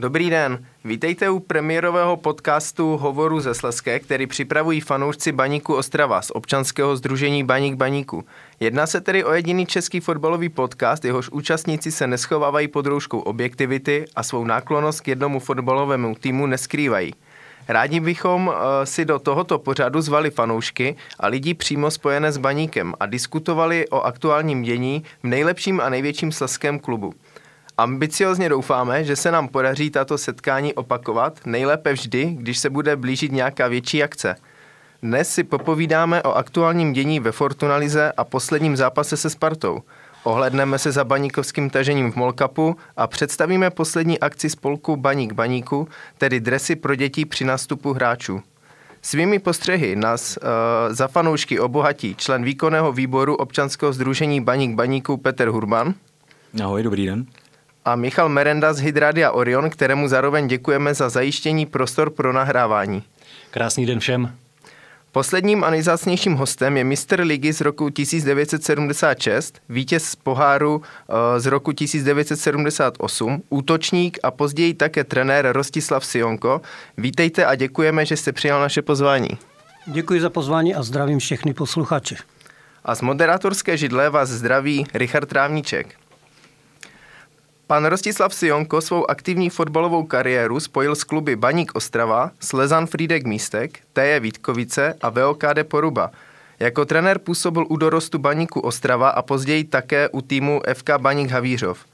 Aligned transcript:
Dobrý 0.00 0.30
den, 0.30 0.64
vítejte 0.84 1.30
u 1.30 1.38
premiérového 1.38 2.16
podcastu 2.16 2.96
Hovoru 2.96 3.40
ze 3.40 3.54
Sleské, 3.54 4.00
který 4.00 4.26
připravují 4.26 4.80
fanoušci 4.80 5.32
Baníku 5.32 5.74
Ostrava 5.74 6.22
z 6.22 6.30
občanského 6.34 6.96
združení 6.96 7.44
Baník 7.44 7.74
Baníku. 7.74 8.24
Jedná 8.60 8.86
se 8.86 9.00
tedy 9.00 9.24
o 9.24 9.32
jediný 9.32 9.66
český 9.66 10.00
fotbalový 10.00 10.48
podcast, 10.48 11.04
jehož 11.04 11.28
účastníci 11.28 11.92
se 11.92 12.06
neschovávají 12.06 12.68
pod 12.68 12.86
rouškou 12.86 13.18
objektivity 13.18 14.04
a 14.16 14.22
svou 14.22 14.44
náklonost 14.44 15.00
k 15.00 15.08
jednomu 15.08 15.40
fotbalovému 15.40 16.14
týmu 16.14 16.46
neskrývají. 16.46 17.14
Rádi 17.68 18.00
bychom 18.00 18.52
eh, 18.54 18.86
si 18.86 19.04
do 19.04 19.18
tohoto 19.18 19.58
pořadu 19.58 20.00
zvali 20.00 20.30
fanoušky 20.30 20.96
a 21.20 21.26
lidi 21.26 21.54
přímo 21.54 21.90
spojené 21.90 22.32
s 22.32 22.36
baníkem 22.36 22.94
a 23.00 23.06
diskutovali 23.06 23.88
o 23.88 24.00
aktuálním 24.00 24.62
dění 24.62 25.04
v 25.22 25.26
nejlepším 25.26 25.80
a 25.80 25.88
největším 25.88 26.32
sleském 26.32 26.78
klubu. 26.78 27.14
Ambiciozně 27.78 28.48
doufáme, 28.48 29.04
že 29.04 29.16
se 29.16 29.30
nám 29.30 29.48
podaří 29.48 29.90
tato 29.90 30.18
setkání 30.18 30.74
opakovat, 30.74 31.40
nejlépe 31.46 31.92
vždy, 31.92 32.36
když 32.38 32.58
se 32.58 32.70
bude 32.70 32.96
blížit 32.96 33.32
nějaká 33.32 33.68
větší 33.68 34.02
akce. 34.02 34.36
Dnes 35.02 35.30
si 35.30 35.44
popovídáme 35.44 36.22
o 36.22 36.32
aktuálním 36.32 36.92
dění 36.92 37.20
ve 37.20 37.32
Fortunalize 37.32 38.12
a 38.16 38.24
posledním 38.24 38.76
zápase 38.76 39.16
se 39.16 39.30
Spartou. 39.30 39.82
Ohledneme 40.24 40.78
se 40.78 40.92
za 40.92 41.04
baníkovským 41.04 41.70
tažením 41.70 42.12
v 42.12 42.16
Molkapu 42.16 42.76
a 42.96 43.06
představíme 43.06 43.70
poslední 43.70 44.20
akci 44.20 44.50
spolku 44.50 44.96
Baník 44.96 45.32
Baníku, 45.32 45.88
tedy 46.18 46.40
dresy 46.40 46.76
pro 46.76 46.94
děti 46.94 47.24
při 47.24 47.44
nástupu 47.44 47.92
hráčů. 47.92 48.42
Svými 49.02 49.38
postřehy 49.38 49.96
nás 49.96 50.36
uh, 50.36 50.94
za 50.94 51.08
fanoušky 51.08 51.60
obohatí 51.60 52.14
člen 52.14 52.44
výkonného 52.44 52.92
výboru 52.92 53.36
občanského 53.36 53.92
združení 53.92 54.40
Baník 54.40 54.74
Baníku 54.74 55.16
Petr 55.16 55.48
Hurban. 55.48 55.94
Ahoj, 56.62 56.82
dobrý 56.82 57.06
den 57.06 57.26
a 57.84 57.96
Michal 57.96 58.28
Merenda 58.28 58.72
z 58.72 58.78
Hydradia 58.78 59.30
Orion, 59.30 59.70
kterému 59.70 60.08
zároveň 60.08 60.48
děkujeme 60.48 60.94
za 60.94 61.08
zajištění 61.08 61.66
prostor 61.66 62.10
pro 62.10 62.32
nahrávání. 62.32 63.02
Krásný 63.50 63.86
den 63.86 64.00
všem. 64.00 64.32
Posledním 65.12 65.64
a 65.64 65.70
nejzácnějším 65.70 66.34
hostem 66.34 66.76
je 66.76 66.84
mistr 66.84 67.20
ligy 67.20 67.52
z 67.52 67.60
roku 67.60 67.90
1976, 67.90 69.58
vítěz 69.68 70.04
z 70.04 70.16
poháru 70.16 70.82
eh, 70.82 71.40
z 71.40 71.46
roku 71.46 71.72
1978, 71.72 73.42
útočník 73.48 74.18
a 74.22 74.30
později 74.30 74.74
také 74.74 75.04
trenér 75.04 75.52
Rostislav 75.52 76.04
Sionko. 76.04 76.60
Vítejte 76.96 77.44
a 77.44 77.54
děkujeme, 77.54 78.06
že 78.06 78.16
jste 78.16 78.32
přijal 78.32 78.60
naše 78.60 78.82
pozvání. 78.82 79.28
Děkuji 79.86 80.20
za 80.20 80.30
pozvání 80.30 80.74
a 80.74 80.82
zdravím 80.82 81.18
všechny 81.18 81.54
posluchače. 81.54 82.16
A 82.84 82.94
z 82.94 83.00
moderátorské 83.00 83.76
židle 83.76 84.10
vás 84.10 84.28
zdraví 84.28 84.86
Richard 84.94 85.26
Trávníček. 85.26 85.94
Pan 87.68 87.84
Rostislav 87.84 88.34
Sionko 88.34 88.80
svou 88.80 89.10
aktivní 89.10 89.50
fotbalovou 89.50 90.04
kariéru 90.04 90.60
spojil 90.60 90.94
s 90.94 91.04
kluby 91.04 91.36
Baník 91.36 91.74
Ostrava, 91.74 92.30
Slezan 92.40 92.86
Frídek 92.86 93.26
Místek, 93.26 93.78
TJ 93.92 94.20
Vítkovice 94.20 94.94
a 95.00 95.10
VOKD 95.10 95.68
Poruba. 95.68 96.10
Jako 96.60 96.84
trenér 96.84 97.18
působil 97.18 97.66
u 97.68 97.76
dorostu 97.76 98.18
Baníku 98.18 98.60
Ostrava 98.60 99.08
a 99.08 99.22
později 99.22 99.64
také 99.64 100.08
u 100.08 100.22
týmu 100.22 100.60
FK 100.74 100.90
Baník 100.98 101.30
Havířov. 101.30 101.84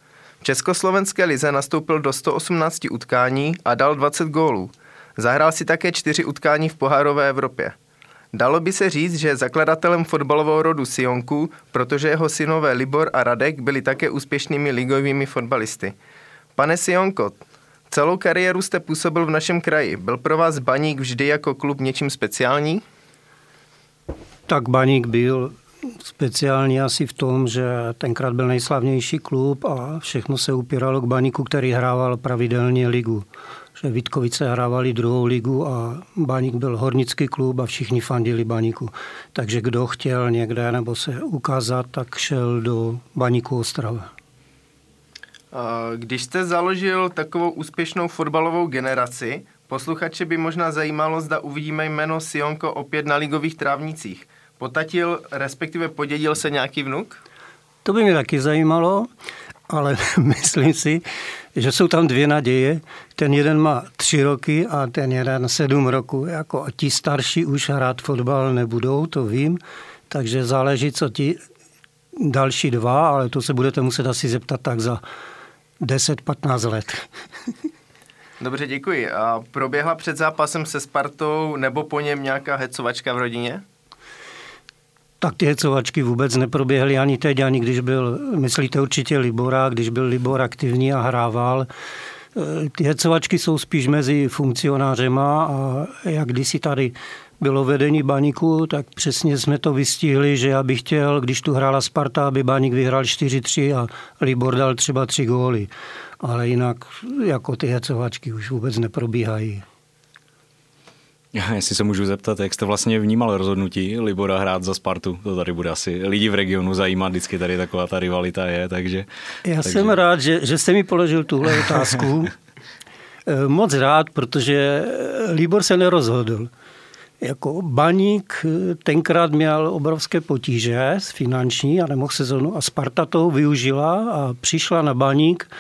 V 0.41 0.45
Československé 0.45 1.25
lize 1.25 1.53
nastoupil 1.53 2.01
do 2.01 2.13
118 2.13 2.81
utkání 2.91 3.55
a 3.65 3.75
dal 3.75 3.95
20 3.95 4.29
gólů. 4.29 4.71
Zahrál 5.17 5.53
si 5.53 5.65
také 5.65 5.93
čtyři 5.93 6.25
utkání 6.25 6.69
v 6.69 6.77
pohárové 6.77 7.29
Evropě. 7.29 7.73
Dalo 8.35 8.61
by 8.61 8.73
se 8.73 8.91
říct, 8.91 9.15
že 9.15 9.37
zakladatelem 9.37 10.05
fotbalového 10.05 10.63
rodu 10.63 10.85
Sionku, 10.85 11.51
protože 11.73 12.09
jeho 12.09 12.29
synové 12.29 12.73
Libor 12.73 13.11
a 13.13 13.25
Radek 13.25 13.61
byli 13.61 13.83
také 13.83 14.11
úspěšnými 14.11 14.71
ligovými 14.71 15.27
fotbalisty. 15.27 15.95
Pane 16.55 16.77
Sionko, 16.77 17.31
celou 17.91 18.17
kariéru 18.17 18.63
jste 18.63 18.81
působil 18.81 19.27
v 19.27 19.31
našem 19.31 19.61
kraji. 19.61 19.97
Byl 19.97 20.17
pro 20.17 20.37
vás 20.37 20.59
Baník 20.59 21.01
vždy 21.01 21.27
jako 21.27 21.55
klub 21.55 21.81
něčím 21.81 22.11
speciální? 22.11 22.83
Tak 24.47 24.69
Baník 24.69 25.07
byl 25.07 25.53
speciální 25.99 26.81
asi 26.81 27.07
v 27.07 27.13
tom, 27.13 27.49
že 27.49 27.65
tenkrát 27.99 28.35
byl 28.35 28.49
nejslavnější 28.49 29.19
klub 29.19 29.65
a 29.65 29.99
všechno 29.99 30.39
se 30.39 30.53
upíralo 30.53 31.01
k 31.01 31.05
Baníku, 31.05 31.45
který 31.45 31.73
hrával 31.73 32.17
pravidelně 32.17 32.89
ligu 32.89 33.25
Vítkovice 33.91 34.51
hrávali 34.51 34.93
druhou 34.93 35.25
ligu 35.25 35.69
a 35.69 36.03
Baník 36.17 36.55
byl 36.55 36.77
hornický 36.77 37.29
klub 37.29 37.61
a 37.61 37.67
všichni 37.67 38.01
fandili 38.01 38.45
Baníku. 38.45 38.89
Takže 39.33 39.61
kdo 39.61 39.87
chtěl 39.87 40.31
někde 40.31 40.73
nebo 40.73 40.95
se 40.95 41.23
ukázat, 41.23 41.87
tak 41.91 42.17
šel 42.17 42.61
do 42.61 42.99
Baníku 43.17 43.59
Ostrava. 43.59 44.09
Když 45.97 46.23
jste 46.23 46.45
založil 46.45 47.09
takovou 47.09 47.51
úspěšnou 47.51 48.09
fotbalovou 48.09 48.67
generaci, 48.67 49.47
posluchače 49.69 50.25
by 50.25 50.37
možná 50.37 50.73
zajímalo, 50.73 51.21
zda 51.21 51.39
uvidíme 51.39 51.87
jméno 51.87 52.21
Sionko 52.21 52.73
opět 52.73 53.07
na 53.07 53.17
ligových 53.17 53.55
trávnicích. 53.57 54.29
Potatil, 54.59 55.21
respektive 55.33 55.89
podědil 55.89 56.35
se 56.35 56.51
nějaký 56.51 56.83
vnuk? 56.83 57.17
To 57.83 57.93
by 57.93 58.03
mě 58.03 58.15
taky 58.15 58.41
zajímalo, 58.41 59.07
ale 59.69 59.97
myslím 60.19 60.75
si, 60.75 61.01
že 61.57 61.73
jsou 61.73 61.89
tam 61.89 62.07
dvě 62.07 62.27
naděje. 62.27 62.81
Ten 63.17 63.35
jeden 63.35 63.59
má 63.59 63.85
tři 63.97 64.23
roky 64.23 64.67
a 64.67 64.87
ten 64.87 65.13
jeden 65.13 65.49
sedm 65.49 65.87
roku. 65.87 66.27
Jako 66.27 66.67
ti 66.77 66.91
starší 66.91 67.47
už 67.47 67.71
hrát 67.71 68.03
fotbal 68.03 68.55
nebudou, 68.55 69.07
to 69.07 69.25
vím. 69.25 69.59
Takže 70.09 70.45
záleží, 70.45 70.93
co 70.93 71.09
ti 71.09 71.39
další 72.31 72.71
dva, 72.71 73.09
ale 73.09 73.29
to 73.29 73.43
se 73.43 73.55
budete 73.55 73.81
muset 73.81 74.07
asi 74.07 74.29
zeptat 74.29 74.61
tak 74.61 74.81
za 74.81 75.01
10-15 75.83 76.71
let. 76.71 76.93
Dobře, 78.41 78.67
děkuji. 78.67 79.11
A 79.11 79.43
proběhla 79.51 79.95
před 79.95 80.17
zápasem 80.17 80.67
se 80.67 80.81
Spartou 80.81 81.57
nebo 81.57 81.85
po 81.85 82.01
něm 82.01 82.23
nějaká 82.23 82.57
hecovačka 82.57 83.15
v 83.15 83.19
rodině? 83.19 83.63
Tak 85.25 85.35
ty 85.37 85.47
hecovačky 85.47 86.03
vůbec 86.03 86.37
neproběhly 86.37 86.99
ani 86.99 87.19
teď, 87.19 87.41
ani 87.41 87.61
když 87.61 87.81
byl, 87.81 88.19
myslíte 88.37 88.81
určitě 88.81 89.19
Libora, 89.19 89.69
když 89.69 89.89
byl 89.89 90.05
Libor 90.05 90.43
aktivní 90.43 90.93
a 90.93 91.01
hrával. 91.01 91.63
E, 91.63 91.67
ty 92.77 92.85
hecovačky 92.85 93.39
jsou 93.39 93.59
spíš 93.59 93.87
mezi 93.87 94.29
funkcionářema 94.29 95.45
a 95.45 95.87
jak 96.05 96.29
kdysi 96.29 96.59
tady 96.59 96.93
bylo 97.41 97.65
vedení 97.65 98.03
baníku, 98.03 98.67
tak 98.67 98.87
přesně 98.95 99.39
jsme 99.39 99.59
to 99.59 99.73
vystihli, 99.73 100.37
že 100.37 100.49
já 100.49 100.63
bych 100.63 100.81
chtěl, 100.81 101.21
když 101.21 101.41
tu 101.41 101.53
hrála 101.53 101.81
Sparta, 101.81 102.27
aby 102.27 102.43
baník 102.43 102.73
vyhrál 102.73 103.03
4-3 103.03 103.77
a 103.77 103.87
Libor 104.21 104.57
dal 104.57 104.75
třeba 104.75 105.07
3 105.07 105.27
góly. 105.27 105.69
Ale 106.21 106.49
jinak 106.49 106.77
jako 107.25 107.57
ty 107.57 107.67
hecovačky 107.67 108.33
už 108.33 108.51
vůbec 108.51 108.79
neprobíhají. 108.79 109.63
Jestli 111.55 111.77
se 111.77 111.85
můžu 111.85 112.07
zeptat, 112.07 112.41
jak 112.41 112.55
jste 112.55 112.65
vlastně 112.65 113.01
vnímal 113.01 113.37
rozhodnutí 113.37 114.01
Libora 114.01 114.39
hrát 114.39 114.63
za 114.63 114.75
Spartu? 114.75 115.19
To 115.23 115.37
tady 115.37 115.53
bude 115.53 115.71
asi 115.71 116.01
lidi 116.07 116.29
v 116.29 116.35
regionu 116.35 116.75
zajímat, 116.75 117.09
vždycky 117.09 117.39
tady 117.39 117.57
taková 117.57 117.87
ta 117.87 117.99
rivalita 117.99 118.47
je, 118.47 118.69
takže... 118.69 119.05
Já 119.47 119.55
takže... 119.55 119.71
jsem 119.71 119.91
rád, 119.91 120.21
že, 120.21 120.47
že 120.47 120.59
jste 120.59 120.73
mi 120.73 120.85
položil 120.85 121.25
tuhle 121.25 121.59
otázku. 121.59 122.25
Eh, 123.27 123.49
moc 123.49 123.75
rád, 123.75 124.11
protože 124.11 124.85
Libor 125.33 125.63
se 125.63 125.77
nerozhodl. 125.77 126.49
Jako 127.21 127.63
baník 127.63 128.47
eh, 128.47 128.75
tenkrát 128.75 129.33
měl 129.33 129.69
obrovské 129.69 130.21
potíže 130.21 130.91
s 130.99 131.11
finanční 131.11 131.81
a 131.81 131.87
nemohl 131.87 132.13
sezonu 132.13 132.57
a 132.57 132.61
Sparta 132.61 133.07
toho 133.07 133.31
využila 133.31 134.11
a 134.13 134.35
přišla 134.41 134.83
na 134.83 134.95
baník, 134.95 135.51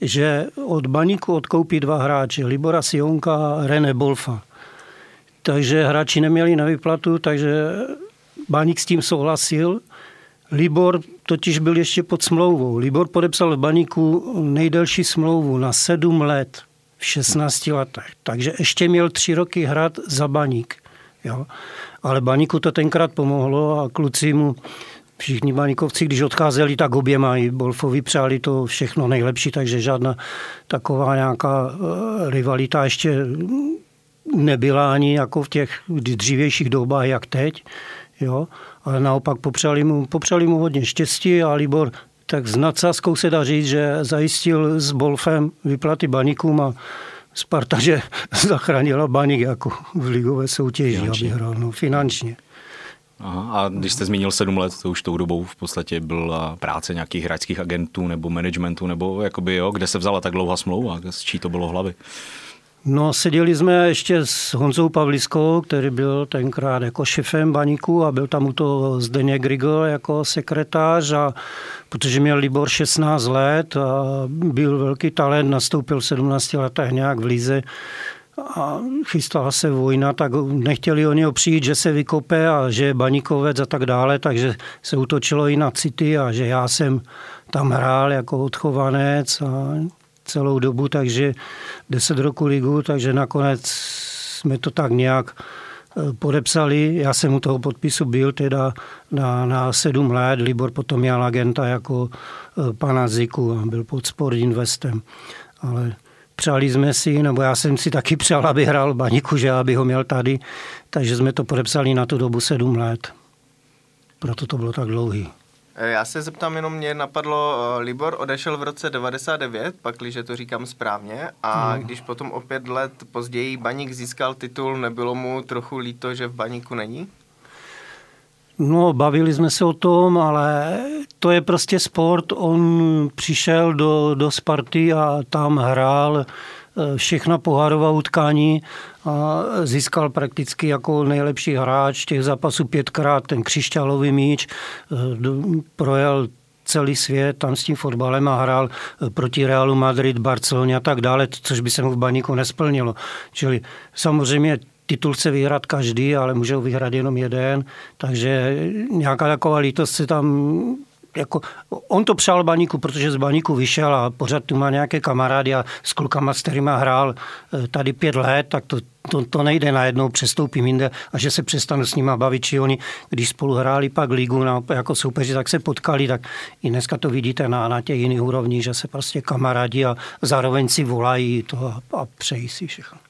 že 0.00 0.46
od 0.66 0.86
baníku 0.86 1.34
odkoupí 1.34 1.80
dva 1.80 2.02
hráče, 2.02 2.46
Libora 2.46 2.82
Sionka 2.82 3.34
a 3.34 3.66
René 3.66 3.94
Bolfa 3.94 4.42
takže 5.42 5.86
hráči 5.86 6.20
neměli 6.20 6.56
na 6.56 6.64
výplatu, 6.64 7.18
takže 7.18 7.72
Baník 8.48 8.80
s 8.80 8.86
tím 8.86 9.02
souhlasil. 9.02 9.80
Libor 10.52 11.00
totiž 11.22 11.58
byl 11.58 11.76
ještě 11.76 12.02
pod 12.02 12.22
smlouvou. 12.22 12.78
Libor 12.78 13.08
podepsal 13.08 13.56
v 13.56 13.60
Baníku 13.60 14.32
nejdelší 14.42 15.04
smlouvu 15.04 15.58
na 15.58 15.72
sedm 15.72 16.20
let 16.20 16.62
v 16.98 17.04
16 17.04 17.66
letech. 17.66 18.06
Takže 18.22 18.52
ještě 18.58 18.88
měl 18.88 19.10
tři 19.10 19.34
roky 19.34 19.64
hrát 19.64 19.98
za 20.06 20.28
Baník. 20.28 20.74
Jo. 21.24 21.46
Ale 22.02 22.20
Baníku 22.20 22.60
to 22.60 22.72
tenkrát 22.72 23.12
pomohlo 23.12 23.80
a 23.80 23.88
kluci 23.88 24.32
mu 24.32 24.56
všichni 25.18 25.52
baníkovci, 25.52 26.04
když 26.04 26.20
odcházeli, 26.20 26.76
tak 26.76 26.94
oběma 26.94 27.36
i 27.36 27.50
Bolfovi 27.50 28.02
přáli 28.02 28.38
to 28.38 28.66
všechno 28.66 29.08
nejlepší, 29.08 29.50
takže 29.50 29.80
žádná 29.80 30.16
taková 30.66 31.14
nějaká 31.14 31.70
eh, 31.74 32.30
rivalita 32.30 32.84
ještě 32.84 33.26
nebyla 34.36 34.92
ani 34.92 35.14
jako 35.14 35.42
v 35.42 35.48
těch 35.48 35.80
dřívějších 35.88 36.70
dobách, 36.70 37.06
jak 37.06 37.26
teď. 37.26 37.64
Jo? 38.20 38.48
Ale 38.84 39.00
naopak 39.00 39.38
popřali 39.38 39.84
mu, 39.84 40.06
popřali 40.06 40.46
mu 40.46 40.58
hodně 40.58 40.84
štěstí 40.84 41.42
a 41.42 41.52
Libor 41.52 41.92
tak 42.32 42.46
s 42.46 42.56
nadsázkou 42.56 43.16
se 43.16 43.30
dá 43.30 43.44
říct, 43.44 43.66
že 43.66 43.98
zajistil 44.04 44.80
s 44.80 44.92
Bolfem 44.92 45.50
vyplaty 45.64 46.08
baníkům 46.08 46.60
a 46.60 46.74
Sparta, 47.34 47.78
že 47.78 48.02
zachránila 48.48 49.08
baník 49.08 49.40
jako 49.40 49.70
v 49.94 50.06
ligové 50.06 50.48
soutěži, 50.48 50.96
finančně. 50.96 51.28
aby 51.28 51.34
hrál 51.34 51.54
no, 51.54 51.70
finančně. 51.70 52.36
Aha, 53.18 53.60
a 53.60 53.68
když 53.68 53.92
jste 53.92 54.04
zmínil 54.04 54.30
sedm 54.30 54.58
let, 54.58 54.72
to 54.82 54.90
už 54.90 55.02
tou 55.02 55.16
dobou 55.16 55.44
v 55.44 55.56
podstatě 55.56 56.00
byla 56.00 56.56
práce 56.56 56.94
nějakých 56.94 57.24
hráčských 57.24 57.60
agentů 57.60 58.08
nebo 58.08 58.30
managementu, 58.30 58.86
nebo 58.86 59.22
jakoby 59.22 59.54
jo, 59.54 59.70
kde 59.70 59.86
se 59.86 59.98
vzala 59.98 60.20
tak 60.20 60.32
dlouhá 60.32 60.56
smlouva, 60.56 61.00
z 61.10 61.20
čí 61.20 61.38
to 61.38 61.48
bylo 61.48 61.68
hlavy? 61.68 61.94
No, 62.84 63.12
seděli 63.12 63.54
jsme 63.54 63.88
ještě 63.88 64.26
s 64.26 64.54
Honzou 64.54 64.88
Pavliskou, 64.88 65.60
který 65.60 65.90
byl 65.90 66.26
tenkrát 66.26 66.82
jako 66.82 67.04
šefem 67.04 67.52
baníku 67.52 68.04
a 68.04 68.12
byl 68.12 68.26
tam 68.26 68.46
u 68.46 68.52
toho 68.52 69.00
Zdeněk 69.00 69.42
Grigl 69.42 69.84
jako 69.86 70.24
sekretář 70.24 71.12
a 71.12 71.34
protože 71.88 72.20
měl 72.20 72.36
Libor 72.36 72.68
16 72.68 73.26
let 73.26 73.76
a 73.76 74.04
byl 74.26 74.78
velký 74.78 75.10
talent, 75.10 75.50
nastoupil 75.50 76.00
v 76.00 76.04
17 76.04 76.52
letech 76.52 76.90
nějak 76.90 77.20
v 77.20 77.24
Lize 77.24 77.62
a 78.56 78.78
chystala 79.06 79.52
se 79.52 79.70
vojna, 79.70 80.12
tak 80.12 80.32
nechtěli 80.52 81.06
o 81.06 81.12
něho 81.12 81.32
přijít, 81.32 81.64
že 81.64 81.74
se 81.74 81.92
vykope 81.92 82.48
a 82.48 82.70
že 82.70 82.84
je 82.84 82.94
baníkovec 82.94 83.60
a 83.60 83.66
tak 83.66 83.86
dále, 83.86 84.18
takže 84.18 84.54
se 84.82 84.96
utočilo 84.96 85.48
i 85.48 85.56
na 85.56 85.70
city 85.70 86.18
a 86.18 86.32
že 86.32 86.46
já 86.46 86.68
jsem 86.68 87.00
tam 87.50 87.70
hrál 87.70 88.12
jako 88.12 88.44
odchovanec 88.44 89.40
a 89.40 89.74
celou 90.24 90.58
dobu, 90.58 90.88
takže 90.88 91.34
10 91.90 92.18
roku 92.18 92.46
ligu, 92.46 92.82
takže 92.82 93.12
nakonec 93.12 93.60
jsme 93.66 94.58
to 94.58 94.70
tak 94.70 94.92
nějak 94.92 95.42
eh, 95.96 96.12
podepsali. 96.18 96.96
Já 96.96 97.14
jsem 97.14 97.34
u 97.34 97.40
toho 97.40 97.58
podpisu 97.58 98.04
byl 98.04 98.32
teda 98.32 98.72
na, 99.10 99.46
na 99.46 99.72
sedm 99.72 100.10
let. 100.10 100.40
Libor 100.40 100.70
potom 100.70 101.00
měl 101.00 101.24
agenta 101.24 101.66
jako 101.66 102.08
eh, 102.12 102.72
pana 102.72 103.08
Ziku 103.08 103.58
a 103.62 103.66
byl 103.66 103.84
pod 103.84 104.06
Sport 104.06 104.36
Investem. 104.36 105.02
Ale 105.60 105.94
přáli 106.36 106.70
jsme 106.70 106.94
si, 106.94 107.22
nebo 107.22 107.42
já 107.42 107.54
jsem 107.54 107.76
si 107.76 107.90
taky 107.90 108.16
přál, 108.16 108.46
aby 108.46 108.64
hrál 108.64 108.94
Baníku, 108.94 109.36
že 109.36 109.50
aby 109.50 109.74
ho 109.74 109.84
měl 109.84 110.04
tady, 110.04 110.38
takže 110.90 111.16
jsme 111.16 111.32
to 111.32 111.44
podepsali 111.44 111.94
na 111.94 112.06
tu 112.06 112.18
dobu 112.18 112.40
sedm 112.40 112.76
let. 112.76 113.12
Proto 114.18 114.46
to 114.46 114.58
bylo 114.58 114.72
tak 114.72 114.88
dlouhý. 114.88 115.28
Eh, 115.74 115.90
já 115.90 116.04
se 116.04 116.22
zeptám, 116.22 116.56
jenom 116.56 116.74
mě 116.74 116.94
napadlo, 116.94 117.56
eh, 117.78 117.82
Libor 117.82 118.16
odešel 118.18 118.56
v 118.56 118.62
roce 118.62 118.90
99, 118.90 119.74
pakliže 119.82 120.22
to 120.22 120.36
říkám 120.36 120.66
správně, 120.66 121.30
a 121.42 121.76
no. 121.76 121.82
když 121.82 122.00
potom 122.00 122.30
o 122.30 122.40
pět 122.40 122.68
let 122.68 122.92
později 123.10 123.56
Baník 123.56 123.92
získal 123.92 124.34
titul, 124.34 124.76
nebylo 124.76 125.14
mu 125.14 125.42
trochu 125.42 125.78
líto, 125.78 126.14
že 126.14 126.26
v 126.26 126.34
Baníku 126.34 126.74
není? 126.74 127.08
No, 128.58 128.92
bavili 128.92 129.34
jsme 129.34 129.50
se 129.50 129.64
o 129.64 129.72
tom, 129.72 130.18
ale 130.18 130.78
to 131.18 131.30
je 131.30 131.40
prostě 131.40 131.78
sport. 131.78 132.32
On 132.32 133.08
přišel 133.14 133.74
do, 133.74 134.14
do 134.14 134.30
Sparty 134.30 134.92
a 134.92 135.20
tam 135.30 135.56
hrál 135.56 136.26
Eh, 136.76 136.96
všechna 136.96 137.38
pohárová 137.38 137.90
utkání 137.90 138.62
a 139.04 139.44
získal 139.64 140.10
prakticky 140.10 140.68
jako 140.68 141.04
nejlepší 141.04 141.54
hráč 141.54 142.04
těch 142.04 142.24
zápasů 142.24 142.64
pětkrát 142.64 143.26
ten 143.26 143.42
křišťálový 143.42 144.12
míč, 144.12 144.46
eh, 144.46 144.96
projel 145.76 146.28
celý 146.64 146.96
svět 146.96 147.38
tam 147.38 147.56
s 147.56 147.64
tím 147.64 147.76
fotbalem 147.76 148.28
a 148.28 148.42
hrál 148.42 148.68
eh, 148.70 149.10
proti 149.10 149.46
Realu 149.46 149.74
Madrid, 149.74 150.18
Barceloně 150.18 150.76
a 150.76 150.80
tak 150.80 151.00
dále, 151.00 151.28
což 151.30 151.60
by 151.60 151.70
se 151.70 151.82
mu 151.82 151.90
v 151.90 151.96
baníku 151.96 152.34
nesplnilo. 152.34 152.94
Čili 153.32 153.60
samozřejmě 153.94 154.58
titul 154.86 155.12
chce 155.12 155.30
vyhrát 155.30 155.66
každý, 155.66 156.16
ale 156.16 156.34
může 156.34 156.54
ho 156.54 156.60
vyhrát 156.60 156.92
jenom 156.92 157.16
jeden, 157.16 157.64
takže 157.96 158.56
nějaká 158.90 159.28
taková 159.28 159.58
lítost 159.58 159.94
se 159.94 160.06
tam 160.06 160.76
jako, 161.16 161.40
on 161.88 162.04
to 162.04 162.14
přál 162.14 162.44
baníku, 162.44 162.78
protože 162.78 163.10
z 163.10 163.16
baníku 163.16 163.54
vyšel 163.54 163.94
a 163.94 164.10
pořád 164.10 164.44
tu 164.44 164.56
má 164.56 164.70
nějaké 164.70 165.00
kamarády 165.00 165.54
a 165.54 165.64
s 165.82 165.92
klukama, 165.92 166.34
s 166.34 166.42
kterými 166.42 166.70
hrál 166.74 167.14
eh, 167.14 167.68
tady 167.68 167.92
pět 167.92 168.14
let, 168.14 168.46
tak 168.48 168.66
to, 168.66 168.76
to, 169.10 169.24
to 169.24 169.42
nejde 169.42 169.72
najednou, 169.72 170.08
přestoupím 170.08 170.66
jinde 170.66 170.90
a 171.12 171.18
že 171.18 171.30
se 171.30 171.42
přestanu 171.42 171.86
s 171.86 171.94
nima 171.94 172.16
bavit, 172.16 172.44
či 172.44 172.60
oni, 172.60 172.78
když 173.10 173.28
spolu 173.28 173.54
hráli 173.54 173.88
pak 173.88 174.10
ligu 174.10 174.44
na, 174.44 174.62
jako 174.74 174.94
soupeři, 174.94 175.34
tak 175.34 175.48
se 175.48 175.58
potkali, 175.58 176.08
tak 176.08 176.20
i 176.62 176.70
dneska 176.70 176.96
to 176.96 177.10
vidíte 177.10 177.48
na, 177.48 177.68
na 177.68 177.80
těch 177.80 177.98
jiných 177.98 178.22
úrovních, 178.22 178.64
že 178.64 178.74
se 178.74 178.88
prostě 178.88 179.20
kamarádi 179.20 179.84
a 179.84 179.96
zároveň 180.22 180.68
si 180.68 180.84
volají 180.84 181.42
to 181.42 181.66
a, 181.66 181.80
a 181.96 182.06
přejí 182.18 182.48
si 182.48 182.66
všechno. 182.66 183.01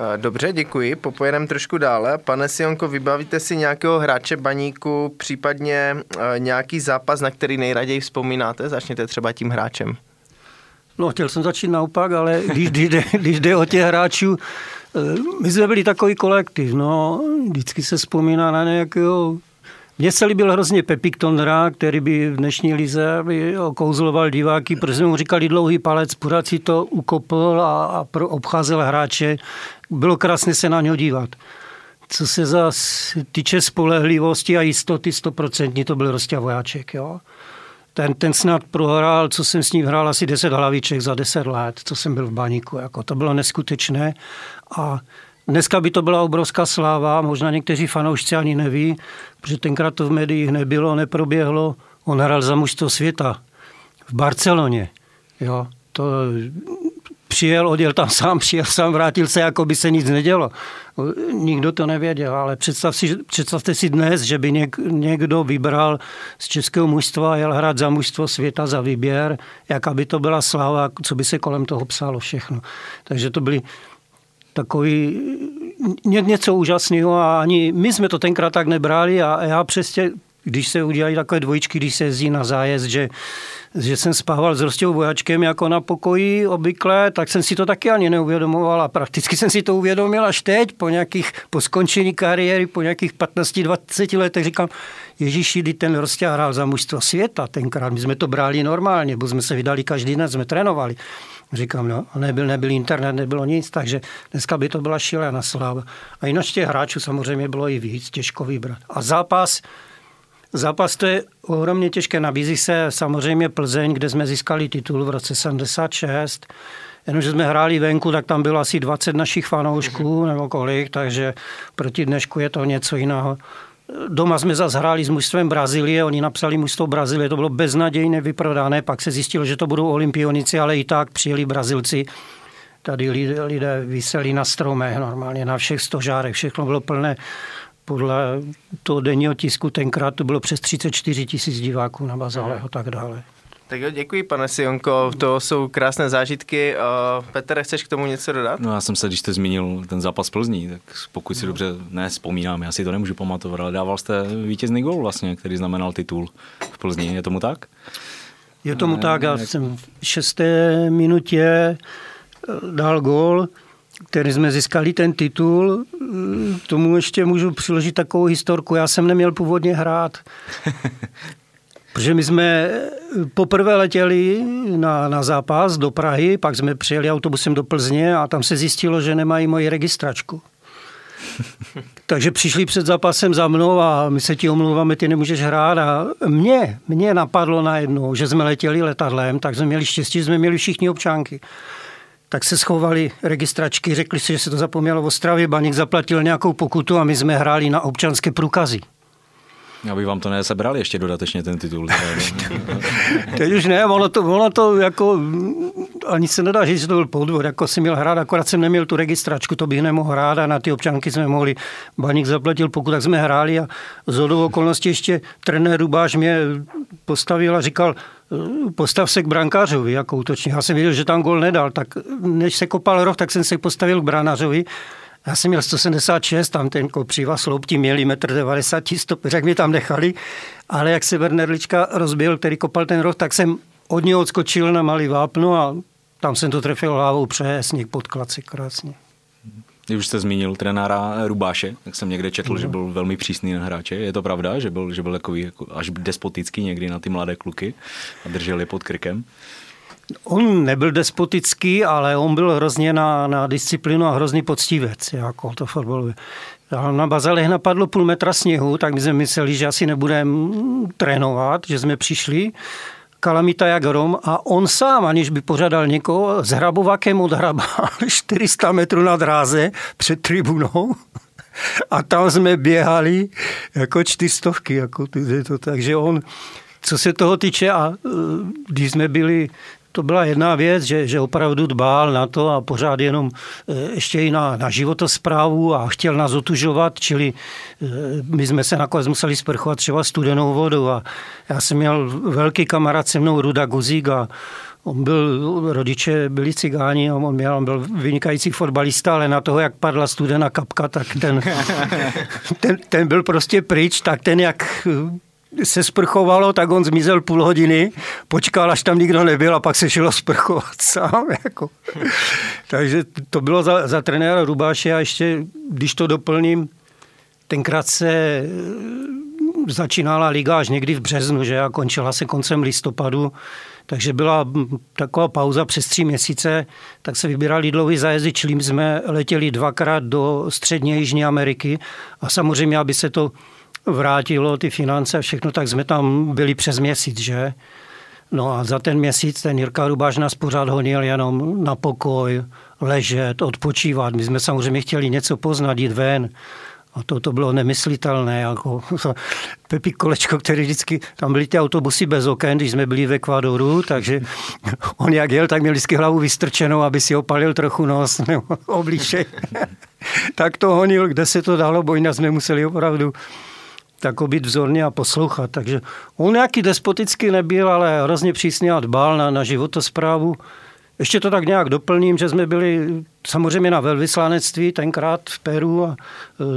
Eh, 0.00 0.18
dobře, 0.18 0.52
děkuji. 0.52 0.96
Popojedeme 0.96 1.46
trošku 1.46 1.78
dále. 1.78 2.18
Pane 2.18 2.48
Sionko, 2.48 2.88
vybavíte 2.88 3.40
si 3.40 3.56
nějakého 3.56 3.98
hráče 3.98 4.36
baníku, 4.36 5.14
případně 5.16 5.96
eh, 6.18 6.38
nějaký 6.38 6.80
zápas, 6.80 7.20
na 7.20 7.30
který 7.30 7.56
nejraději 7.56 8.00
vzpomínáte? 8.00 8.68
Začněte 8.68 9.06
třeba 9.06 9.32
tím 9.32 9.50
hráčem. 9.50 9.96
No, 10.98 11.10
chtěl 11.10 11.28
jsem 11.28 11.42
začít 11.42 11.68
naopak, 11.68 12.12
ale 12.12 12.42
když, 12.52 12.70
když, 12.70 12.88
jde, 12.88 13.04
když 13.12 13.40
jde 13.40 13.56
o 13.56 13.64
těch 13.64 13.82
hráčů, 13.82 14.36
eh, 14.96 15.00
my 15.42 15.50
jsme 15.50 15.66
byli 15.66 15.84
takový 15.84 16.14
kolektiv, 16.14 16.74
no, 16.74 17.20
vždycky 17.48 17.82
se 17.82 17.96
vzpomíná 17.96 18.50
na 18.50 18.64
nějakého 18.64 19.38
mně 20.00 20.12
se 20.12 20.26
líbil 20.26 20.52
hrozně 20.52 20.82
Pepik 20.82 21.16
Tondra, 21.16 21.70
který 21.70 22.00
by 22.00 22.30
v 22.30 22.36
dnešní 22.36 22.74
lize 22.74 23.24
okouzloval 23.66 24.30
diváky, 24.30 24.76
protože 24.76 25.06
mu 25.06 25.16
říkali 25.16 25.48
dlouhý 25.48 25.78
palec, 25.78 26.14
pořád 26.14 26.46
si 26.46 26.58
to 26.58 26.84
ukopl 26.84 27.60
a, 27.60 27.84
a 27.84 28.04
pro, 28.04 28.28
obcházel 28.28 28.82
hráče. 28.82 29.36
Bylo 29.90 30.16
krásné 30.16 30.54
se 30.54 30.68
na 30.68 30.80
něho 30.80 30.96
dívat. 30.96 31.28
Co 32.08 32.26
se 32.26 32.46
za 32.46 32.70
týče 33.32 33.60
spolehlivosti 33.60 34.58
a 34.58 34.62
jistoty, 34.62 35.12
stoprocentní, 35.12 35.84
to 35.84 35.96
byl 35.96 36.10
Rostě 36.10 36.38
Vojáček. 36.38 36.94
Jo? 36.94 37.20
Ten, 37.94 38.14
ten 38.14 38.32
snad 38.32 38.64
prohrál, 38.64 39.28
co 39.28 39.44
jsem 39.44 39.62
s 39.62 39.72
ním 39.72 39.86
hrál, 39.86 40.08
asi 40.08 40.26
10 40.26 40.52
hlaviček 40.52 41.00
za 41.00 41.14
10 41.14 41.46
let, 41.46 41.80
co 41.84 41.96
jsem 41.96 42.14
byl 42.14 42.26
v 42.26 42.32
baníku. 42.32 42.76
Jako, 42.76 43.02
to 43.02 43.14
bylo 43.14 43.34
neskutečné. 43.34 44.14
A 44.78 45.00
Dneska 45.48 45.80
by 45.80 45.90
to 45.90 46.02
byla 46.02 46.22
obrovská 46.22 46.66
sláva, 46.66 47.20
možná 47.20 47.50
někteří 47.50 47.86
fanoušci 47.86 48.36
ani 48.36 48.54
neví, 48.54 48.96
protože 49.40 49.58
tenkrát 49.58 49.94
to 49.94 50.08
v 50.08 50.10
médiích 50.10 50.50
nebylo, 50.50 50.94
neproběhlo. 50.94 51.76
On 52.04 52.20
hrál 52.20 52.42
za 52.42 52.54
mužstvo 52.54 52.90
světa 52.90 53.42
v 54.06 54.12
Barceloně. 54.12 54.88
Jo, 55.40 55.66
to 55.92 56.04
přijel, 57.28 57.68
odjel 57.68 57.92
tam 57.92 58.10
sám, 58.10 58.38
přijel 58.38 58.64
sám, 58.64 58.92
vrátil 58.92 59.26
se, 59.26 59.40
jako 59.40 59.64
by 59.64 59.74
se 59.74 59.90
nic 59.90 60.10
nedělo. 60.10 60.50
Nikdo 61.32 61.72
to 61.72 61.86
nevěděl, 61.86 62.34
ale 62.34 62.56
představ 62.56 62.96
si, 62.96 63.16
představte 63.16 63.74
si 63.74 63.90
dnes, 63.90 64.20
že 64.22 64.38
by 64.38 64.52
něk, 64.52 64.76
někdo 64.78 65.44
vybral 65.44 65.98
z 66.38 66.48
českého 66.48 66.86
mužstva 66.86 67.32
a 67.32 67.36
jel 67.36 67.52
hrát 67.52 67.78
za 67.78 67.90
mužstvo 67.90 68.28
světa 68.28 68.66
za 68.66 68.80
výběr, 68.80 69.38
jaká 69.68 69.94
by 69.94 70.06
to 70.06 70.18
byla 70.18 70.42
sláva, 70.42 70.88
co 71.02 71.14
by 71.14 71.24
se 71.24 71.38
kolem 71.38 71.64
toho 71.64 71.84
psalo 71.84 72.18
všechno. 72.18 72.60
Takže 73.04 73.30
to 73.30 73.40
byly 73.40 73.62
takový 74.52 75.20
něco 76.04 76.54
úžasného 76.54 77.14
a 77.14 77.40
ani 77.40 77.72
my 77.72 77.92
jsme 77.92 78.08
to 78.08 78.18
tenkrát 78.18 78.52
tak 78.52 78.66
nebrali 78.66 79.22
a 79.22 79.44
já 79.44 79.64
přesně, 79.64 80.10
když 80.44 80.68
se 80.68 80.84
udělají 80.84 81.14
takové 81.14 81.40
dvojičky, 81.40 81.78
když 81.78 81.94
se 81.94 82.04
jezdí 82.04 82.30
na 82.30 82.44
zájezd, 82.44 82.86
že 82.86 83.08
že 83.74 83.96
jsem 83.96 84.14
spával 84.14 84.54
s 84.54 84.60
Rostou 84.60 84.94
vojačkem 84.94 85.42
jako 85.42 85.68
na 85.68 85.80
pokoji 85.80 86.46
obvykle, 86.46 87.10
tak 87.10 87.28
jsem 87.28 87.42
si 87.42 87.56
to 87.56 87.66
taky 87.66 87.90
ani 87.90 88.10
neuvědomoval 88.10 88.82
a 88.82 88.88
prakticky 88.88 89.36
jsem 89.36 89.50
si 89.50 89.62
to 89.62 89.76
uvědomil 89.76 90.24
až 90.24 90.42
teď, 90.42 90.72
po 90.72 90.88
nějakých, 90.88 91.32
po 91.50 91.60
skončení 91.60 92.14
kariéry, 92.14 92.66
po 92.66 92.82
nějakých 92.82 93.14
15-20 93.14 94.18
letech 94.18 94.44
říkám, 94.44 94.68
Ježíši, 95.20 95.60
kdy 95.60 95.74
ten 95.74 95.96
Rostě 95.96 96.28
hrál 96.28 96.52
za 96.52 96.66
mužstvo 96.66 97.00
světa 97.00 97.46
tenkrát, 97.46 97.92
my 97.92 98.00
jsme 98.00 98.16
to 98.16 98.26
brali 98.26 98.62
normálně, 98.62 99.16
bo 99.16 99.28
jsme 99.28 99.42
se 99.42 99.54
vydali 99.54 99.84
každý 99.84 100.16
den, 100.16 100.28
jsme 100.28 100.44
trénovali. 100.44 100.96
Říkám, 101.52 101.88
no, 101.88 102.06
nebyl, 102.16 102.46
nebyl 102.46 102.70
internet, 102.70 103.12
nebylo 103.12 103.44
nic, 103.44 103.70
takže 103.70 104.00
dneska 104.30 104.58
by 104.58 104.68
to 104.68 104.80
byla 104.80 104.98
šílená 104.98 105.42
sláva. 105.42 105.82
A 106.20 106.26
jinak 106.26 106.44
těch 106.44 106.68
hráčů 106.68 107.00
samozřejmě 107.00 107.48
bylo 107.48 107.68
i 107.68 107.78
víc, 107.78 108.10
těžko 108.10 108.44
vybrat. 108.44 108.78
A 108.90 109.02
zápas, 109.02 109.60
zápas 110.52 110.96
to 110.96 111.06
je 111.06 111.22
ohromně 111.42 111.90
těžké. 111.90 112.20
Nabízí 112.20 112.56
se 112.56 112.86
samozřejmě 112.88 113.48
Plzeň, 113.48 113.94
kde 113.94 114.08
jsme 114.08 114.26
získali 114.26 114.68
titul 114.68 115.04
v 115.04 115.10
roce 115.10 115.34
76. 115.34 116.46
Jenomže 117.06 117.30
jsme 117.30 117.46
hráli 117.46 117.78
venku, 117.78 118.12
tak 118.12 118.26
tam 118.26 118.42
bylo 118.42 118.60
asi 118.60 118.80
20 118.80 119.16
našich 119.16 119.46
fanoušků 119.46 120.26
nebo 120.26 120.48
kolik, 120.48 120.90
takže 120.90 121.34
proti 121.74 122.06
dnešku 122.06 122.40
je 122.40 122.50
to 122.50 122.64
něco 122.64 122.96
jiného. 122.96 123.38
Doma 124.08 124.38
jsme 124.38 124.54
zase 124.54 124.78
hráli 124.78 125.04
s 125.04 125.08
mužstvem 125.08 125.48
Brazílie, 125.48 126.04
oni 126.04 126.20
napsali 126.20 126.58
mužstvo 126.58 126.86
Brazílie, 126.86 127.28
to 127.28 127.36
bylo 127.36 127.48
beznadějně 127.48 128.20
vyprodané, 128.20 128.82
pak 128.82 129.02
se 129.02 129.10
zjistilo, 129.10 129.44
že 129.44 129.56
to 129.56 129.66
budou 129.66 129.88
olympionici, 129.88 130.58
ale 130.58 130.76
i 130.76 130.84
tak 130.84 131.10
přijeli 131.10 131.46
Brazilci. 131.46 132.04
Tady 132.82 133.10
lidé, 133.10 133.42
lidé 133.42 133.82
vyseli 133.86 134.32
na 134.32 134.44
stromech 134.44 134.98
normálně, 134.98 135.44
na 135.44 135.58
všech 135.58 135.80
stožárech, 135.80 136.34
všechno 136.34 136.66
bylo 136.66 136.80
plné. 136.80 137.16
Podle 137.88 138.42
toho 138.82 139.00
denního 139.00 139.34
tisku 139.34 139.70
tenkrát 139.70 140.14
to 140.14 140.24
bylo 140.24 140.40
přes 140.40 140.60
34 140.60 141.26
tisíc 141.26 141.60
diváků 141.60 142.06
na 142.06 142.16
Bazále 142.16 142.60
a 142.60 142.68
tak 142.68 142.90
dále. 142.90 143.22
Tak 143.68 143.80
jo, 143.80 143.90
děkuji, 143.90 144.22
pane 144.22 144.48
Sionko, 144.48 145.10
to 145.18 145.40
jsou 145.40 145.68
krásné 145.68 146.08
zážitky. 146.08 146.74
Petr, 147.32 147.62
chceš 147.62 147.82
k 147.82 147.88
tomu 147.88 148.06
něco 148.06 148.32
dodat? 148.32 148.60
No 148.60 148.74
já 148.74 148.80
jsem 148.80 148.96
se, 148.96 149.06
když 149.06 149.18
jste 149.18 149.32
zmínil 149.32 149.82
ten 149.88 150.00
zápas 150.00 150.30
Plzní, 150.30 150.68
tak 150.68 150.80
pokud 151.12 151.34
si 151.34 151.46
no. 151.46 151.46
dobře 151.46 151.66
nespomínám, 151.90 152.62
já 152.62 152.72
si 152.72 152.84
to 152.84 152.92
nemůžu 152.92 153.14
pamatovat, 153.14 153.60
ale 153.60 153.72
dával 153.72 153.98
jste 153.98 154.22
vítězný 154.46 154.82
gol 154.82 155.02
vlastně, 155.02 155.36
který 155.36 155.56
znamenal 155.56 155.92
titul 155.92 156.28
v 156.72 156.78
Plzni, 156.78 157.14
je 157.14 157.22
tomu 157.22 157.40
tak? 157.40 157.66
Je 158.64 158.76
tomu 158.76 158.96
tak, 158.96 159.22
já 159.22 159.38
jsem 159.38 159.76
v 159.76 159.88
šesté 160.02 160.90
minutě 160.90 161.42
eh, 161.42 161.76
dal 162.72 163.00
gol 163.00 163.48
který 164.06 164.32
jsme 164.32 164.52
získali 164.52 164.92
ten 164.92 165.12
titul, 165.12 165.84
tomu 166.66 166.96
ještě 166.96 167.24
můžu 167.24 167.50
přiložit 167.50 167.94
takovou 167.94 168.24
historku. 168.24 168.74
Já 168.74 168.88
jsem 168.88 169.06
neměl 169.06 169.32
původně 169.32 169.76
hrát. 169.76 170.18
Protože 171.92 172.14
my 172.14 172.24
jsme 172.24 172.70
poprvé 173.34 173.76
letěli 173.76 174.44
na, 174.76 175.08
na 175.08 175.22
zápas 175.22 175.78
do 175.78 175.90
Prahy, 175.90 176.38
pak 176.38 176.56
jsme 176.56 176.74
přijeli 176.74 177.10
autobusem 177.10 177.54
do 177.54 177.64
Plzně 177.64 178.16
a 178.16 178.26
tam 178.26 178.42
se 178.42 178.56
zjistilo, 178.56 179.00
že 179.00 179.14
nemají 179.14 179.46
moji 179.46 179.68
registračku. 179.68 180.42
Takže 182.06 182.30
přišli 182.30 182.66
před 182.66 182.86
zápasem 182.86 183.34
za 183.34 183.48
mnou 183.48 183.80
a 183.80 184.08
my 184.08 184.20
se 184.20 184.36
ti 184.36 184.50
omlouváme, 184.50 184.96
ty 184.96 185.08
nemůžeš 185.08 185.40
hrát. 185.40 185.78
A 185.78 186.06
mě, 186.26 186.78
mě 186.88 187.14
napadlo 187.14 187.62
najednou, 187.62 188.14
že 188.14 188.28
jsme 188.28 188.44
letěli 188.44 188.82
letadlem, 188.82 189.38
tak 189.38 189.54
jsme 189.54 189.66
měli 189.66 189.86
štěstí, 189.86 190.18
že 190.18 190.24
jsme 190.24 190.38
měli 190.38 190.58
všichni 190.58 190.90
občánky. 190.90 191.40
Tak 192.28 192.44
se 192.44 192.58
schovali 192.58 193.10
registračky, 193.22 193.94
řekli 193.94 194.20
si, 194.20 194.32
že 194.32 194.38
se 194.38 194.50
to 194.50 194.56
zapomnělo 194.56 195.02
v 195.02 195.06
Ostravě, 195.06 195.48
Baník 195.48 195.74
zaplatil 195.74 196.22
nějakou 196.22 196.52
pokutu 196.52 196.98
a 196.98 197.04
my 197.04 197.16
jsme 197.16 197.38
hráli 197.38 197.70
na 197.70 197.80
občanské 197.80 198.32
průkazy. 198.32 198.80
Aby 199.92 200.04
vám 200.04 200.20
to 200.20 200.30
nesebrali 200.30 200.78
ještě 200.78 200.98
dodatečně 200.98 201.42
ten 201.42 201.58
titul. 201.58 201.86
Teď 203.36 203.52
už 203.52 203.66
ne, 203.66 203.86
ono 203.86 204.08
to, 204.08 204.22
ono 204.22 204.50
to 204.50 204.76
jako, 204.76 205.20
ani 206.06 206.28
se 206.28 206.42
nedá 206.42 206.64
říct, 206.64 206.80
že 206.80 206.86
to 206.86 206.94
byl 206.94 207.06
podvod, 207.06 207.44
jako 207.44 207.66
si 207.66 207.80
měl 207.80 207.96
hrát, 207.96 208.18
akorát 208.18 208.48
jsem 208.48 208.60
neměl 208.60 208.86
tu 208.86 208.96
registračku, 208.96 209.56
to 209.56 209.66
bych 209.66 209.82
nemohl 209.82 210.10
hrát 210.10 210.38
a 210.38 210.46
na 210.46 210.58
ty 210.58 210.72
občanky 210.72 211.10
jsme 211.10 211.28
mohli, 211.28 211.54
baník 211.98 212.26
zaplatil, 212.26 212.68
pokud 212.68 212.90
tak 212.90 213.02
jsme 213.02 213.22
hráli 213.22 213.58
a 213.58 213.66
z 214.06 214.18
okolností 214.20 214.88
ještě 214.88 215.20
trenér 215.44 215.80
Rubáš 215.80 216.14
mě 216.14 216.38
postavil 217.04 217.56
a 217.56 217.60
říkal, 217.60 217.94
postav 218.74 219.10
se 219.10 219.22
k 219.22 219.26
brankářovi 219.26 219.92
jako 219.92 220.16
útočník. 220.16 220.54
Já 220.54 220.62
jsem 220.62 220.76
věděl, 220.76 220.92
že 220.92 221.04
tam 221.04 221.22
gol 221.22 221.40
nedal, 221.40 221.70
tak 221.70 221.88
než 222.20 222.56
se 222.56 222.66
kopal 222.66 223.04
roh, 223.04 223.16
tak 223.16 223.30
jsem 223.30 223.44
se 223.44 223.58
postavil 223.58 224.00
k 224.00 224.04
branářovi 224.04 224.64
já 225.26 225.36
jsem 225.36 225.48
měl 225.48 225.62
176, 225.62 226.48
tam 226.48 226.70
ten 226.70 226.88
kopřiva 226.88 227.36
sloupti 227.36 227.78
měli 227.78 228.06
1,90 228.06 228.92
m, 228.92 228.98
stop, 228.98 229.24
jak 229.24 229.44
mi 229.44 229.54
tam 229.54 229.72
nechali, 229.72 230.14
ale 230.68 230.90
jak 230.90 231.04
se 231.04 231.18
Bernerlička 231.18 231.88
rozbil, 231.92 232.38
který 232.38 232.56
kopal 232.56 232.86
ten 232.86 233.00
roh, 233.00 233.14
tak 233.14 233.34
jsem 233.34 233.58
od 233.88 234.04
něho 234.04 234.20
odskočil 234.20 234.72
na 234.72 234.82
malý 234.82 235.08
vápno 235.08 235.54
a 235.54 235.76
tam 236.20 236.36
jsem 236.36 236.50
to 236.50 236.60
trefil 236.60 236.92
hlavou 236.92 237.26
přes 237.26 237.72
něk 237.72 237.88
pod 237.88 238.06
klaci 238.06 238.42
krásně. 238.42 238.94
Když 239.86 239.98
už 239.98 240.06
jste 240.06 240.20
zmínil 240.20 240.56
trenára 240.56 241.26
Rubáše, 241.26 241.76
tak 241.84 241.94
jsem 241.96 242.08
někde 242.08 242.30
četl, 242.30 242.52
no. 242.52 242.58
že 242.58 242.68
byl 242.68 242.86
velmi 242.86 243.16
přísný 243.16 243.52
na 243.52 243.64
hráče. 243.64 243.94
Je 243.94 244.12
to 244.12 244.22
pravda, 244.22 244.58
že 244.58 244.70
byl, 244.70 244.92
že 244.92 245.02
byl 245.02 245.12
takový 245.12 245.40
jako 245.40 245.66
až 245.70 245.90
despotický 245.90 246.64
někdy 246.64 246.88
na 246.88 246.98
ty 246.98 247.10
mladé 247.10 247.36
kluky 247.36 247.74
a 248.26 248.28
držel 248.28 248.60
je 248.60 248.66
pod 248.66 248.82
krkem? 248.82 249.24
On 250.24 250.64
nebyl 250.64 250.90
despotický, 250.90 251.84
ale 251.84 252.16
on 252.16 252.34
byl 252.34 252.54
hrozně 252.54 252.92
na, 252.92 253.26
na 253.26 253.46
disciplínu 253.46 254.06
a 254.06 254.10
hrozný 254.10 254.42
poctivec, 254.42 255.12
jako 255.12 255.52
to 255.54 255.66
fotbalově. 255.66 256.14
Na 256.90 257.06
Bazalech 257.06 257.48
napadlo 257.48 257.86
půl 257.86 258.04
metra 258.04 258.32
sněhu, 258.32 258.78
tak 258.78 258.94
my 258.94 259.00
jsme 259.00 259.12
mysleli, 259.12 259.54
že 259.54 259.66
asi 259.66 259.86
nebudeme 259.86 260.48
trénovat, 260.96 261.62
že 261.66 261.78
jsme 261.78 261.96
přišli 261.96 262.52
kalamita 263.20 263.66
jak 263.66 263.84
Rom 263.84 264.18
a 264.22 264.46
on 264.46 264.68
sám, 264.68 265.04
aniž 265.04 265.30
by 265.30 265.40
pořádal 265.40 265.86
někoho, 265.86 266.44
s 266.44 266.50
hrabovakem 266.50 267.20
odhrabal 267.20 267.88
400 268.08 268.72
metrů 268.72 269.02
na 269.02 269.16
dráze 269.16 269.70
před 269.96 270.22
tribunou 270.22 270.94
a 271.90 272.02
tam 272.02 272.30
jsme 272.30 272.56
běhali 272.56 273.28
jako 273.74 274.04
čtyřstovky. 274.04 274.74
Jako 274.74 275.06
to, 275.46 275.58
takže 275.58 275.96
on, 275.96 276.20
co 276.80 276.98
se 276.98 277.12
toho 277.12 277.36
týče, 277.36 277.70
a 277.70 277.92
e, 277.92 278.08
když 278.68 278.90
jsme 278.90 279.08
byli 279.08 279.48
to 279.98 280.02
byla 280.02 280.24
jedna 280.24 280.54
věc, 280.54 280.82
že, 280.82 281.06
že 281.06 281.20
opravdu 281.20 281.66
dbál 281.66 282.12
na 282.12 282.26
to 282.26 282.48
a 282.48 282.60
pořád 282.60 283.00
jenom 283.00 283.30
e, 283.68 283.74
ještě 283.74 284.22
i 284.22 284.30
na, 284.30 284.56
na 284.56 284.70
životosprávu 284.70 285.74
a 285.74 285.86
chtěl 285.88 286.14
nás 286.14 286.32
otužovat, 286.32 287.00
čili 287.00 287.32
e, 287.32 287.86
my 288.22 288.46
jsme 288.46 288.64
se 288.64 288.76
nakonec 288.76 289.06
museli 289.06 289.36
sprchovat 289.36 289.78
třeba 289.78 290.04
studenou 290.04 290.54
vodou 290.54 290.88
a 290.88 291.02
já 291.48 291.60
jsem 291.60 291.76
měl 291.76 292.08
velký 292.08 292.66
kamarád 292.66 293.08
se 293.08 293.20
mnou 293.20 293.40
Ruda 293.40 293.66
Guzík 293.66 294.08
a 294.08 294.28
On 294.84 295.04
byl, 295.04 295.62
rodiče 295.72 296.28
byli 296.28 296.54
cigáni, 296.54 297.12
on, 297.12 297.34
měl, 297.34 297.56
on 297.56 297.64
byl 297.64 297.86
vynikající 297.94 298.50
fotbalista, 298.50 299.14
ale 299.14 299.28
na 299.28 299.40
toho, 299.40 299.58
jak 299.58 299.74
padla 299.74 300.06
studená 300.06 300.50
kapka, 300.50 300.88
tak 300.88 301.06
ten, 301.20 301.40
ten, 302.60 302.76
ten 302.88 303.08
byl 303.08 303.22
prostě 303.22 303.62
pryč, 303.62 304.00
tak 304.00 304.22
ten, 304.22 304.40
jak 304.40 304.88
se 305.64 305.84
sprchovalo, 305.84 306.52
tak 306.52 306.70
on 306.70 306.84
zmizel 306.84 307.20
půl 307.20 307.44
hodiny, 307.44 307.92
počkal, 308.28 308.70
až 308.70 308.82
tam 308.82 308.98
nikdo 308.98 309.24
nebyl 309.24 309.54
a 309.54 309.60
pak 309.60 309.76
se 309.76 309.90
šlo 309.90 310.12
sprchovat 310.12 310.64
sám. 310.82 311.26
Jako. 311.44 311.70
Takže 312.68 313.04
to 313.30 313.40
bylo 313.40 313.62
za, 313.62 313.88
za 313.88 314.02
trenéra 314.02 314.44
Rubáše 314.44 314.94
a 314.94 314.98
ještě, 314.98 315.44
když 315.70 315.94
to 315.94 316.06
doplním, 316.06 316.68
tenkrát 317.48 317.86
se 317.86 318.10
eh, 318.10 318.48
začínala 319.68 320.28
liga 320.28 320.58
až 320.58 320.68
někdy 320.68 320.94
v 320.94 321.00
březnu, 321.00 321.44
že 321.44 321.60
a 321.60 321.68
končila 321.68 322.12
se 322.12 322.24
koncem 322.24 322.62
listopadu, 322.62 323.32
takže 323.86 324.12
byla 324.12 324.46
taková 324.96 325.28
pauza 325.28 325.64
přes 325.64 325.86
tři 325.86 326.04
měsíce, 326.04 326.66
tak 327.02 327.16
se 327.16 327.28
vybírali 327.28 327.70
dlouhý 327.70 327.98
zájezdy, 327.98 328.32
čili 328.32 328.62
jsme 328.62 329.02
letěli 329.06 329.50
dvakrát 329.50 330.02
do 330.02 330.46
střední 330.48 330.90
Jižní 330.90 331.24
Ameriky 331.24 331.78
a 332.20 332.30
samozřejmě, 332.30 332.78
aby 332.78 332.94
se 332.94 333.10
to 333.10 333.32
vrátilo 333.86 334.56
ty 334.56 334.70
finance 334.70 335.18
a 335.18 335.20
všechno, 335.20 335.52
tak 335.52 335.68
jsme 335.68 335.84
tam 335.84 336.34
byli 336.34 336.54
přes 336.54 336.78
měsíc, 336.78 337.20
že? 337.20 337.52
No 338.32 338.52
a 338.52 338.64
za 338.64 338.78
ten 338.78 338.98
měsíc 338.98 339.42
ten 339.42 339.58
Jirka 339.58 339.88
Rubáš 339.88 340.16
nás 340.16 340.34
pořád 340.34 340.68
honil 340.68 341.02
jenom 341.02 341.64
na 341.64 341.76
pokoj, 341.76 342.44
ležet, 342.80 343.42
odpočívat. 343.42 344.14
My 344.14 344.24
jsme 344.24 344.40
samozřejmě 344.40 344.80
chtěli 344.80 345.10
něco 345.10 345.36
poznat, 345.36 345.78
jít 345.78 345.92
ven. 345.92 346.28
A 346.94 347.02
to, 347.06 347.20
to 347.20 347.32
bylo 347.32 347.52
nemyslitelné. 347.52 348.40
Jako 348.40 348.82
Pepi 349.68 349.92
Kolečko, 349.92 350.38
který 350.38 350.62
vždycky, 350.62 351.00
tam 351.16 351.32
byly 351.32 351.46
ty 351.46 351.58
autobusy 351.58 352.06
bez 352.06 352.26
oken, 352.26 352.58
když 352.58 352.70
jsme 352.70 352.86
byli 352.86 353.06
v 353.06 353.12
Ekvadoru, 353.12 353.82
takže 353.82 354.20
on 354.96 355.12
jak 355.12 355.32
jel, 355.32 355.46
tak 355.46 355.62
měl 355.62 355.72
vždycky 355.72 355.96
hlavu 355.96 356.18
vystrčenou, 356.18 356.82
aby 356.82 357.00
si 357.00 357.16
opalil 357.16 357.54
trochu 357.54 357.86
nos 357.86 358.18
nebo 358.28 358.42
obličej. 358.66 359.24
tak 360.34 360.56
to 360.56 360.68
honil, 360.68 361.08
kde 361.08 361.26
se 361.26 361.42
to 361.42 361.56
dalo, 361.56 361.82
bo 361.82 361.94
jinak 361.94 362.14
jsme 362.14 362.30
museli 362.30 362.66
opravdu 362.66 363.12
tak 364.00 364.22
být 364.22 364.46
vzorně 364.46 364.84
a 364.84 364.90
poslouchat. 364.90 365.50
Takže 365.50 365.80
on 366.16 366.32
nějaký 366.32 366.62
despotický 366.62 367.30
nebyl, 367.30 367.68
ale 367.68 368.02
hrozně 368.02 368.32
přísně 368.32 368.72
a 368.72 368.80
dbal 368.80 369.16
na, 369.16 369.30
na 369.30 369.44
životosprávu. 369.44 370.34
Ještě 370.98 371.20
to 371.20 371.30
tak 371.30 371.46
nějak 371.46 371.68
doplním, 371.68 372.18
že 372.18 372.28
jsme 372.28 372.46
byli 372.46 373.04
samozřejmě 373.26 373.70
na 373.70 373.80
velvyslanectví 373.80 374.72
tenkrát 374.72 375.20
v 375.30 375.38
Peru 375.38 375.84
a 375.84 375.96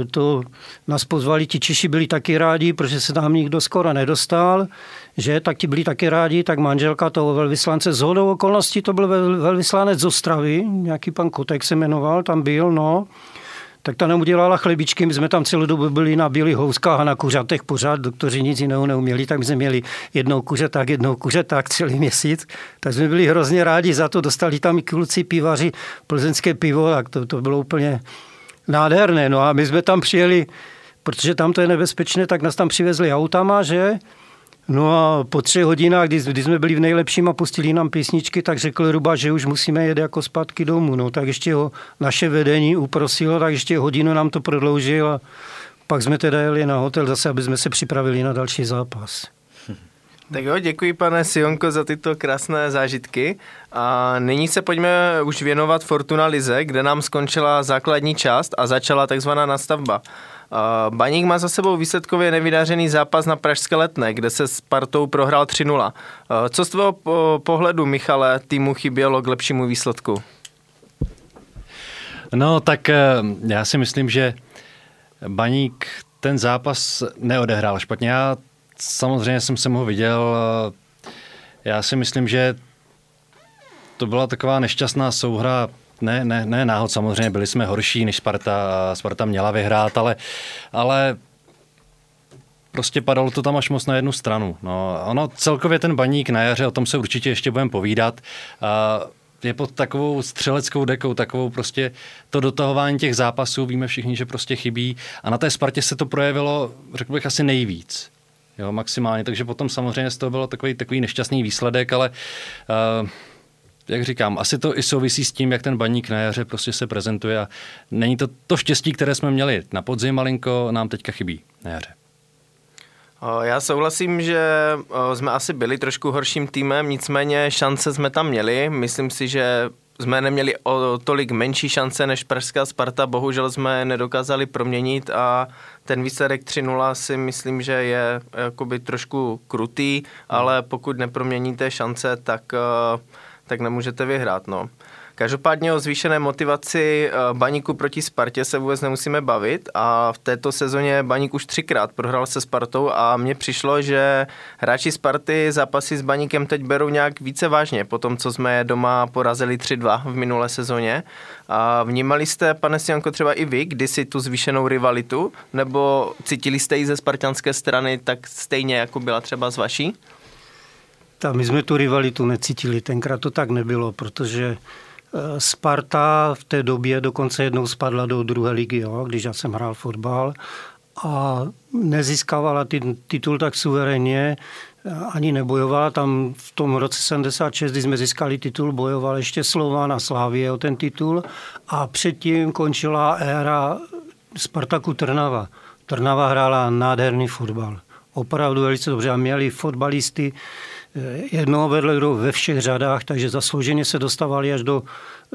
e, 0.02 0.04
to 0.04 0.42
nás 0.88 1.04
pozvali, 1.04 1.46
ti 1.46 1.60
Češi 1.60 1.88
byli 1.88 2.06
taky 2.06 2.38
rádi, 2.38 2.72
protože 2.72 3.00
se 3.00 3.12
tam 3.12 3.34
nikdo 3.34 3.60
skoro 3.60 3.92
nedostal, 3.92 4.66
že 5.16 5.40
tak 5.40 5.58
ti 5.58 5.66
byli 5.66 5.84
taky 5.84 6.08
rádi, 6.08 6.44
tak 6.44 6.58
manželka 6.58 7.10
toho 7.10 7.34
velvyslance 7.34 7.92
z 7.92 8.00
hodou 8.00 8.30
okolností, 8.30 8.82
to 8.82 8.92
byl 8.92 9.08
velvyslanec 9.38 9.98
z 9.98 10.04
Ostravy, 10.04 10.64
nějaký 10.66 11.10
pan 11.10 11.30
Kotek 11.30 11.64
se 11.64 11.76
jmenoval, 11.76 12.22
tam 12.22 12.42
byl, 12.42 12.72
no 12.72 13.06
tak 13.82 13.96
ta 13.96 14.06
nám 14.06 14.20
udělala 14.20 14.56
chlebičky. 14.56 15.06
My 15.06 15.14
jsme 15.14 15.28
tam 15.28 15.44
celou 15.44 15.66
dobu 15.66 15.90
byli 15.90 16.16
na 16.16 16.28
bílých 16.28 16.56
houskách 16.56 17.00
a 17.00 17.04
na 17.04 17.16
kuřatech 17.16 17.64
pořád. 17.64 18.00
Doktoři 18.00 18.42
nic 18.42 18.60
jiného 18.60 18.86
neuměli, 18.86 19.26
tak 19.26 19.38
my 19.38 19.44
jsme 19.44 19.56
měli 19.56 19.82
jednou 20.14 20.42
kuře 20.42 20.68
tak, 20.68 20.88
jednou 20.88 21.16
kuře 21.16 21.44
tak 21.44 21.68
celý 21.68 21.98
měsíc. 21.98 22.46
Tak 22.80 22.92
jsme 22.92 23.08
byli 23.08 23.26
hrozně 23.26 23.64
rádi 23.64 23.94
za 23.94 24.08
to. 24.08 24.20
Dostali 24.20 24.60
tam 24.60 24.78
i 24.78 24.82
kluci 24.82 25.24
pivaři 25.24 25.72
plzeňské 26.06 26.54
pivo, 26.54 26.90
tak 26.90 27.08
to, 27.08 27.26
to 27.26 27.40
bylo 27.40 27.58
úplně 27.58 28.00
nádherné. 28.68 29.28
No 29.28 29.40
a 29.40 29.52
my 29.52 29.66
jsme 29.66 29.82
tam 29.82 30.00
přijeli, 30.00 30.46
protože 31.02 31.34
tam 31.34 31.52
to 31.52 31.60
je 31.60 31.68
nebezpečné, 31.68 32.26
tak 32.26 32.42
nás 32.42 32.56
tam 32.56 32.68
přivezli 32.68 33.12
autama, 33.12 33.62
že? 33.62 33.98
No 34.68 34.92
a 34.92 35.24
po 35.24 35.42
třech 35.42 35.64
hodinách, 35.64 36.08
kdy, 36.08 36.20
kdy 36.20 36.42
jsme 36.42 36.58
byli 36.58 36.74
v 36.74 36.80
nejlepším 36.80 37.28
a 37.28 37.32
pustili 37.32 37.72
nám 37.72 37.90
písničky, 37.90 38.42
tak 38.42 38.58
řekl 38.58 38.92
Ruba, 38.92 39.16
že 39.16 39.32
už 39.32 39.46
musíme 39.46 39.84
jet 39.84 39.98
jako 39.98 40.22
zpátky 40.22 40.64
domů. 40.64 40.96
No 40.96 41.10
tak 41.10 41.26
ještě 41.26 41.54
ho 41.54 41.72
naše 42.00 42.28
vedení 42.28 42.76
uprosilo, 42.76 43.38
tak 43.38 43.52
ještě 43.52 43.78
hodinu 43.78 44.14
nám 44.14 44.30
to 44.30 44.40
prodloužil 44.40 45.08
a 45.08 45.20
pak 45.86 46.02
jsme 46.02 46.18
teda 46.18 46.40
jeli 46.40 46.66
na 46.66 46.76
hotel 46.76 47.06
zase, 47.06 47.28
aby 47.28 47.42
jsme 47.42 47.56
se 47.56 47.70
připravili 47.70 48.22
na 48.22 48.32
další 48.32 48.64
zápas. 48.64 49.26
Tak 50.32 50.44
jo, 50.44 50.58
děkuji 50.58 50.92
pane 50.92 51.24
Sionko 51.24 51.70
za 51.70 51.84
tyto 51.84 52.16
krásné 52.16 52.70
zážitky. 52.70 53.38
A 53.72 54.14
nyní 54.18 54.48
se 54.48 54.62
pojďme 54.62 55.22
už 55.24 55.42
věnovat 55.42 55.84
Fortuna 55.84 56.26
Lize, 56.26 56.64
kde 56.64 56.82
nám 56.82 57.02
skončila 57.02 57.62
základní 57.62 58.14
část 58.14 58.54
a 58.58 58.66
začala 58.66 59.06
takzvaná 59.06 59.46
nastavba. 59.46 60.02
Baník 60.90 61.24
má 61.24 61.38
za 61.38 61.48
sebou 61.48 61.76
výsledkově 61.76 62.30
nevydařený 62.30 62.88
zápas 62.88 63.26
na 63.26 63.36
Pražské 63.36 63.76
letné, 63.76 64.14
kde 64.14 64.30
se 64.30 64.48
s 64.48 64.60
Partou 64.60 65.06
prohrál 65.06 65.44
3-0. 65.44 65.92
Co 66.50 66.64
z 66.64 66.68
tvého 66.68 66.92
pohledu, 67.38 67.86
Michale, 67.86 68.40
týmu 68.48 68.74
chybělo 68.74 69.22
k 69.22 69.26
lepšímu 69.26 69.66
výsledku? 69.66 70.22
No, 72.34 72.60
tak 72.60 72.88
eh, 72.88 72.96
já 73.46 73.64
si 73.64 73.78
myslím, 73.78 74.10
že 74.10 74.34
Baník 75.28 75.86
ten 76.20 76.38
zápas 76.38 77.02
neodehrál 77.18 77.78
špatně. 77.78 78.08
Já 78.08 78.36
samozřejmě 78.78 79.40
jsem 79.40 79.56
se 79.56 79.68
ho 79.68 79.84
viděl. 79.84 80.36
Já 81.64 81.82
si 81.82 81.96
myslím, 81.96 82.28
že 82.28 82.54
to 83.96 84.06
byla 84.06 84.26
taková 84.26 84.60
nešťastná 84.60 85.12
souhra 85.12 85.68
ne, 86.02 86.24
ne, 86.24 86.46
ne 86.46 86.64
náhod, 86.64 86.90
samozřejmě 86.90 87.30
byli 87.30 87.46
jsme 87.46 87.66
horší, 87.66 88.04
než 88.04 88.16
Sparta, 88.16 88.90
Sparta 88.94 89.24
měla 89.24 89.50
vyhrát, 89.50 89.98
ale, 89.98 90.16
ale 90.72 91.16
prostě 92.72 93.00
padalo 93.02 93.30
to 93.30 93.42
tam 93.42 93.56
až 93.56 93.70
moc 93.70 93.86
na 93.86 93.96
jednu 93.96 94.12
stranu. 94.12 94.56
No, 94.62 95.00
ono 95.04 95.28
celkově 95.28 95.78
ten 95.78 95.96
baník 95.96 96.30
na 96.30 96.42
jaře, 96.42 96.66
o 96.66 96.70
tom 96.70 96.86
se 96.86 96.98
určitě 96.98 97.28
ještě 97.28 97.50
budeme 97.50 97.70
povídat, 97.70 98.20
a 98.60 99.00
je 99.42 99.54
pod 99.54 99.72
takovou 99.72 100.22
střeleckou 100.22 100.84
dekou, 100.84 101.14
takovou 101.14 101.50
prostě 101.50 101.92
to 102.30 102.40
dotahování 102.40 102.98
těch 102.98 103.16
zápasů, 103.16 103.66
víme 103.66 103.86
všichni, 103.86 104.16
že 104.16 104.26
prostě 104.26 104.56
chybí 104.56 104.96
a 105.22 105.30
na 105.30 105.38
té 105.38 105.50
Spartě 105.50 105.82
se 105.82 105.96
to 105.96 106.06
projevilo, 106.06 106.72
řekl 106.94 107.12
bych, 107.12 107.26
asi 107.26 107.42
nejvíc. 107.42 108.10
Jo, 108.58 108.72
maximálně, 108.72 109.24
takže 109.24 109.44
potom 109.44 109.68
samozřejmě 109.68 110.10
z 110.10 110.16
toho 110.16 110.30
bylo 110.30 110.46
takový, 110.46 110.74
takový 110.74 111.00
nešťastný 111.00 111.42
výsledek, 111.42 111.92
ale 111.92 112.10
uh, 113.02 113.08
jak 113.88 114.04
říkám, 114.04 114.38
asi 114.38 114.58
to 114.58 114.78
i 114.78 114.82
souvisí 114.82 115.24
s 115.24 115.32
tím, 115.32 115.52
jak 115.52 115.62
ten 115.62 115.76
baník 115.76 116.10
na 116.10 116.20
jaře 116.20 116.44
prostě 116.44 116.72
se 116.72 116.86
prezentuje 116.86 117.38
a 117.38 117.48
není 117.90 118.16
to 118.16 118.28
to 118.46 118.56
štěstí, 118.56 118.92
které 118.92 119.14
jsme 119.14 119.30
měli 119.30 119.62
na 119.72 119.82
podzim 119.82 120.14
malinko, 120.14 120.68
nám 120.70 120.88
teďka 120.88 121.12
chybí 121.12 121.40
na 121.64 121.70
jaře. 121.70 121.94
Já 123.42 123.60
souhlasím, 123.60 124.22
že 124.22 124.40
jsme 125.14 125.30
asi 125.30 125.52
byli 125.52 125.78
trošku 125.78 126.10
horším 126.10 126.46
týmem, 126.46 126.88
nicméně 126.88 127.50
šance 127.50 127.94
jsme 127.94 128.10
tam 128.10 128.28
měli. 128.28 128.70
Myslím 128.70 129.10
si, 129.10 129.28
že 129.28 129.70
jsme 130.00 130.20
neměli 130.20 130.54
o 130.62 130.98
tolik 131.04 131.30
menší 131.30 131.68
šance 131.68 132.06
než 132.06 132.24
Pražská 132.24 132.66
Sparta, 132.66 133.06
bohužel 133.06 133.50
jsme 133.50 133.84
nedokázali 133.84 134.46
proměnit 134.46 135.10
a 135.10 135.48
ten 135.84 136.02
výsledek 136.02 136.42
3-0 136.42 136.92
si 136.92 137.16
myslím, 137.16 137.62
že 137.62 137.72
je 137.72 138.20
jakoby 138.44 138.78
trošku 138.78 139.40
krutý, 139.48 140.02
ale 140.28 140.62
pokud 140.62 140.98
neproměníte 140.98 141.70
šance, 141.70 142.16
tak, 142.16 142.52
tak 143.52 143.60
nemůžete 143.60 144.04
vyhrát. 144.04 144.48
No. 144.48 144.68
Každopádně 145.14 145.72
o 145.72 145.80
zvýšené 145.80 146.18
motivaci 146.18 147.10
eh, 147.12 147.12
Baníku 147.32 147.74
proti 147.74 148.02
Spartě 148.02 148.44
se 148.44 148.58
vůbec 148.58 148.80
nemusíme 148.80 149.20
bavit 149.20 149.68
a 149.74 150.12
v 150.12 150.18
této 150.18 150.52
sezóně 150.52 151.02
Baník 151.02 151.34
už 151.34 151.46
třikrát 151.46 151.92
prohrál 151.92 152.26
se 152.26 152.40
Spartou 152.40 152.90
a 152.90 153.16
mně 153.16 153.34
přišlo, 153.34 153.82
že 153.82 154.26
hráči 154.58 154.92
Sparty 154.92 155.52
zápasy 155.52 155.96
s 155.96 156.02
Baníkem 156.02 156.46
teď 156.46 156.62
berou 156.62 156.88
nějak 156.88 157.20
více 157.20 157.48
vážně 157.48 157.84
po 157.84 157.98
tom, 157.98 158.16
co 158.16 158.32
jsme 158.32 158.64
doma 158.64 159.06
porazili 159.06 159.56
3-2 159.56 160.02
v 160.04 160.14
minulé 160.14 160.48
sezóně. 160.48 161.02
A 161.48 161.82
vnímali 161.82 162.26
jste, 162.26 162.54
pane 162.54 162.78
Sianko, 162.78 163.10
třeba 163.10 163.32
i 163.32 163.44
vy 163.44 163.64
kdysi 163.64 164.04
tu 164.04 164.20
zvýšenou 164.20 164.68
rivalitu, 164.68 165.32
nebo 165.52 166.12
cítili 166.24 166.58
jste 166.58 166.76
ji 166.76 166.86
ze 166.86 166.96
spartianské 166.96 167.52
strany 167.52 167.98
tak 168.04 168.26
stejně, 168.26 168.76
jako 168.76 169.00
byla 169.00 169.20
třeba 169.20 169.50
z 169.50 169.56
vaší? 169.56 169.96
Ta, 171.22 171.32
my 171.32 171.44
jsme 171.44 171.62
tu 171.62 171.76
rivalitu 171.76 172.26
necítili, 172.26 172.80
tenkrát 172.80 173.20
to 173.20 173.30
tak 173.30 173.50
nebylo, 173.50 173.92
protože 173.92 174.56
Sparta 175.38 176.34
v 176.34 176.44
té 176.44 176.62
době 176.62 177.00
dokonce 177.00 177.44
jednou 177.44 177.66
spadla 177.66 178.06
do 178.06 178.22
druhé 178.22 178.52
ligy, 178.52 178.78
jo, 178.78 179.04
když 179.04 179.24
já 179.24 179.32
jsem 179.32 179.52
hrál 179.52 179.74
fotbal 179.74 180.32
a 181.04 181.42
nezískávala 181.72 182.64
ty, 182.64 182.80
titul 183.06 183.38
tak 183.38 183.54
suverénně, 183.54 184.36
ani 185.12 185.32
nebojovala. 185.32 185.90
Tam 185.90 186.34
v 186.36 186.52
tom 186.52 186.74
roce 186.74 187.02
76, 187.02 187.72
kdy 187.72 187.82
jsme 187.82 187.96
získali 187.96 188.38
titul, 188.38 188.72
bojoval 188.72 189.16
ještě 189.16 189.44
Slovan 189.44 189.92
a 189.92 189.98
Slávě 189.98 190.52
o 190.52 190.58
ten 190.58 190.76
titul 190.76 191.22
a 191.68 191.86
předtím 191.86 192.52
končila 192.52 193.12
éra 193.12 193.78
Spartaku 194.36 194.94
Trnava. 194.94 195.48
Trnava 195.86 196.28
hrála 196.28 196.70
nádherný 196.70 197.28
fotbal. 197.28 197.80
Opravdu 198.14 198.62
velice 198.62 198.90
dobře 198.90 199.10
a 199.10 199.16
měli 199.16 199.50
fotbalisty, 199.50 200.32
jednoho 201.32 201.68
vedle 201.68 201.94
druhého 201.94 202.22
ve 202.22 202.32
všech 202.32 202.60
řadách, 202.60 203.04
takže 203.04 203.30
zaslouženě 203.30 203.84
se 203.84 203.98
dostávali 203.98 204.52
až 204.52 204.62
do 204.62 204.82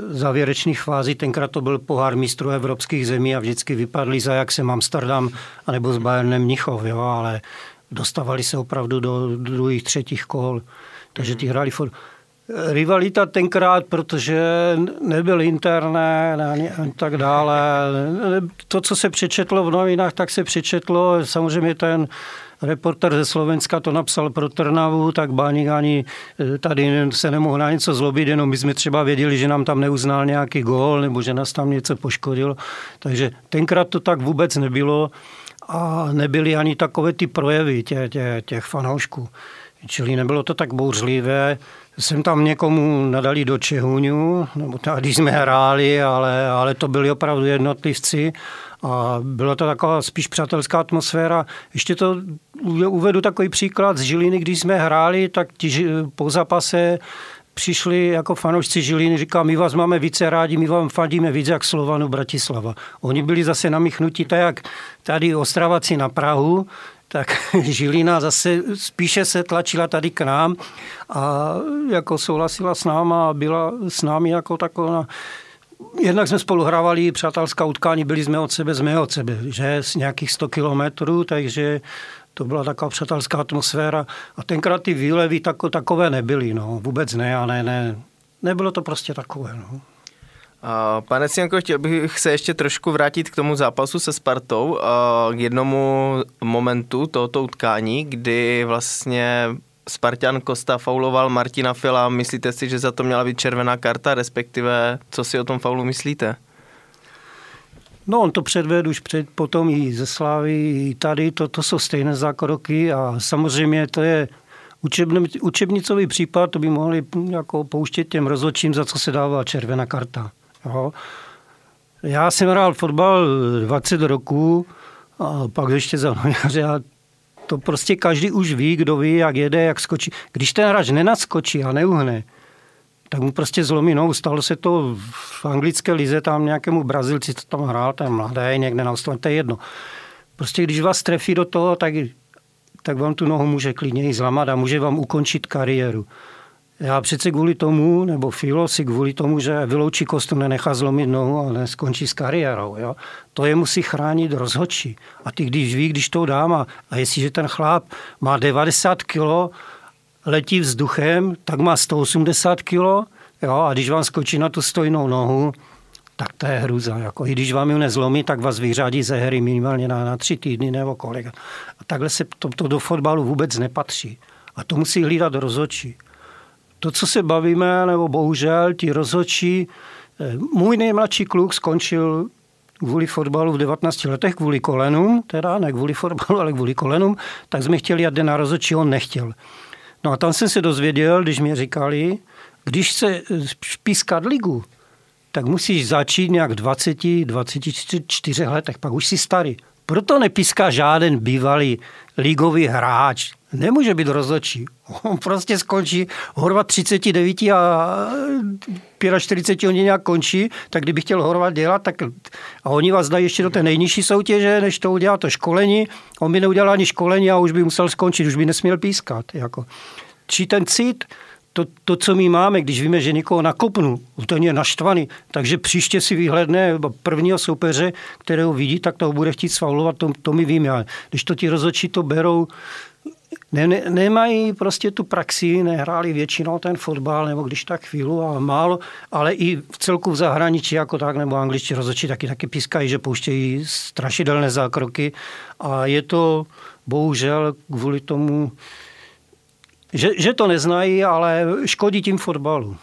závěrečných 0.10 0.82
fází. 0.82 1.16
Tenkrát 1.16 1.52
to 1.52 1.62
byl 1.62 1.80
pohár 1.80 2.16
mistrů 2.16 2.50
evropských 2.50 3.08
zemí 3.08 3.36
a 3.36 3.40
vždycky 3.40 3.76
vypadli 3.76 4.20
za 4.20 4.34
jak 4.34 4.52
jsem 4.52 4.72
Amsterdam 4.72 5.30
anebo 5.68 5.94
s 5.94 5.98
Bayernem 5.98 6.42
Mnichov, 6.42 6.84
jo, 6.86 7.00
ale 7.00 7.42
dostávali 7.92 8.44
se 8.44 8.58
opravdu 8.58 9.00
do 9.00 9.38
druhých, 9.38 9.84
třetích 9.84 10.26
kol. 10.26 10.62
Takže 11.14 11.36
ti 11.36 11.48
hráli 11.48 11.72
fot... 11.72 11.90
Rivalita 12.68 13.26
tenkrát, 13.26 13.84
protože 13.86 14.42
nebyl 15.02 15.42
internet 15.42 16.38
a 16.78 16.86
tak 16.96 17.18
dále. 17.18 17.60
To, 18.68 18.82
co 18.82 18.96
se 18.96 19.10
přečetlo 19.10 19.64
v 19.64 19.72
novinách, 19.72 20.14
tak 20.14 20.30
se 20.30 20.44
přečetlo. 20.44 21.26
Samozřejmě 21.26 21.76
ten 21.76 22.08
reporter 22.62 23.14
ze 23.14 23.26
Slovenska 23.26 23.80
to 23.80 23.92
napsal 23.92 24.30
pro 24.30 24.50
Trnavu, 24.50 25.12
tak 25.12 25.34
Báník 25.34 25.68
ani 25.68 26.06
e, 26.56 26.58
tady 26.58 27.10
se 27.12 27.32
nemohl 27.32 27.58
na 27.58 27.72
něco 27.72 27.94
zlobit, 27.94 28.28
jenom 28.28 28.50
my 28.50 28.58
jsme 28.58 28.74
třeba 28.74 29.04
věděli, 29.04 29.38
že 29.38 29.48
nám 29.48 29.66
tam 29.66 29.80
neuznal 29.80 30.26
nějaký 30.26 30.62
gól 30.62 31.02
nebo 31.02 31.22
že 31.22 31.34
nás 31.34 31.54
tam 31.54 31.70
něco 31.70 31.96
poškodil. 31.96 32.58
Takže 33.00 33.32
tenkrát 33.50 33.88
to 33.88 34.00
tak 34.00 34.22
vůbec 34.22 34.56
nebylo 34.56 35.12
a 35.68 36.10
nebyly 36.12 36.56
ani 36.56 36.76
takové 36.76 37.14
ty 37.14 37.28
projevy 37.28 37.84
tě, 37.84 38.10
tě, 38.10 38.42
těch 38.46 38.66
fanoušků. 38.66 39.30
Čili 39.88 40.16
nebylo 40.16 40.44
to 40.44 40.54
tak 40.54 40.74
bouřlivé. 40.74 41.58
Jsem 42.00 42.24
tam 42.24 42.44
někomu 42.44 43.06
nadali 43.12 43.46
do 43.46 43.58
Čehuňu, 43.58 44.48
nebo 44.56 44.78
tady 44.78 45.14
jsme 45.14 45.32
hráli, 45.32 46.02
ale, 46.04 46.50
ale 46.50 46.76
to 46.76 46.88
byli 46.88 47.12
opravdu 47.12 47.46
jednotlivci 47.46 48.34
a 48.84 49.20
byla 49.24 49.56
to 49.56 49.66
taková 49.66 50.02
spíš 50.02 50.28
přátelská 50.28 50.80
atmosféra. 50.80 51.46
Ještě 51.74 51.96
to 51.96 52.16
uvedu 52.88 53.22
takový 53.22 53.50
příklad 53.50 53.98
z 53.98 54.02
Žiliny, 54.02 54.40
když 54.40 54.60
jsme 54.60 54.80
hráli, 54.80 55.30
tak 55.30 55.48
ti 55.58 55.86
po 56.16 56.30
zápase 56.30 57.00
přišli 57.54 58.08
jako 58.08 58.36
fanoušci 58.36 58.82
Žiliny, 58.82 59.18
říká, 59.18 59.44
my 59.44 59.56
vás 59.56 59.74
máme 59.74 60.00
více 60.00 60.30
rádi, 60.30 60.58
my 60.58 60.68
vám 60.68 60.90
fandíme 60.90 61.32
více 61.32 61.52
jak 61.52 61.64
Slovanu 61.64 62.08
Bratislava. 62.08 62.76
Oni 63.02 63.24
byli 63.24 63.44
zase 63.44 63.70
namíchnutí 63.70 64.26
tak, 64.26 64.40
jak 64.40 64.62
tady 65.04 65.36
Ostravaci 65.36 65.98
na 65.98 66.10
Prahu, 66.10 66.68
tak 67.08 67.28
Žilina 67.62 68.20
zase 68.20 68.62
spíše 68.74 69.26
se 69.26 69.44
tlačila 69.44 69.88
tady 69.88 70.10
k 70.10 70.22
nám 70.22 70.56
a 71.10 71.54
jako 71.90 72.18
souhlasila 72.18 72.76
s 72.76 72.84
náma 72.84 73.30
a 73.30 73.34
byla 73.34 73.74
s 73.88 74.02
námi 74.02 74.30
jako 74.30 74.58
taková 74.58 75.08
Jednak 76.00 76.28
jsme 76.28 76.40
spolu 76.40 76.64
hrávali 76.64 77.12
přátelská 77.12 77.66
utkání, 77.66 78.06
byli 78.06 78.24
jsme 78.24 78.40
od 78.40 78.52
sebe, 78.52 78.76
jsme 78.76 79.00
od 79.00 79.12
sebe, 79.12 79.38
že 79.42 79.84
z 79.84 79.96
nějakých 79.96 80.32
100 80.32 80.50
kilometrů, 80.50 81.24
takže 81.24 81.82
to 82.34 82.46
byla 82.46 82.64
taková 82.64 82.90
přátelská 82.90 83.38
atmosféra. 83.38 84.08
A 84.36 84.44
tenkrát 84.44 84.84
ty 84.84 84.94
výlevy 84.94 85.40
tako, 85.40 85.70
takové 85.70 86.10
nebyly, 86.10 86.54
no, 86.54 86.80
vůbec 86.84 87.14
ne, 87.14 87.38
a 87.38 87.46
ne, 87.46 87.64
ne, 87.64 88.02
nebylo 88.42 88.72
to 88.72 88.82
prostě 88.82 89.14
takové, 89.14 89.54
no. 89.56 89.82
Pane 91.08 91.30
Cianko, 91.30 91.60
chtěl 91.60 91.80
bych 91.80 92.20
se 92.20 92.32
ještě 92.32 92.54
trošku 92.54 92.92
vrátit 92.92 93.30
k 93.30 93.36
tomu 93.36 93.56
zápasu 93.56 94.00
se 94.00 94.14
Spartou, 94.14 94.80
k 95.34 95.40
jednomu 95.40 96.16
momentu 96.44 97.08
tohoto 97.08 97.44
utkání, 97.44 98.06
kdy 98.06 98.64
vlastně 98.68 99.50
Spartan 99.88 100.42
Kosta 100.42 100.78
fauloval 100.78 101.30
Martina 101.30 101.74
Fila. 101.74 102.10
Myslíte 102.10 102.52
si, 102.52 102.70
že 102.70 102.80
za 102.80 102.92
to 102.92 103.04
měla 103.04 103.24
být 103.24 103.40
červená 103.40 103.78
karta, 103.78 104.14
respektive 104.14 105.00
co 105.10 105.24
si 105.24 105.40
o 105.40 105.44
tom 105.44 105.60
faulu 105.60 105.84
myslíte? 105.84 106.36
No, 108.08 108.20
on 108.20 108.32
to 108.32 108.42
předvedl 108.42 108.90
už 108.90 109.00
před, 109.00 109.30
potom 109.30 109.70
i 109.70 109.94
ze 109.94 110.06
Slávy, 110.06 110.54
i 110.70 110.96
tady, 110.96 111.32
to, 111.32 111.48
to 111.48 111.64
jsou 111.64 111.80
stejné 111.80 112.16
zákroky 112.16 112.94
a 112.94 113.16
samozřejmě 113.18 113.88
to 113.88 114.02
je 114.02 114.28
učebnicový 115.42 116.08
případ, 116.08 116.52
to 116.52 116.60
by 116.60 116.70
mohli 116.70 117.06
jako 117.30 117.64
pouštět 117.64 118.04
těm 118.04 118.28
rozhodčím, 118.28 118.74
za 118.74 118.86
co 118.86 119.00
se 119.00 119.12
dává 119.12 119.44
červená 119.44 119.86
karta. 119.86 120.32
Jo. 120.66 120.94
Já 122.04 122.32
jsem 122.32 122.50
hrál 122.50 122.74
fotbal 122.74 123.28
20 123.66 124.02
roků 124.02 124.66
a 125.20 125.48
pak 125.54 125.70
ještě 125.70 125.98
za 125.98 126.16
a 126.68 126.80
to 127.48 127.58
prostě 127.58 127.96
každý 127.96 128.32
už 128.32 128.54
ví, 128.54 128.76
kdo 128.76 128.98
ví, 128.98 129.16
jak 129.16 129.36
jede, 129.36 129.64
jak 129.64 129.80
skočí. 129.80 130.12
Když 130.32 130.54
ten 130.54 130.70
hráč 130.70 130.90
nenadskočí 130.90 131.64
a 131.64 131.72
neuhne, 131.72 132.24
tak 133.10 133.22
mu 133.22 133.32
prostě 133.32 133.64
zlomí 133.64 133.96
nohu. 133.96 134.14
Stalo 134.14 134.42
se 134.42 134.56
to 134.56 134.96
v 135.12 135.46
anglické 135.46 135.94
lize, 135.94 136.22
tam 136.22 136.46
nějakému 136.46 136.84
Brazilci, 136.84 137.34
co 137.34 137.48
tam 137.48 137.64
hrál, 137.64 137.94
ten 137.94 138.14
mladý, 138.14 138.58
někde 138.58 138.84
na 138.84 138.92
ostrově, 138.92 139.20
to 139.20 139.28
je 139.28 139.34
jedno. 139.34 139.58
Prostě 140.36 140.64
když 140.64 140.82
vás 140.82 141.04
trefí 141.04 141.36
do 141.36 141.46
toho, 141.46 141.76
tak, 141.76 141.94
tak 142.84 142.98
vám 142.98 143.14
tu 143.14 143.26
nohu 143.26 143.46
může 143.46 143.74
klidně 143.74 144.10
i 144.10 144.14
zlamat 144.14 144.50
a 144.50 144.56
může 144.56 144.80
vám 144.80 145.00
ukončit 145.00 145.46
kariéru. 145.46 146.06
Já 146.80 147.02
přece 147.02 147.32
kvůli 147.32 147.56
tomu, 147.56 148.06
nebo 148.06 148.30
Filo 148.30 148.68
si 148.68 148.86
kvůli 148.86 149.14
tomu, 149.14 149.40
že 149.40 149.66
vyloučí 149.66 150.06
kostu, 150.06 150.36
nenechá 150.36 150.74
zlomit 150.74 151.08
nohu 151.08 151.40
a 151.40 151.54
neskončí 151.54 152.08
s 152.08 152.14
kariérou. 152.14 152.76
Jo? 152.80 152.96
To 153.34 153.46
je 153.46 153.56
musí 153.56 153.82
chránit 153.82 154.34
rozhodčí. 154.34 154.96
A 155.26 155.32
ty 155.32 155.46
když 155.46 155.76
ví, 155.76 155.90
když 155.90 156.10
to 156.10 156.26
dám 156.26 156.54
a, 156.54 156.68
a 156.92 156.98
jestliže 156.98 157.32
ten 157.32 157.48
chlap 157.48 157.84
má 158.22 158.38
90 158.38 159.04
kg, 159.04 159.54
letí 160.26 160.60
vzduchem, 160.60 161.36
tak 161.44 161.60
má 161.60 161.78
180 161.78 162.62
kg, 162.62 162.74
jo? 163.42 163.54
a 163.68 163.74
když 163.74 163.90
vám 163.90 164.04
skočí 164.04 164.40
na 164.40 164.50
tu 164.50 164.62
stojnou 164.62 165.08
nohu, 165.08 165.52
tak 166.16 166.34
to 166.38 166.46
je 166.46 166.60
hruza. 166.60 166.98
Jako, 166.98 167.26
I 167.26 167.32
když 167.32 167.54
vám 167.54 167.70
ji 167.70 167.78
nezlomí, 167.78 168.24
tak 168.24 168.40
vás 168.40 168.60
vyřádí 168.60 169.04
ze 169.04 169.18
hry 169.18 169.42
minimálně 169.42 169.88
na, 169.88 170.06
na 170.06 170.18
tři 170.18 170.38
týdny 170.38 170.72
nebo 170.72 170.96
kolik. 170.96 171.28
A 171.28 171.84
takhle 171.88 172.10
se 172.10 172.26
to, 172.40 172.50
to 172.50 172.68
do 172.68 172.80
fotbalu 172.80 173.24
vůbec 173.24 173.58
nepatří. 173.58 174.18
A 174.56 174.64
to 174.64 174.76
musí 174.76 175.04
hlídat 175.04 175.36
rozhodčí 175.36 175.96
to, 176.80 176.92
co 176.92 177.08
se 177.08 177.24
bavíme, 177.24 177.86
nebo 177.86 178.08
bohužel 178.08 178.74
ti 178.74 178.92
rozhodčí 178.92 179.68
Můj 180.54 180.78
nejmladší 180.78 181.26
kluk 181.26 181.54
skončil 181.54 182.30
kvůli 182.74 183.08
fotbalu 183.08 183.54
v 183.54 183.58
19 183.58 184.06
letech, 184.06 184.36
kvůli 184.36 184.60
kolenům, 184.60 185.24
teda 185.28 185.60
ne 185.60 185.72
kvůli 185.72 185.94
fotbalu, 185.94 186.40
ale 186.42 186.54
kvůli 186.54 186.76
kolenům, 186.76 187.18
tak 187.50 187.64
jsme 187.64 187.78
chtěli 187.78 188.04
jít 188.04 188.18
na 188.18 188.38
rozhodčí, 188.38 188.76
on 188.76 188.90
nechtěl. 188.90 189.32
No 190.04 190.12
a 190.12 190.18
tam 190.18 190.34
jsem 190.34 190.50
se 190.50 190.62
dozvěděl, 190.62 191.24
když 191.24 191.40
mi 191.40 191.56
říkali, 191.56 192.18
když 192.66 192.94
se 192.94 193.22
pískat 193.84 194.26
ligu, 194.26 194.64
tak 195.32 195.46
musíš 195.46 195.88
začít 195.88 196.32
nějak 196.32 196.52
v 196.52 196.56
20, 196.56 197.26
24 197.26 198.46
letech, 198.46 198.78
pak 198.78 198.94
už 198.94 199.08
si 199.08 199.18
starý. 199.18 199.58
Proto 199.86 200.20
nepíská 200.20 200.70
žádný 200.70 201.18
bývalý 201.18 201.80
ligový 202.18 202.68
hráč. 202.68 203.34
Nemůže 203.54 203.94
být 203.94 204.08
rozhodčí. 204.08 204.66
On 205.04 205.18
prostě 205.18 205.58
skončí 205.58 206.08
horvat 206.36 206.68
39 206.68 207.42
a 207.42 208.08
45 209.20 209.68
oni 209.68 209.84
nějak 209.84 210.04
končí, 210.04 210.50
tak 210.70 210.84
kdyby 210.84 211.02
chtěl 211.02 211.24
horvat 211.24 211.54
dělat, 211.54 211.84
tak 211.84 211.96
a 212.64 212.70
oni 212.70 212.92
vás 212.92 213.10
dají 213.10 213.26
ještě 213.26 213.44
do 213.44 213.50
té 213.50 213.64
nejnižší 213.64 214.04
soutěže, 214.04 214.62
než 214.62 214.80
to 214.80 214.92
udělá 214.92 215.18
to 215.18 215.30
školení. 215.30 215.88
On 216.20 216.32
by 216.32 216.40
neudělal 216.40 216.70
ani 216.70 216.86
školení 216.86 217.32
a 217.32 217.38
už 217.38 217.52
by 217.52 217.64
musel 217.64 217.90
skončit, 217.90 218.28
už 218.28 218.36
by 218.36 218.46
nesměl 218.46 218.78
pískat. 218.78 219.26
Jako. 219.34 219.66
Či 220.28 220.46
ten 220.46 220.66
cit, 220.66 221.04
to, 221.54 221.66
to, 221.86 221.96
co 221.96 222.16
my 222.16 222.30
máme, 222.30 222.62
když 222.62 222.82
víme, 222.82 223.02
že 223.02 223.12
někoho 223.12 223.42
nakopnu, 223.42 224.00
ten 224.26 224.44
je 224.44 224.54
naštvaný, 224.54 225.08
takže 225.32 225.58
příště 225.58 226.02
si 226.02 226.16
vyhledne 226.16 226.80
prvního 227.04 227.38
soupeře, 227.38 227.94
kterého 228.18 228.54
vidí, 228.54 228.80
tak 228.80 228.98
toho 228.98 229.14
bude 229.14 229.32
chtít 229.32 229.50
svaulovat, 229.50 229.98
to, 229.98 230.12
to 230.22 230.34
my 230.34 230.46
víme. 230.46 230.70
Ale 230.70 230.86
když 231.10 231.24
to 231.24 231.36
ti 231.36 231.50
rozhodčí 231.50 231.90
to 231.90 232.04
berou, 232.04 232.48
ne, 233.52 233.68
ne, 233.68 233.84
nemají 233.90 234.54
prostě 234.54 234.92
tu 234.92 235.04
praxi, 235.04 235.64
nehráli 235.64 236.14
většinou 236.14 236.60
ten 236.60 236.78
fotbal, 236.78 237.26
nebo 237.26 237.44
když 237.44 237.64
tak 237.64 237.86
chvíli 237.86 238.12
a 238.26 238.40
málo, 238.40 238.80
ale 239.12 239.34
i 239.34 239.56
v 239.56 239.78
celku 239.78 240.12
v 240.12 240.16
zahraničí 240.16 240.76
jako 240.76 240.98
tak, 240.98 241.18
nebo 241.18 241.36
angličtí 241.36 241.74
rozhodčí 241.74 242.08
taky 242.08 242.28
taky 242.28 242.48
pískají, 242.48 242.90
že 242.90 243.00
pouštějí 243.00 243.66
strašidelné 243.66 244.50
zákroky 244.50 245.12
a 245.60 245.86
je 245.86 246.02
to 246.02 246.46
bohužel 246.88 247.56
kvůli 247.72 248.00
tomu, 248.00 248.52
že, 249.94 250.10
že 250.18 250.34
to 250.34 250.48
neznají, 250.48 251.04
ale 251.04 251.46
škodí 251.66 252.02
tím 252.02 252.18
fotbalu. 252.18 252.78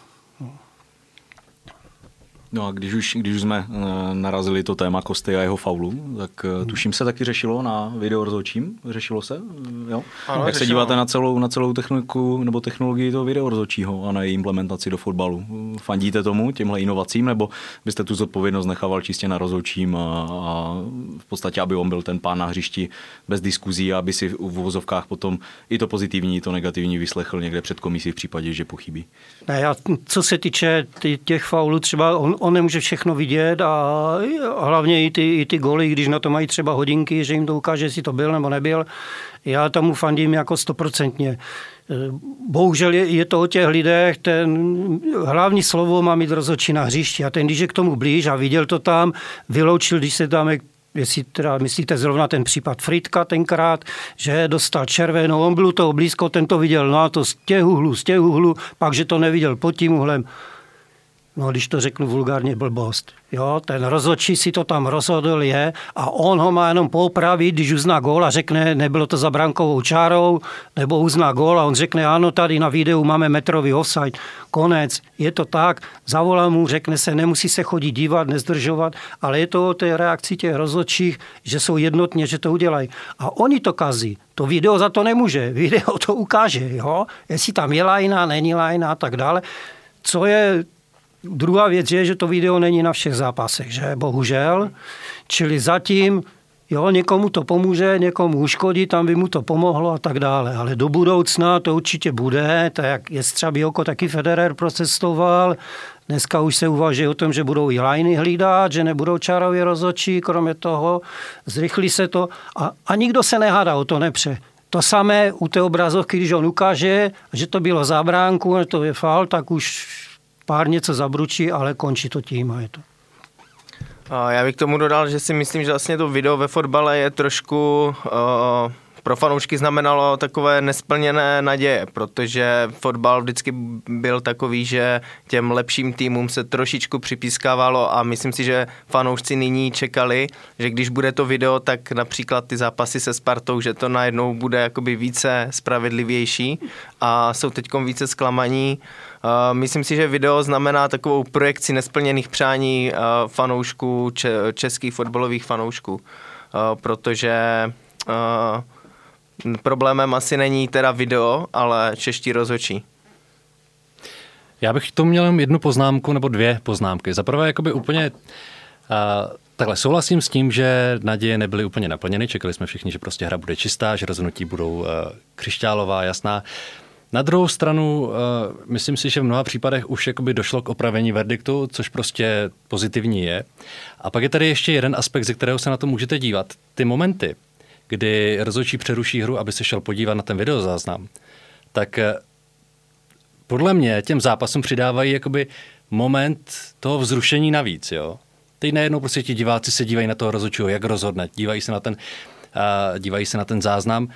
No 2.55 2.67
a 2.67 2.73
když 2.73 2.95
už, 2.95 3.17
když 3.21 3.35
už 3.35 3.41
jsme 3.41 3.67
uh, 3.69 3.75
narazili 4.13 4.63
to 4.63 4.75
téma 4.75 5.03
Kosty 5.03 5.37
a 5.37 5.41
jeho 5.43 5.57
faulu, 5.57 5.95
tak 6.19 6.31
uh, 6.61 6.67
tuším 6.67 6.93
se 6.93 7.05
taky 7.05 7.25
řešilo 7.25 7.63
na 7.63 7.95
video 7.99 8.25
rozhodčím, 8.25 8.79
řešilo 8.85 9.23
se, 9.23 9.39
uh, 9.39 9.91
jo? 9.91 10.03
Ano, 10.29 10.45
Jak 10.45 10.55
řešilo. 10.55 10.59
se 10.59 10.67
díváte 10.67 10.97
na 10.97 11.07
celou, 11.07 11.39
na 11.39 11.49
celou 11.49 11.73
techniku 11.73 12.45
nebo 12.45 12.61
technologii 12.61 13.13
toho 13.13 13.25
video 13.25 13.49
rozhodčího 13.49 14.09
a 14.09 14.13
na 14.13 14.23
její 14.23 14.35
implementaci 14.35 14.91
do 14.91 14.97
fotbalu? 14.97 15.45
Fandíte 15.81 16.23
tomu, 16.23 16.53
těmhle 16.53 16.81
inovacím, 16.81 17.25
nebo 17.25 17.49
byste 17.85 18.05
tu 18.05 18.15
zodpovědnost 18.15 18.67
nechával 18.67 19.01
čistě 19.01 19.29
na 19.29 19.39
rozhodčím 19.39 19.97
a, 19.97 20.29
a 20.31 20.77
v 21.19 21.25
podstatě, 21.25 21.61
aby 21.61 21.75
on 21.75 21.89
byl 21.89 22.03
ten 22.03 22.19
pán 22.19 22.39
na 22.39 22.47
hřišti 22.47 22.89
bez 23.29 23.41
diskuzí 23.41 23.93
a 23.93 23.99
aby 23.99 24.13
si 24.13 24.29
v 24.29 24.37
uvozovkách 24.39 25.07
potom 25.07 25.39
i 25.71 25.79
to 25.79 25.87
pozitivní, 25.87 26.37
i 26.37 26.41
to 26.41 26.53
negativní 26.53 26.99
vyslechl 26.99 27.41
někde 27.41 27.63
před 27.63 27.81
komisí 27.81 28.13
v 28.13 28.15
případě, 28.15 28.53
že 28.53 28.65
pochybí? 28.65 29.05
Ne, 29.49 29.61
já, 29.61 29.75
co 30.05 30.23
se 30.23 30.39
týče 30.39 30.87
těch 31.25 31.45
faulů, 31.45 31.81
třeba 31.81 32.19
on, 32.19 32.37
on 32.41 32.55
nemůže 32.55 32.81
všechno 32.81 33.15
vidět 33.15 33.61
a 33.61 34.19
hlavně 34.59 35.05
i 35.05 35.11
ty, 35.11 35.35
i 35.41 35.47
ty 35.47 35.59
goly, 35.59 35.89
když 35.89 36.09
na 36.09 36.19
to 36.19 36.31
mají 36.31 36.47
třeba 36.47 36.73
hodinky, 36.73 37.25
že 37.25 37.35
jim 37.35 37.47
to 37.47 37.57
ukáže, 37.57 37.85
jestli 37.85 38.03
to 38.03 38.13
byl 38.13 38.33
nebo 38.33 38.49
nebyl. 38.49 38.87
Já 39.45 39.69
tomu 39.69 39.95
fandím 39.95 40.35
jako 40.35 40.57
stoprocentně. 40.57 41.39
Bohužel 42.49 42.95
je, 42.95 43.05
je 43.05 43.25
to 43.25 43.41
o 43.41 43.47
těch 43.47 43.67
lidech, 43.67 44.19
ten 44.19 45.01
hlavní 45.25 45.63
slovo 45.63 46.03
má 46.03 46.15
mít 46.15 46.31
rozhodčí 46.31 46.73
na 46.73 46.85
hřišti 46.85 47.25
a 47.25 47.31
ten, 47.31 47.47
když 47.47 47.59
je 47.59 47.67
k 47.67 47.73
tomu 47.73 47.97
blíž 47.97 48.27
a 48.27 48.37
viděl 48.37 48.67
to 48.67 48.79
tam, 48.79 49.13
vyloučil, 49.49 49.99
když 49.99 50.15
se 50.15 50.29
tam 50.29 50.49
jestli 50.95 51.25
teda 51.25 51.59
myslíte 51.59 51.99
zrovna 51.99 52.29
ten 52.29 52.45
případ 52.45 52.83
Fritka 52.83 53.25
tenkrát, 53.25 53.85
že 54.17 54.49
dostal 54.49 54.87
červenou, 54.87 55.41
on 55.41 55.55
byl 55.55 55.73
toho 55.73 55.93
blízko, 55.93 56.29
ten 56.29 56.47
to 56.47 56.59
viděl, 56.59 56.89
no 56.89 56.99
a 56.99 57.09
to 57.09 57.25
z 57.25 57.37
těch 57.45 57.65
uhlů, 57.65 57.95
z 57.95 58.05
těch 58.05 58.21
uhlů, 58.21 58.55
pak, 58.79 58.95
že 58.95 59.05
to 59.05 59.19
neviděl 59.19 59.57
pod 59.57 59.73
tím 59.73 59.93
uhlem 59.93 60.25
no 61.37 61.51
když 61.51 61.69
to 61.69 61.81
řeknu 61.81 62.07
vulgárně, 62.07 62.57
blbost. 62.57 63.13
Jo, 63.33 63.61
ten 63.65 63.85
rozhodčí 63.85 64.37
si 64.37 64.53
to 64.53 64.65
tam 64.65 64.87
rozhodl 64.87 65.43
je 65.43 65.73
a 65.97 66.11
on 66.11 66.41
ho 66.41 66.53
má 66.53 66.69
jenom 66.69 66.89
poupravit, 66.89 67.55
když 67.55 67.73
uzná 67.73 68.01
gól 68.01 68.25
a 68.25 68.31
řekne, 68.31 68.75
nebylo 68.75 69.07
to 69.07 69.17
za 69.17 69.31
brankovou 69.31 69.81
čárou, 69.81 70.41
nebo 70.77 70.99
uzná 70.99 71.33
gól 71.33 71.61
a 71.61 71.65
on 71.65 71.75
řekne, 71.75 72.07
ano, 72.07 72.31
tady 72.31 72.59
na 72.59 72.69
videu 72.69 73.05
máme 73.05 73.29
metrový 73.29 73.75
offside. 73.75 74.19
Konec, 74.51 75.01
je 75.19 75.33
to 75.33 75.45
tak, 75.45 75.81
zavolá 76.07 76.49
mu, 76.49 76.67
řekne 76.67 76.99
se, 76.99 77.15
nemusí 77.15 77.49
se 77.49 77.63
chodit 77.63 77.93
dívat, 77.93 78.29
nezdržovat, 78.29 78.93
ale 79.23 79.41
je 79.41 79.47
to 79.47 79.69
o 79.69 79.75
té 79.75 79.97
reakci 79.97 80.37
těch 80.37 80.55
rozhodčích, 80.55 81.19
že 81.43 81.61
jsou 81.61 81.77
jednotně, 81.77 82.27
že 82.27 82.39
to 82.39 82.53
udělají. 82.53 82.89
A 83.19 83.37
oni 83.37 83.61
to 83.61 83.73
kazí. 83.73 84.19
To 84.35 84.47
video 84.47 84.79
za 84.79 84.89
to 84.89 85.03
nemůže. 85.03 85.53
Video 85.53 85.99
to 86.07 86.15
ukáže, 86.15 86.69
jo? 86.77 87.07
jestli 87.29 87.53
tam 87.53 87.73
je 87.73 87.85
lajna, 87.85 88.27
není 88.27 88.55
lajna 88.55 88.93
a 88.93 88.95
tak 88.95 89.17
dále. 89.17 89.43
Co 90.03 90.27
je 90.27 90.65
Druhá 91.25 91.69
věc 91.69 91.91
je, 91.91 92.05
že 92.05 92.15
to 92.15 92.27
video 92.27 92.59
není 92.59 92.83
na 92.83 92.93
všech 92.93 93.15
zápasech, 93.15 93.73
že 93.73 93.97
bohužel. 93.97 94.71
Čili 95.29 95.61
zatím 95.61 96.23
Jo, 96.71 96.91
někomu 96.91 97.31
to 97.31 97.45
pomůže, 97.45 97.99
někomu 97.99 98.39
uškodí, 98.39 98.87
tam 98.87 99.07
by 99.07 99.15
mu 99.15 99.29
to 99.29 99.43
pomohlo 99.43 99.91
a 99.91 99.99
tak 99.99 100.21
dále. 100.21 100.57
Ale 100.57 100.77
do 100.77 100.89
budoucna 100.89 101.61
to 101.61 101.75
určitě 101.75 102.13
bude, 102.13 102.71
tak 102.75 102.85
jak 102.85 103.11
je 103.11 103.23
třeba 103.23 103.53
Bioko 103.53 103.85
taky 103.85 104.09
Federer 104.09 104.55
procestoval. 104.55 105.57
Dneska 106.09 106.41
už 106.41 106.57
se 106.57 106.69
uvažuje 106.69 107.09
o 107.09 107.15
tom, 107.15 107.33
že 107.33 107.45
budou 107.45 107.71
i 107.71 107.81
lajny 107.81 108.15
hlídat, 108.15 108.73
že 108.73 108.85
nebudou 108.85 109.19
čarově 109.19 109.65
rozočí, 109.65 110.21
kromě 110.21 110.55
toho 110.55 111.01
zrychlí 111.47 111.91
se 111.91 112.09
to 112.09 112.29
a, 112.57 112.71
a 112.87 112.95
nikdo 112.97 113.23
se 113.23 113.39
nehádá 113.39 113.75
o 113.75 113.85
to 113.85 113.99
nepře. 113.99 114.39
To 114.71 114.83
samé 114.83 115.33
u 115.33 115.49
té 115.49 115.63
obrazovky, 115.63 116.17
když 116.17 116.33
on 116.33 116.47
ukáže, 116.47 117.11
že 117.33 117.47
to 117.47 117.61
bylo 117.61 117.85
zábránku, 117.85 118.59
že 118.59 118.67
to 118.67 118.85
je 118.85 118.93
fal, 118.93 119.27
tak 119.27 119.51
už 119.51 119.87
pár 120.45 120.69
něco 120.69 120.95
zabručí, 120.95 121.53
ale 121.53 121.75
končí 121.75 122.09
to 122.09 122.21
tím 122.21 122.51
a 122.51 122.61
je 122.61 122.69
to. 122.69 122.81
Já 124.29 124.45
bych 124.45 124.55
k 124.55 124.59
tomu 124.59 124.79
dodal, 124.79 125.09
že 125.09 125.21
si 125.21 125.35
myslím, 125.35 125.65
že 125.65 125.71
vlastně 125.71 125.97
to 125.97 126.09
video 126.09 126.37
ve 126.37 126.49
fotbale 126.49 126.99
je 126.99 127.11
trošku 127.11 127.95
uh, 128.07 128.73
pro 129.03 129.17
fanoušky 129.17 129.59
znamenalo 129.59 130.17
takové 130.17 130.61
nesplněné 130.61 131.43
naděje, 131.43 131.87
protože 131.93 132.69
fotbal 132.81 133.23
vždycky 133.23 133.53
byl 133.89 134.21
takový, 134.21 134.65
že 134.65 135.01
těm 135.29 135.51
lepším 135.51 135.93
týmům 135.93 136.29
se 136.29 136.45
trošičku 136.45 136.99
připískávalo 136.99 137.97
a 137.97 138.03
myslím 138.03 138.33
si, 138.33 138.45
že 138.45 138.67
fanoušci 138.87 139.37
nyní 139.37 139.71
čekali, 139.71 140.27
že 140.59 140.71
když 140.71 140.89
bude 140.89 141.13
to 141.13 141.27
video, 141.27 141.61
tak 141.61 141.93
například 141.93 142.47
ty 142.47 142.57
zápasy 142.57 143.01
se 143.01 143.15
Spartou, 143.15 143.61
že 143.61 143.75
to 143.75 143.89
najednou 143.89 144.35
bude 144.35 144.61
jakoby 144.61 144.97
více 144.97 145.49
spravedlivější 145.51 146.59
a 147.01 147.35
jsou 147.35 147.51
teď 147.51 147.67
více 147.85 148.07
zklamaní. 148.07 148.79
Myslím 149.53 149.85
si, 149.85 149.97
že 149.97 150.09
video 150.09 150.43
znamená 150.43 150.89
takovou 150.89 151.25
projekci 151.25 151.73
nesplněných 151.73 152.29
přání 152.29 152.93
fanoušků, 153.27 154.13
českých 154.55 154.95
fotbalových 154.95 155.45
fanoušků, 155.45 156.01
protože 156.81 157.33
Problémem 159.63 160.15
asi 160.15 160.37
není 160.37 160.69
teda 160.69 160.91
video, 160.93 161.47
ale 161.53 161.93
čeští 161.97 162.33
rozhočí. 162.33 162.85
Já 164.61 164.73
bych 164.73 164.93
to 164.93 165.05
měl 165.05 165.41
jednu 165.41 165.59
poznámku 165.59 166.13
nebo 166.13 166.29
dvě 166.29 166.61
poznámky. 166.63 167.15
Za 167.15 167.23
prvé, 167.23 167.47
jakoby 167.47 167.73
úplně 167.73 168.11
uh, 168.11 169.37
Takhle 169.57 169.77
souhlasím 169.77 170.21
s 170.21 170.29
tím, 170.29 170.53
že 170.53 170.99
naděje 171.03 171.39
nebyly 171.39 171.65
úplně 171.65 171.89
naplněny. 171.89 172.29
Čekali 172.29 172.55
jsme 172.55 172.67
všichni, 172.67 172.93
že 172.93 172.99
prostě 172.99 173.27
hra 173.27 173.39
bude 173.39 173.57
čistá, 173.57 173.97
že 173.97 174.07
rozhodnutí 174.07 174.45
budou 174.45 174.71
uh, 174.71 174.87
křišťálová, 175.35 176.03
jasná. 176.03 176.43
Na 177.15 177.23
druhou 177.23 177.49
stranu, 177.49 178.07
uh, 178.07 178.13
myslím 178.67 178.97
si, 178.97 179.11
že 179.11 179.21
v 179.21 179.25
mnoha 179.25 179.45
případech 179.45 179.91
už 179.91 180.07
jakoby 180.07 180.35
došlo 180.35 180.63
k 180.63 180.69
opravení 180.69 181.13
verdiktu, 181.13 181.69
což 181.73 181.89
prostě 181.89 182.51
pozitivní 182.69 183.23
je. 183.23 183.45
A 184.01 184.11
pak 184.11 184.23
je 184.23 184.29
tady 184.29 184.49
ještě 184.49 184.73
jeden 184.73 184.95
aspekt, 184.99 185.25
ze 185.25 185.35
kterého 185.35 185.59
se 185.59 185.71
na 185.71 185.77
to 185.77 185.87
můžete 185.87 186.19
dívat. 186.19 186.53
Ty 186.75 186.85
momenty, 186.85 187.37
kdy 187.89 188.39
rozhodčí 188.41 188.79
přeruší 188.79 189.23
hru, 189.23 189.39
aby 189.39 189.53
se 189.53 189.65
šel 189.65 189.81
podívat 189.81 190.15
na 190.15 190.23
ten 190.23 190.37
videozáznam, 190.37 191.09
tak 191.73 191.99
eh, 191.99 192.15
podle 193.47 193.75
mě 193.75 194.03
těm 194.03 194.21
zápasům 194.21 194.63
přidávají 194.63 195.13
jakoby 195.13 195.47
moment 195.91 196.53
toho 196.81 196.99
vzrušení 196.99 197.51
navíc. 197.51 197.93
Jo? 197.93 198.19
Teď 198.59 198.73
najednou 198.73 199.01
prostě 199.01 199.23
ti 199.23 199.35
diváci 199.35 199.71
se 199.71 199.85
dívají 199.85 200.07
na 200.07 200.15
toho 200.15 200.31
rozhodčího, 200.31 200.69
jak 200.69 200.85
rozhodne, 200.85 201.29
dívají 201.35 201.61
se 201.61 201.73
na 201.73 201.81
ten, 201.81 201.97
uh, 202.57 202.99
dívají 202.99 203.27
se 203.27 203.39
na 203.39 203.45
ten 203.45 203.63
záznam, 203.63 204.09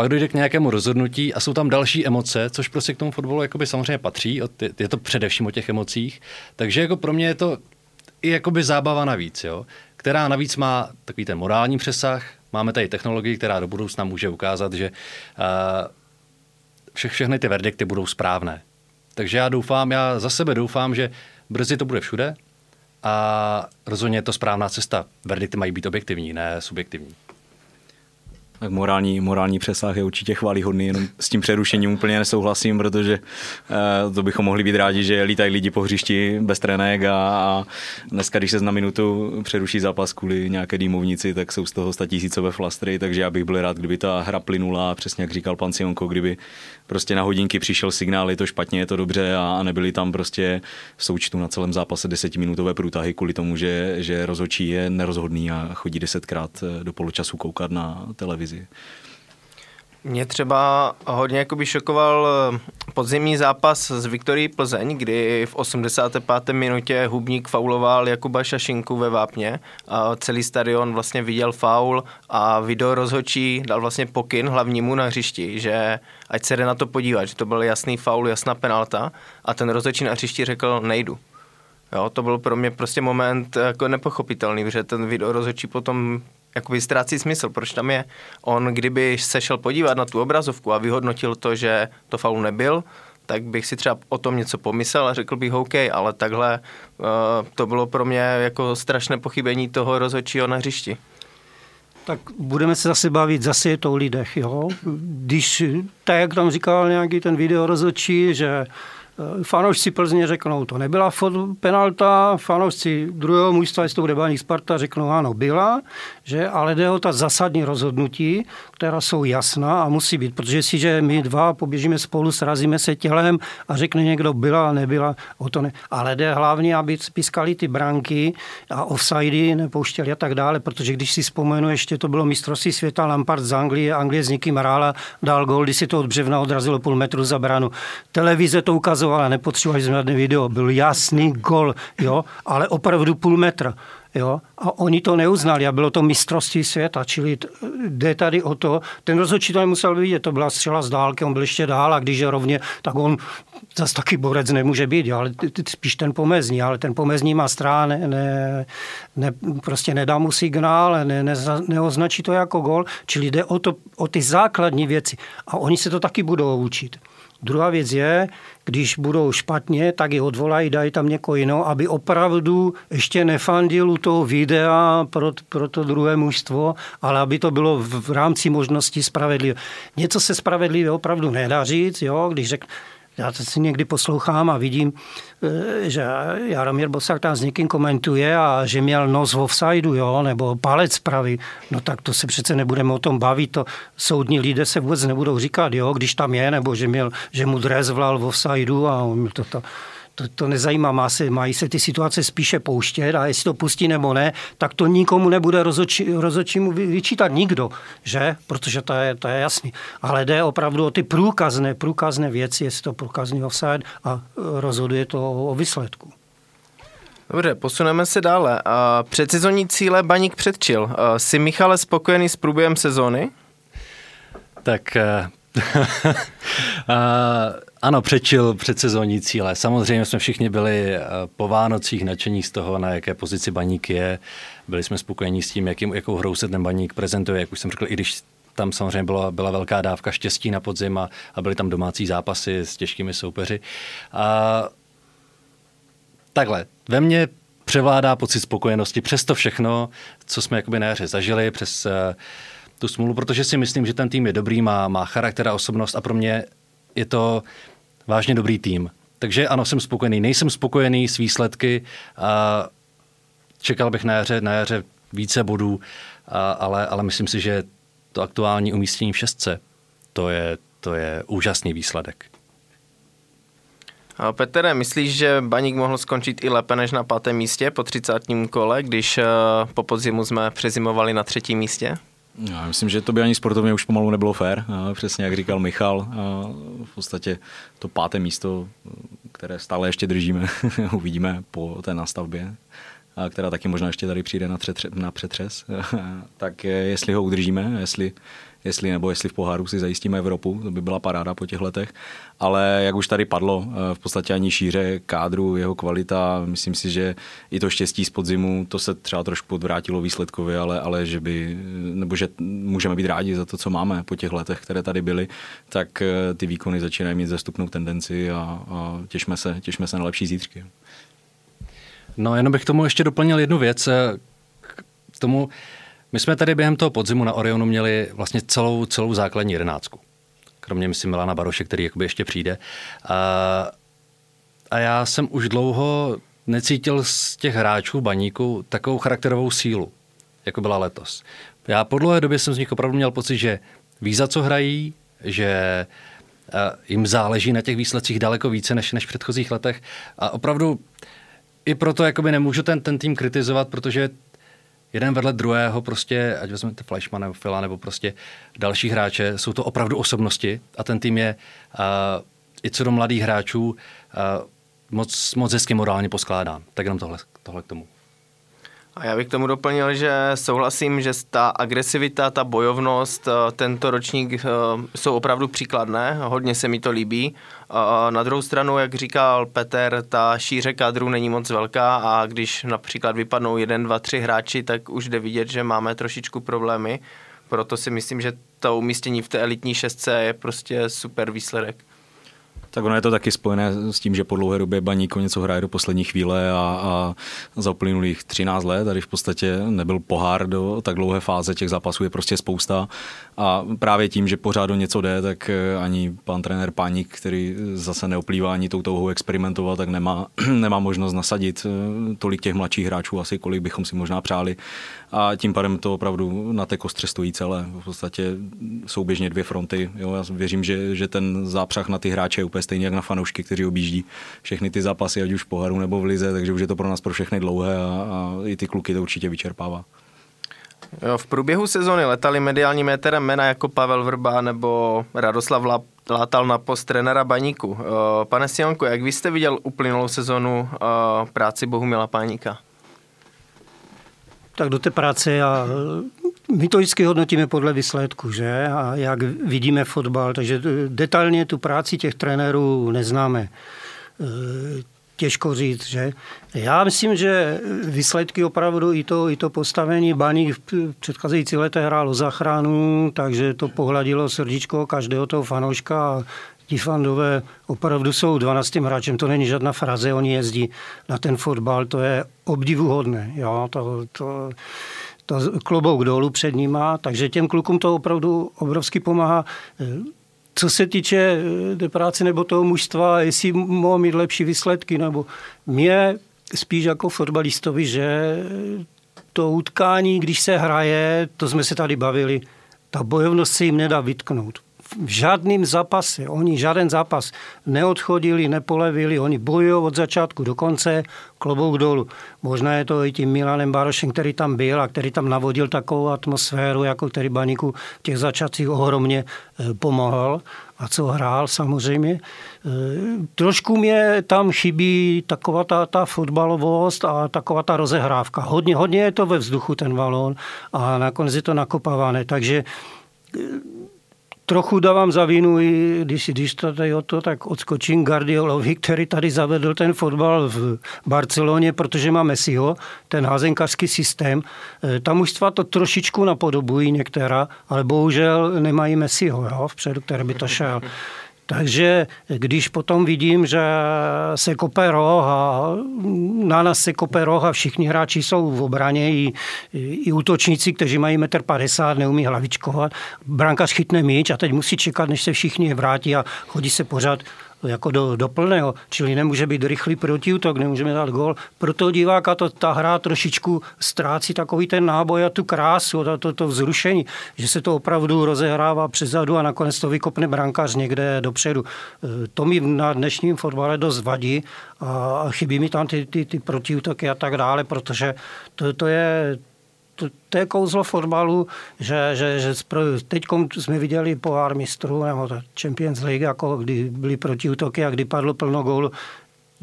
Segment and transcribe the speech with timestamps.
[0.00, 3.42] pak dojde k nějakému rozhodnutí a jsou tam další emoce, což prostě k tomu fotbalu
[3.42, 4.40] jakoby samozřejmě patří,
[4.78, 6.20] je to především o těch emocích,
[6.56, 7.58] takže jako pro mě je to
[8.22, 9.66] i jakoby zábava navíc, jo?
[9.96, 14.72] která navíc má takový ten morální přesah, Máme tady technologii, která do budoucna může ukázat,
[14.72, 15.88] že eh,
[16.94, 18.62] vše, všechny ty verdikty budou správné.
[19.14, 21.10] Takže já doufám, já za sebe doufám, že
[21.50, 22.34] brzy to bude všude
[23.02, 25.06] a rozhodně je to správná cesta.
[25.24, 27.14] Verdikty mají být objektivní, ne subjektivní.
[28.60, 33.18] Tak morální, morální přesah je určitě chválihodný, jenom s tím přerušením úplně nesouhlasím, protože
[34.08, 37.64] uh, to bychom mohli být rádi, že lítají lidi po hřišti bez trenek a, a
[38.10, 42.52] dneska, když se na minutu přeruší zápas kvůli nějaké dýmovnici, tak jsou z toho tisícové
[42.52, 46.06] flastry, takže já bych byl rád, kdyby ta hra plynula, přesně jak říkal pan Sionko,
[46.06, 46.36] kdyby
[46.86, 50.12] prostě na hodinky přišel signál, je to špatně, je to dobře a, a nebyly tam
[50.12, 50.60] prostě
[50.96, 55.70] v součtu na celém zápase desetiminutové průtahy kvůli tomu, že, že rozhodčí je nerozhodný a
[55.74, 58.66] chodí desetkrát eh, do poločasu koukat na televizi televizi.
[60.04, 62.58] Mě třeba hodně jakoby šokoval eh,
[62.94, 66.52] podzimní zápas z Viktorii Plzeň, kdy v 85.
[66.52, 72.94] minutě Hubník fauloval Jakuba Šašinku ve Vápně a celý stadion vlastně viděl faul a video
[72.94, 77.36] rozhočí dal vlastně pokyn hlavnímu na hřišti, že ať se jde na to podívat, že
[77.36, 79.12] to byl jasný faul, jasná penalta
[79.44, 81.18] a ten rozhočí na hřišti řekl nejdu.
[81.92, 86.22] Jo, to byl pro mě prostě moment jako nepochopitelný, protože ten video rozhočí potom
[86.54, 88.04] jakoby ztrácí smysl, proč tam je.
[88.42, 92.84] On, kdyby se šel podívat na tu obrazovku a vyhodnotil to, že to faul nebyl,
[93.26, 96.60] tak bych si třeba o tom něco pomyslel a řekl bych OK, ale takhle
[96.98, 97.06] uh,
[97.54, 100.96] to bylo pro mě jako strašné pochybení toho rozhodčího na hřišti.
[102.04, 104.68] Tak budeme se zase bavit, zase je to o lidech, jo.
[105.02, 105.62] Když,
[106.04, 108.66] tak jak tam říkal nějaký ten video rozhodčí, že Eh,
[109.42, 111.10] fanoušci Plzně řeknou, to nebyla
[111.60, 115.82] penalta, fanoušci druhého mužstva, jestli to bude Baník Sparta, řeknou, ano, byla,
[116.22, 118.46] že, ale jde o ta zásadní rozhodnutí,
[118.80, 122.96] která jsou jasná a musí být, protože si, že my dva poběžíme spolu, srazíme se
[122.96, 123.38] tělem
[123.68, 125.72] a řekne někdo byla, nebyla, o to ne.
[125.90, 128.34] Ale jde hlavně, aby pískali ty branky
[128.70, 133.06] a offsidy nepouštěli a tak dále, protože když si vzpomenu, ještě to bylo mistrovství světa
[133.06, 136.78] Lampard z Anglie, Anglie s někým hrála, dal gol, když si to od břevna odrazilo
[136.78, 137.70] půl metru za bránu.
[138.12, 143.74] Televize to ukazovala, nepotřebovali jsme žádné video, byl jasný gol, jo, ale opravdu půl metra.
[144.14, 144.40] Jo?
[144.58, 147.38] A oni to neuznali a bylo to mistrovství světa, čili
[147.88, 151.32] jde tady o to, ten rozhodčí to nemusel vidět, to byla střela z dálky, on
[151.32, 153.16] byl ještě dál a když je rovně, tak on
[153.76, 155.18] zase taky borec nemůže být, jo?
[155.18, 155.32] ale
[155.68, 158.66] spíš ten pomezní, ale ten pomezní má strán, ne, ne,
[159.16, 161.34] ne, prostě nedá mu signál, ne, ne,
[161.68, 165.90] neoznačí to jako gol, čili jde o, to, o ty základní věci a oni se
[165.90, 166.96] to taky budou učit.
[167.42, 168.28] Druhá věc je,
[168.64, 173.96] když budou špatně, tak je odvolají, dají tam někoho jiného, aby opravdu ještě nefandil u
[173.96, 179.02] toho videa pro, pro to druhé mužstvo, ale aby to bylo v, v rámci možností
[179.02, 179.60] spravedlivé.
[179.96, 182.66] Něco se spravedlivě opravdu nedá říct, jo, když řekl,
[183.18, 184.92] já to si někdy poslouchám a vidím,
[185.42, 186.04] eh, že
[186.44, 190.98] Jaromír Bosak tam s někým komentuje a že měl nos v offsideu, jo, nebo palec
[190.98, 191.38] pravý.
[191.70, 193.64] No tak to se přece nebudeme o tom bavit, to
[193.96, 197.58] soudní lidé se vůbec nebudou říkat, jo, když tam je, nebo že, měl, že mu
[197.58, 199.62] dres vlal v offsideu a on to, to,
[200.20, 203.88] to, to nezajímá, má se, mají se ty situace spíše pouštět a jestli to pustí
[203.88, 207.70] nebo ne, tak to nikomu nebude rozhodčí, mu vyčítat nikdo,
[208.02, 208.36] že?
[208.46, 209.72] Protože to je, to je jasný.
[210.02, 215.32] Ale jde opravdu o ty průkazné, průkazné věci, jestli to průkazný offside a rozhoduje to
[215.32, 216.12] o výsledku.
[217.30, 218.62] Dobře, posuneme se dále.
[219.02, 220.90] Předsezonní cíle Baník předčil.
[221.16, 223.30] Jsi Michale spokojený s průběhem sezóny?
[224.62, 225.30] Tak eh,
[227.82, 229.54] ano, přečil předsezónní cíle.
[229.54, 231.00] Samozřejmě jsme všichni byli eh,
[231.36, 234.18] po Vánocích nadšení z toho, na jaké pozici baník je.
[234.68, 237.70] Byli jsme spokojení s tím, jakým, jakou hrou se ten baník prezentuje, jak už jsem
[237.70, 238.22] řekl, i když
[238.54, 242.58] tam samozřejmě byla, byla velká dávka štěstí na podzim a, a byly tam domácí zápasy
[242.58, 243.60] s těžkými soupeři.
[244.12, 244.64] A
[246.32, 247.28] takhle, ve mně
[247.64, 249.88] převládá pocit spokojenosti přes to všechno,
[250.26, 251.92] co jsme jakoby na jaře zažili, přes uh,
[252.78, 255.94] tu smůlu, protože si myslím, že ten tým je dobrý, má, má charakter a osobnost
[255.94, 256.44] a pro mě
[256.94, 257.42] je to
[258.10, 258.90] vážně dobrý tým.
[259.18, 260.20] Takže ano, jsem spokojený.
[260.20, 261.82] Nejsem spokojený s výsledky
[262.16, 262.66] a
[263.58, 265.80] čekal bych na jaře, na jaře více bodů,
[266.28, 267.62] a, ale, ale myslím si, že
[268.12, 269.60] to aktuální umístění v šestce,
[270.12, 272.24] to je, to je úžasný výsledek.
[274.16, 278.22] A Petere, myslíš, že Baník mohl skončit i lépe než na pátém místě po 30.
[278.50, 279.24] kole, když eh,
[279.74, 281.94] po podzimu jsme přezimovali na třetím místě?
[282.38, 284.64] Já myslím, že to by ani sportovně už pomalu nebylo fér,
[284.94, 286.08] přesně jak říkal Michal.
[286.84, 287.38] V podstatě
[287.78, 288.68] to páté místo,
[289.32, 290.46] které stále ještě držíme,
[290.92, 292.54] uvidíme po té nastavbě,
[293.28, 295.64] která taky možná ještě tady přijde na, třetře, na přetřes,
[296.36, 298.12] tak jestli ho udržíme, jestli
[298.64, 301.92] jestli nebo jestli v poháru si zajistíme Evropu, to by byla paráda po těch letech.
[302.40, 306.90] Ale jak už tady padlo, eh, v podstatě ani šíře kádru, jeho kvalita, myslím si,
[306.90, 307.14] že
[307.50, 311.58] i to štěstí z podzimu, to se třeba trošku odvrátilo výsledkově, ale, ale že by,
[311.94, 315.28] nebo že můžeme být rádi za to, co máme po těch letech, které tady byly,
[315.68, 320.04] tak eh, ty výkony začínají mít zastupnou tendenci a, a těšme, se, těšme se na
[320.04, 320.64] lepší zítřky.
[322.20, 323.88] No, jenom bych tomu ještě doplnil jednu věc.
[325.12, 325.48] K tomu,
[326.12, 330.00] my jsme tady během toho podzimu na Orionu měli vlastně celou, celou základní jedenáctku.
[330.60, 332.58] Kromě, myslím, Milana Baroše, který jakoby ještě přijde.
[333.04, 333.70] A,
[334.70, 339.92] a já jsem už dlouho necítil z těch hráčů baníku takovou charakterovou sílu,
[340.46, 341.22] jako byla letos.
[341.68, 343.58] Já po dlouhé době jsem z nich opravdu měl pocit, že
[344.00, 345.86] ví, za co hrají, že
[346.88, 349.82] jim záleží na těch výsledcích daleko více než, než v předchozích letech.
[350.18, 350.80] A opravdu
[351.64, 354.08] i proto jakoby nemůžu ten, ten tým kritizovat, protože
[354.92, 358.14] jeden vedle druhého prostě, ať vezmete Fleischmann nebo Fila nebo prostě
[358.58, 361.36] další hráče, jsou to opravdu osobnosti a ten tým je
[361.78, 361.84] uh,
[362.64, 363.76] i co do mladých hráčů uh,
[364.90, 366.62] moc, moc hezky morálně poskládán.
[366.74, 367.86] Tak jenom tohle, tohle k tomu.
[368.96, 373.90] A já bych k tomu doplnil, že souhlasím, že ta agresivita, ta bojovnost, eh, tento
[373.90, 374.48] ročník eh,
[374.96, 377.34] jsou opravdu příkladné, hodně se mi to líbí.
[378.10, 383.16] Na druhou stranu, jak říkal Peter, ta šíře kadru není moc velká a když například
[383.16, 387.00] vypadnou jeden, dva, tři hráči, tak už jde vidět, že máme trošičku problémy.
[387.48, 391.84] Proto si myslím, že to umístění v té elitní šestce je prostě super výsledek.
[392.70, 395.60] Tak ono je to taky spojené s tím, že po dlouhé době Baníko něco hraje
[395.60, 397.14] do poslední chvíle a, a
[397.56, 402.04] za uplynulých 13 let, tady v podstatě nebyl pohár do tak dlouhé fáze, těch zápasů
[402.04, 402.88] je prostě spousta
[403.36, 407.56] a právě tím, že pořád do něco jde, tak eh, ani pan trenér Páník, který
[407.74, 412.86] zase neoplývá ani tou touhou experimentovat, tak nemá, nemá možnost nasadit eh, tolik těch mladších
[412.86, 414.56] hráčů, asi kolik bychom si možná přáli
[415.12, 417.66] a tím pádem to opravdu na té kostře stojí celé.
[417.80, 418.36] V podstatě
[418.86, 419.90] souběžně dvě fronty.
[419.96, 423.00] Jo, já věřím, že, že ten zápřah na ty hráče je úplně stejně jak na
[423.00, 424.04] fanoušky, kteří objíždí
[424.42, 426.88] všechny ty zápasy, ať už v poharu nebo v lize, takže už je to pro
[426.88, 429.84] nás pro všechny dlouhé a, a i ty kluky to určitě vyčerpává.
[431.02, 435.62] Jo, v průběhu sezony letali mediálním méterem jména jako Pavel Vrba nebo Radoslav
[436.10, 437.78] Látal na post trenera Baníku.
[438.24, 440.68] Pane Sionko, jak vy jste viděl uplynulou sezonu
[441.32, 442.58] práci Bohumila Páníka?
[444.60, 445.66] tak do té práce a
[446.56, 448.66] my to vždycky hodnotíme podle výsledku, že?
[448.66, 453.40] A jak vidíme fotbal, takže detailně tu práci těch trenérů neznáme.
[453.40, 454.82] E,
[455.16, 456.12] těžko říct, že?
[456.54, 460.60] Já myslím, že výsledky opravdu i to, i to postavení baní v
[461.00, 466.24] předcházející letech hrálo záchranu, takže to pohladilo srdíčko každého toho fanouška a
[466.66, 468.74] ti fandové opravdu jsou 12.
[468.74, 470.70] hráčem, to není žádná fraze, oni jezdí
[471.08, 473.32] na ten fotbal, to je obdivuhodné.
[473.34, 474.50] Jo, to, to,
[475.30, 479.44] to klobouk dolů před nima, takže těm klukům to opravdu obrovsky pomáhá.
[480.54, 485.26] Co se týče eh, té práce nebo toho mužstva, jestli mohou mít lepší výsledky, nebo
[485.66, 486.18] mě
[486.54, 488.36] spíš jako fotbalistovi, že
[489.32, 492.40] to utkání, když se hraje, to jsme se tady bavili,
[492.90, 494.58] ta bojovnost se jim nedá vytknout
[494.98, 497.32] v žádným zápase, oni žádný zápas
[497.66, 501.02] neodchodili, nepolevili, oni bojují od začátku do konce,
[501.38, 502.06] klobouk dolů.
[502.42, 506.08] Možná je to i tím Milanem Barošem, který tam byl a který tam navodil takovou
[506.08, 510.42] atmosféru, jako který Baníku v těch začátcích ohromně eh, pomohl
[510.78, 512.20] a co hrál samozřejmě.
[512.20, 512.68] Eh,
[513.34, 518.42] trošku mě tam chybí taková ta, ta fotbalovost a taková ta rozehrávka.
[518.42, 520.34] Hodně, hodně je to ve vzduchu ten balón
[520.72, 522.64] a nakonec je to nakopávané, takže
[523.38, 523.79] eh,
[524.50, 525.58] trochu dávám za vinu,
[526.02, 530.78] když, když to tady o to, tak odskočím Guardiolovi, který tady zavedl ten fotbal v
[531.06, 532.76] Barceloně, protože má Messiho,
[533.08, 534.42] ten házenkařský systém.
[534.96, 540.34] E, tam už to trošičku napodobují některá, ale bohužel nemají Messiho, jo, vpředu, který by
[540.34, 540.80] to šel.
[541.50, 543.60] Takže když potom vidím, že
[544.34, 545.70] se kope roh a
[546.44, 549.32] na nás se kope roh a všichni hráči jsou v obraně, i,
[550.04, 552.92] i útočníci, kteří mají 1,50 m, neumí hlavičkovat,
[553.26, 557.22] brankář chytne míč a teď musí čekat, než se všichni vrátí a chodí se pořád
[557.62, 561.36] jako do, do plného, čili nemůže být rychlý protiútok, nemůžeme dát gol.
[561.58, 566.18] Pro toho diváka to, ta hra trošičku ztrácí takový ten náboj a tu krásu, to,
[566.18, 571.20] to, to vzrušení, že se to opravdu rozehrává přezadu a nakonec to vykopne brankář někde
[571.20, 571.64] dopředu.
[571.64, 574.44] E, to mi na dnešním fotbale dost vadí
[574.80, 578.14] a chybí mi tam ty, ty, ty protiútoky a tak dále, protože
[578.54, 579.38] to, to je
[580.00, 581.46] to, to je kouzlo fotbalu,
[581.80, 582.54] že, že, že
[583.08, 583.24] teď
[583.58, 585.28] jsme viděli pohár mistrů nebo
[585.60, 588.90] Champions League, jako kdy byly protiútoky a kdy padlo plno gólů.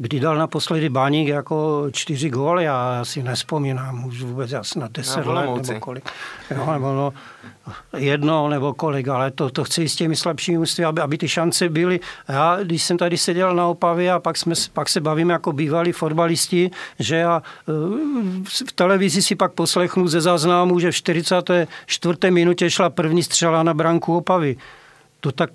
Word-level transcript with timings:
Kdy 0.00 0.20
dal 0.20 0.36
naposledy 0.36 0.88
Báník 0.88 1.28
jako 1.28 1.86
čtyři 1.92 2.30
góly, 2.30 2.64
já 2.64 3.04
si 3.04 3.22
nespomínám, 3.22 4.04
už 4.04 4.22
vůbec 4.22 4.52
asi 4.52 4.78
na 4.78 4.88
deset 4.88 5.26
let 5.26 5.68
nebo 5.68 5.80
kolik. 5.80 6.10
Jo, 6.50 6.72
nebo 6.72 6.92
no, 6.92 7.12
jedno 7.96 8.48
nebo 8.48 8.74
kolik, 8.74 9.08
ale 9.08 9.30
to, 9.30 9.50
to 9.50 9.64
chci 9.64 9.88
s 9.88 9.96
těmi 9.96 10.16
slabšími 10.16 10.58
ústy, 10.58 10.84
aby, 10.84 11.00
aby 11.00 11.18
ty 11.18 11.28
šance 11.28 11.68
byly. 11.68 12.00
Já, 12.28 12.58
když 12.62 12.82
jsem 12.82 12.98
tady 12.98 13.16
seděl 13.16 13.54
na 13.54 13.66
Opavě 13.66 14.12
a 14.12 14.18
pak, 14.18 14.36
jsme, 14.36 14.54
pak 14.72 14.88
se 14.88 15.00
bavím 15.00 15.30
jako 15.30 15.52
bývalí 15.52 15.92
fotbalisti, 15.92 16.70
že 16.98 17.16
já 17.16 17.42
eh, 17.68 17.72
v 18.66 18.72
televizi 18.74 19.22
si 19.22 19.34
pak 19.34 19.52
poslechnu 19.52 20.08
ze 20.08 20.20
záznamu, 20.20 20.80
že 20.80 20.90
v 20.90 20.94
44. 20.94 22.30
minutě 22.30 22.70
šla 22.70 22.90
první 22.90 23.22
střela 23.22 23.62
na 23.62 23.74
branku 23.74 24.16
Opavy. 24.16 24.56
To 25.20 25.32
tak 25.32 25.50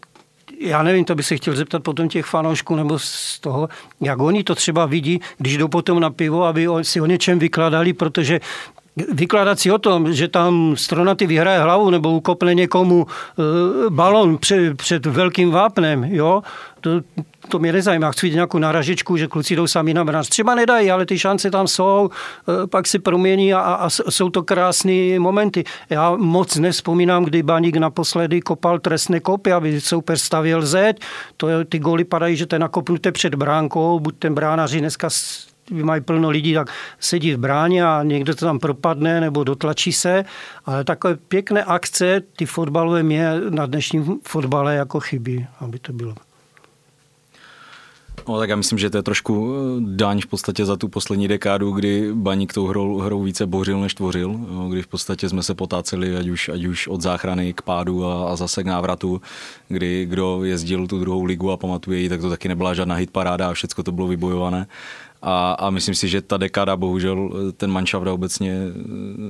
já 0.63 0.83
nevím, 0.83 1.05
to 1.05 1.15
by 1.15 1.23
se 1.23 1.37
chtěl 1.37 1.55
zeptat 1.55 1.83
potom 1.83 2.09
těch 2.09 2.25
fanoušků 2.25 2.75
nebo 2.75 2.99
z 2.99 3.39
toho, 3.39 3.69
jak 4.01 4.19
oni 4.19 4.43
to 4.43 4.55
třeba 4.55 4.85
vidí, 4.85 5.21
když 5.37 5.57
jdou 5.57 5.67
potom 5.67 5.99
na 5.99 6.09
pivo, 6.09 6.43
aby 6.43 6.67
si 6.81 7.01
o 7.01 7.05
něčem 7.05 7.39
vykladali, 7.39 7.93
protože 7.93 8.39
vykládat 9.13 9.59
si 9.59 9.71
o 9.71 9.77
tom, 9.77 10.13
že 10.13 10.27
tam 10.27 10.75
Stronaty 10.77 11.27
vyhraje 11.27 11.59
hlavu 11.59 11.89
nebo 11.89 12.11
ukopne 12.11 12.53
někomu 12.53 13.05
e, 13.07 13.89
balon 13.89 14.37
před, 14.37 14.77
před 14.77 15.05
velkým 15.05 15.51
vápnem, 15.51 16.03
jo, 16.03 16.41
to, 16.81 16.89
to 17.49 17.59
mě 17.59 17.73
nezajímá. 17.73 18.11
Chci 18.11 18.25
vidět 18.25 18.35
nějakou 18.35 18.57
naražičku, 18.57 19.17
že 19.17 19.27
kluci 19.27 19.55
jdou 19.55 19.67
sami 19.67 19.93
na 19.93 20.03
branž. 20.03 20.27
Třeba 20.27 20.55
nedají, 20.55 20.91
ale 20.91 21.05
ty 21.05 21.19
šance 21.19 21.51
tam 21.51 21.67
jsou, 21.67 22.09
e, 22.63 22.67
pak 22.67 22.87
se 22.87 22.99
promění 22.99 23.53
a, 23.53 23.59
a 23.59 23.89
jsou 23.89 24.29
to 24.29 24.43
krásné 24.43 25.19
momenty. 25.19 25.63
Já 25.89 26.15
moc 26.15 26.55
nespomínám, 26.55 27.23
kdy 27.23 27.43
Baník 27.43 27.77
naposledy 27.77 28.41
kopal 28.41 28.79
trestné 28.79 29.19
kopy, 29.19 29.51
aby 29.51 29.81
soupeř 29.81 30.21
stavěl 30.21 30.65
zeď. 30.65 30.99
To, 31.37 31.47
ty 31.69 31.79
góly 31.79 32.03
padají, 32.03 32.35
že 32.35 32.45
to 32.45 32.55
je 32.55 32.59
nakopnuté 32.59 33.11
před 33.11 33.35
bránkou, 33.35 33.99
buď 33.99 34.15
ten 34.19 34.33
bránaři 34.33 34.79
dneska 34.79 35.09
mají 35.71 36.01
plno 36.01 36.29
lidí, 36.29 36.53
tak 36.53 36.69
sedí 36.99 37.33
v 37.33 37.37
bráně 37.37 37.85
a 37.85 38.03
někdo 38.03 38.35
to 38.35 38.45
tam 38.45 38.59
propadne 38.59 39.21
nebo 39.21 39.43
dotlačí 39.43 39.93
se. 39.93 40.25
Ale 40.65 40.83
takové 40.83 41.15
pěkné 41.15 41.63
akce, 41.63 42.21
ty 42.35 42.45
fotbalové 42.45 43.03
mě 43.03 43.29
na 43.49 43.65
dnešním 43.65 44.19
fotbale 44.27 44.75
jako 44.75 44.99
chybí, 44.99 45.47
aby 45.59 45.79
to 45.79 45.93
bylo. 45.93 46.15
No, 48.27 48.39
tak 48.39 48.49
já 48.49 48.55
myslím, 48.55 48.79
že 48.79 48.89
to 48.89 48.97
je 48.97 49.03
trošku 49.03 49.55
eh, 49.55 49.81
daň 49.81 50.21
v 50.21 50.27
podstatě 50.27 50.65
za 50.65 50.75
tu 50.75 50.87
poslední 50.87 51.27
dekádu, 51.27 51.71
kdy 51.71 52.13
Baník 52.13 52.53
tou 52.53 52.67
hrou, 52.67 52.97
hrou 52.97 53.23
více 53.23 53.45
bořil, 53.45 53.81
než 53.81 53.93
tvořil, 53.93 54.39
kdy 54.69 54.81
v 54.81 54.87
podstatě 54.87 55.29
jsme 55.29 55.43
se 55.43 55.53
potáceli, 55.53 56.17
ať 56.17 56.27
už, 56.27 56.49
ať 56.49 56.65
už 56.65 56.87
od 56.87 57.01
záchrany 57.01 57.53
k 57.53 57.61
pádu 57.61 58.05
a, 58.05 58.31
a 58.31 58.35
zase 58.35 58.63
k 58.63 58.65
návratu, 58.65 59.21
kdy 59.67 60.05
kdo 60.05 60.43
jezdil 60.43 60.87
tu 60.87 60.99
druhou 60.99 61.23
ligu 61.23 61.51
a 61.51 61.57
pamatuje 61.57 61.99
ji, 61.99 62.09
tak 62.09 62.21
to 62.21 62.29
taky 62.29 62.47
nebyla 62.47 62.73
žádná 62.73 62.95
hitparáda 62.95 63.49
a 63.49 63.53
všechno 63.53 63.83
to 63.83 63.91
bylo 63.91 64.07
vybojované. 64.07 64.67
A, 65.25 65.51
a 65.51 65.69
myslím 65.69 65.95
si, 65.95 66.07
že 66.07 66.21
ta 66.21 66.37
dekáda 66.37 66.77
bohužel 66.77 67.29
ten 67.57 67.71
manšaft 67.71 68.07
obecně 68.07 68.57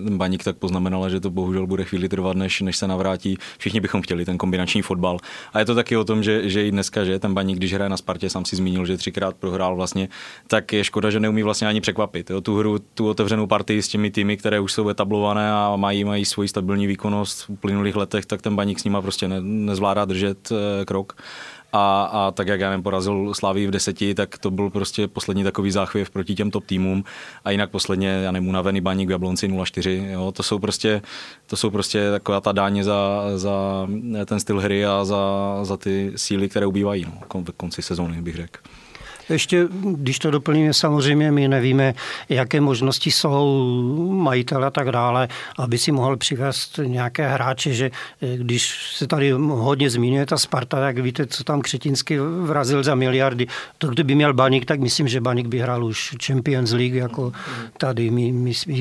ten 0.05 0.17
baník 0.17 0.43
tak 0.43 0.57
poznamenala, 0.57 1.09
že 1.09 1.19
to 1.19 1.29
bohužel 1.29 1.67
bude 1.67 1.83
chvíli 1.83 2.09
trvat, 2.09 2.37
než, 2.37 2.61
než 2.61 2.77
se 2.77 2.87
navrátí. 2.87 3.37
Všichni 3.57 3.79
bychom 3.79 4.01
chtěli 4.01 4.25
ten 4.25 4.37
kombinační 4.37 4.81
fotbal. 4.81 5.17
A 5.53 5.59
je 5.59 5.65
to 5.65 5.75
taky 5.75 5.97
o 5.97 6.03
tom, 6.03 6.23
že, 6.23 6.49
že 6.49 6.67
i 6.67 6.71
dneska, 6.71 7.03
že 7.03 7.19
ten 7.19 7.33
baník, 7.33 7.57
když 7.57 7.73
hraje 7.73 7.89
na 7.89 7.97
Spartě, 7.97 8.29
sám 8.29 8.45
si 8.45 8.55
zmínil, 8.55 8.85
že 8.85 8.97
třikrát 8.97 9.35
prohrál 9.35 9.75
vlastně, 9.75 10.09
tak 10.47 10.73
je 10.73 10.83
škoda, 10.83 11.09
že 11.09 11.19
neumí 11.19 11.43
vlastně 11.43 11.67
ani 11.67 11.81
překvapit. 11.81 12.29
Jo, 12.29 12.41
tu 12.41 12.57
hru, 12.57 12.79
tu 12.93 13.09
otevřenou 13.09 13.47
partii 13.47 13.81
s 13.81 13.87
těmi 13.87 14.11
týmy, 14.11 14.37
které 14.37 14.59
už 14.59 14.73
jsou 14.73 14.89
etablované 14.89 15.51
a 15.51 15.75
mají, 15.75 16.03
mají 16.03 16.25
svoji 16.25 16.49
stabilní 16.49 16.87
výkonnost 16.87 17.41
v 17.41 17.49
uplynulých 17.49 17.95
letech, 17.95 18.25
tak 18.25 18.41
ten 18.41 18.55
baník 18.55 18.79
s 18.79 18.83
nima 18.83 19.01
prostě 19.01 19.27
ne, 19.27 19.41
nezvládá 19.41 20.05
držet 20.05 20.51
eh, 20.51 20.85
krok 20.85 21.15
a, 21.73 22.03
a 22.03 22.31
tak 22.31 22.47
jak 22.47 22.59
já 22.59 22.69
nevím, 22.69 22.83
porazil 22.83 23.33
Slaví 23.33 23.67
v 23.67 23.71
deseti, 23.71 24.15
tak 24.15 24.37
to 24.37 24.51
byl 24.51 24.69
prostě 24.69 25.07
poslední 25.07 25.43
takový 25.43 25.71
záchvěv 25.71 26.09
proti 26.09 26.35
těm 26.35 26.51
top 26.51 26.65
týmům 26.65 27.03
a 27.45 27.51
jinak 27.51 27.69
posledně, 27.71 28.07
já 28.07 28.31
nevím, 28.31 28.49
unavený 28.49 28.81
baník 28.81 29.07
v 29.07 29.11
Jablonci 29.11 29.47
0-4, 29.47 30.11
jo, 30.11 30.31
to 30.31 30.43
jsou 30.43 30.59
prostě, 30.59 31.01
to 31.47 31.55
jsou 31.55 31.69
prostě 31.69 32.11
taková 32.11 32.41
ta 32.41 32.51
dáně 32.51 32.83
za, 32.83 33.23
za 33.35 33.87
ten 34.25 34.39
styl 34.39 34.59
hry 34.59 34.85
a 34.85 35.05
za, 35.05 35.19
za 35.63 35.77
ty 35.77 36.13
síly, 36.15 36.49
které 36.49 36.65
ubývají 36.65 37.05
no, 37.05 37.43
v 37.43 37.51
konci 37.57 37.81
sezóny, 37.81 38.21
bych 38.21 38.35
řekl. 38.35 38.59
Ještě, 39.33 39.67
když 39.95 40.19
to 40.19 40.31
doplníme, 40.31 40.73
samozřejmě 40.73 41.31
my 41.31 41.47
nevíme, 41.47 41.93
jaké 42.29 42.61
možnosti 42.61 43.11
jsou 43.11 43.45
majitel 44.11 44.65
a 44.65 44.69
tak 44.69 44.91
dále, 44.91 45.27
aby 45.57 45.77
si 45.77 45.91
mohl 45.91 46.17
přivést 46.17 46.79
nějaké 46.85 47.29
hráče, 47.29 47.73
že 47.73 47.91
eh, 48.21 48.37
když 48.37 48.93
se 48.95 49.07
tady 49.07 49.31
hodně 49.31 49.89
zmiňuje 49.89 50.25
ta 50.25 50.37
Sparta, 50.37 50.79
tak 50.79 50.97
víte, 50.97 51.27
co 51.27 51.43
tam 51.43 51.61
Křetinsky 51.61 52.19
vrazil 52.19 52.83
za 52.83 52.95
miliardy. 52.95 53.47
To, 53.77 53.87
kdyby 53.87 54.15
měl 54.15 54.33
Baník, 54.33 54.65
tak 54.65 54.79
myslím, 54.79 55.07
že 55.07 55.21
Baník 55.21 55.47
by 55.47 55.59
hrál 55.59 55.85
už 55.85 56.15
Champions 56.25 56.71
League 56.71 56.95
jako 56.95 57.31
tady 57.77 58.11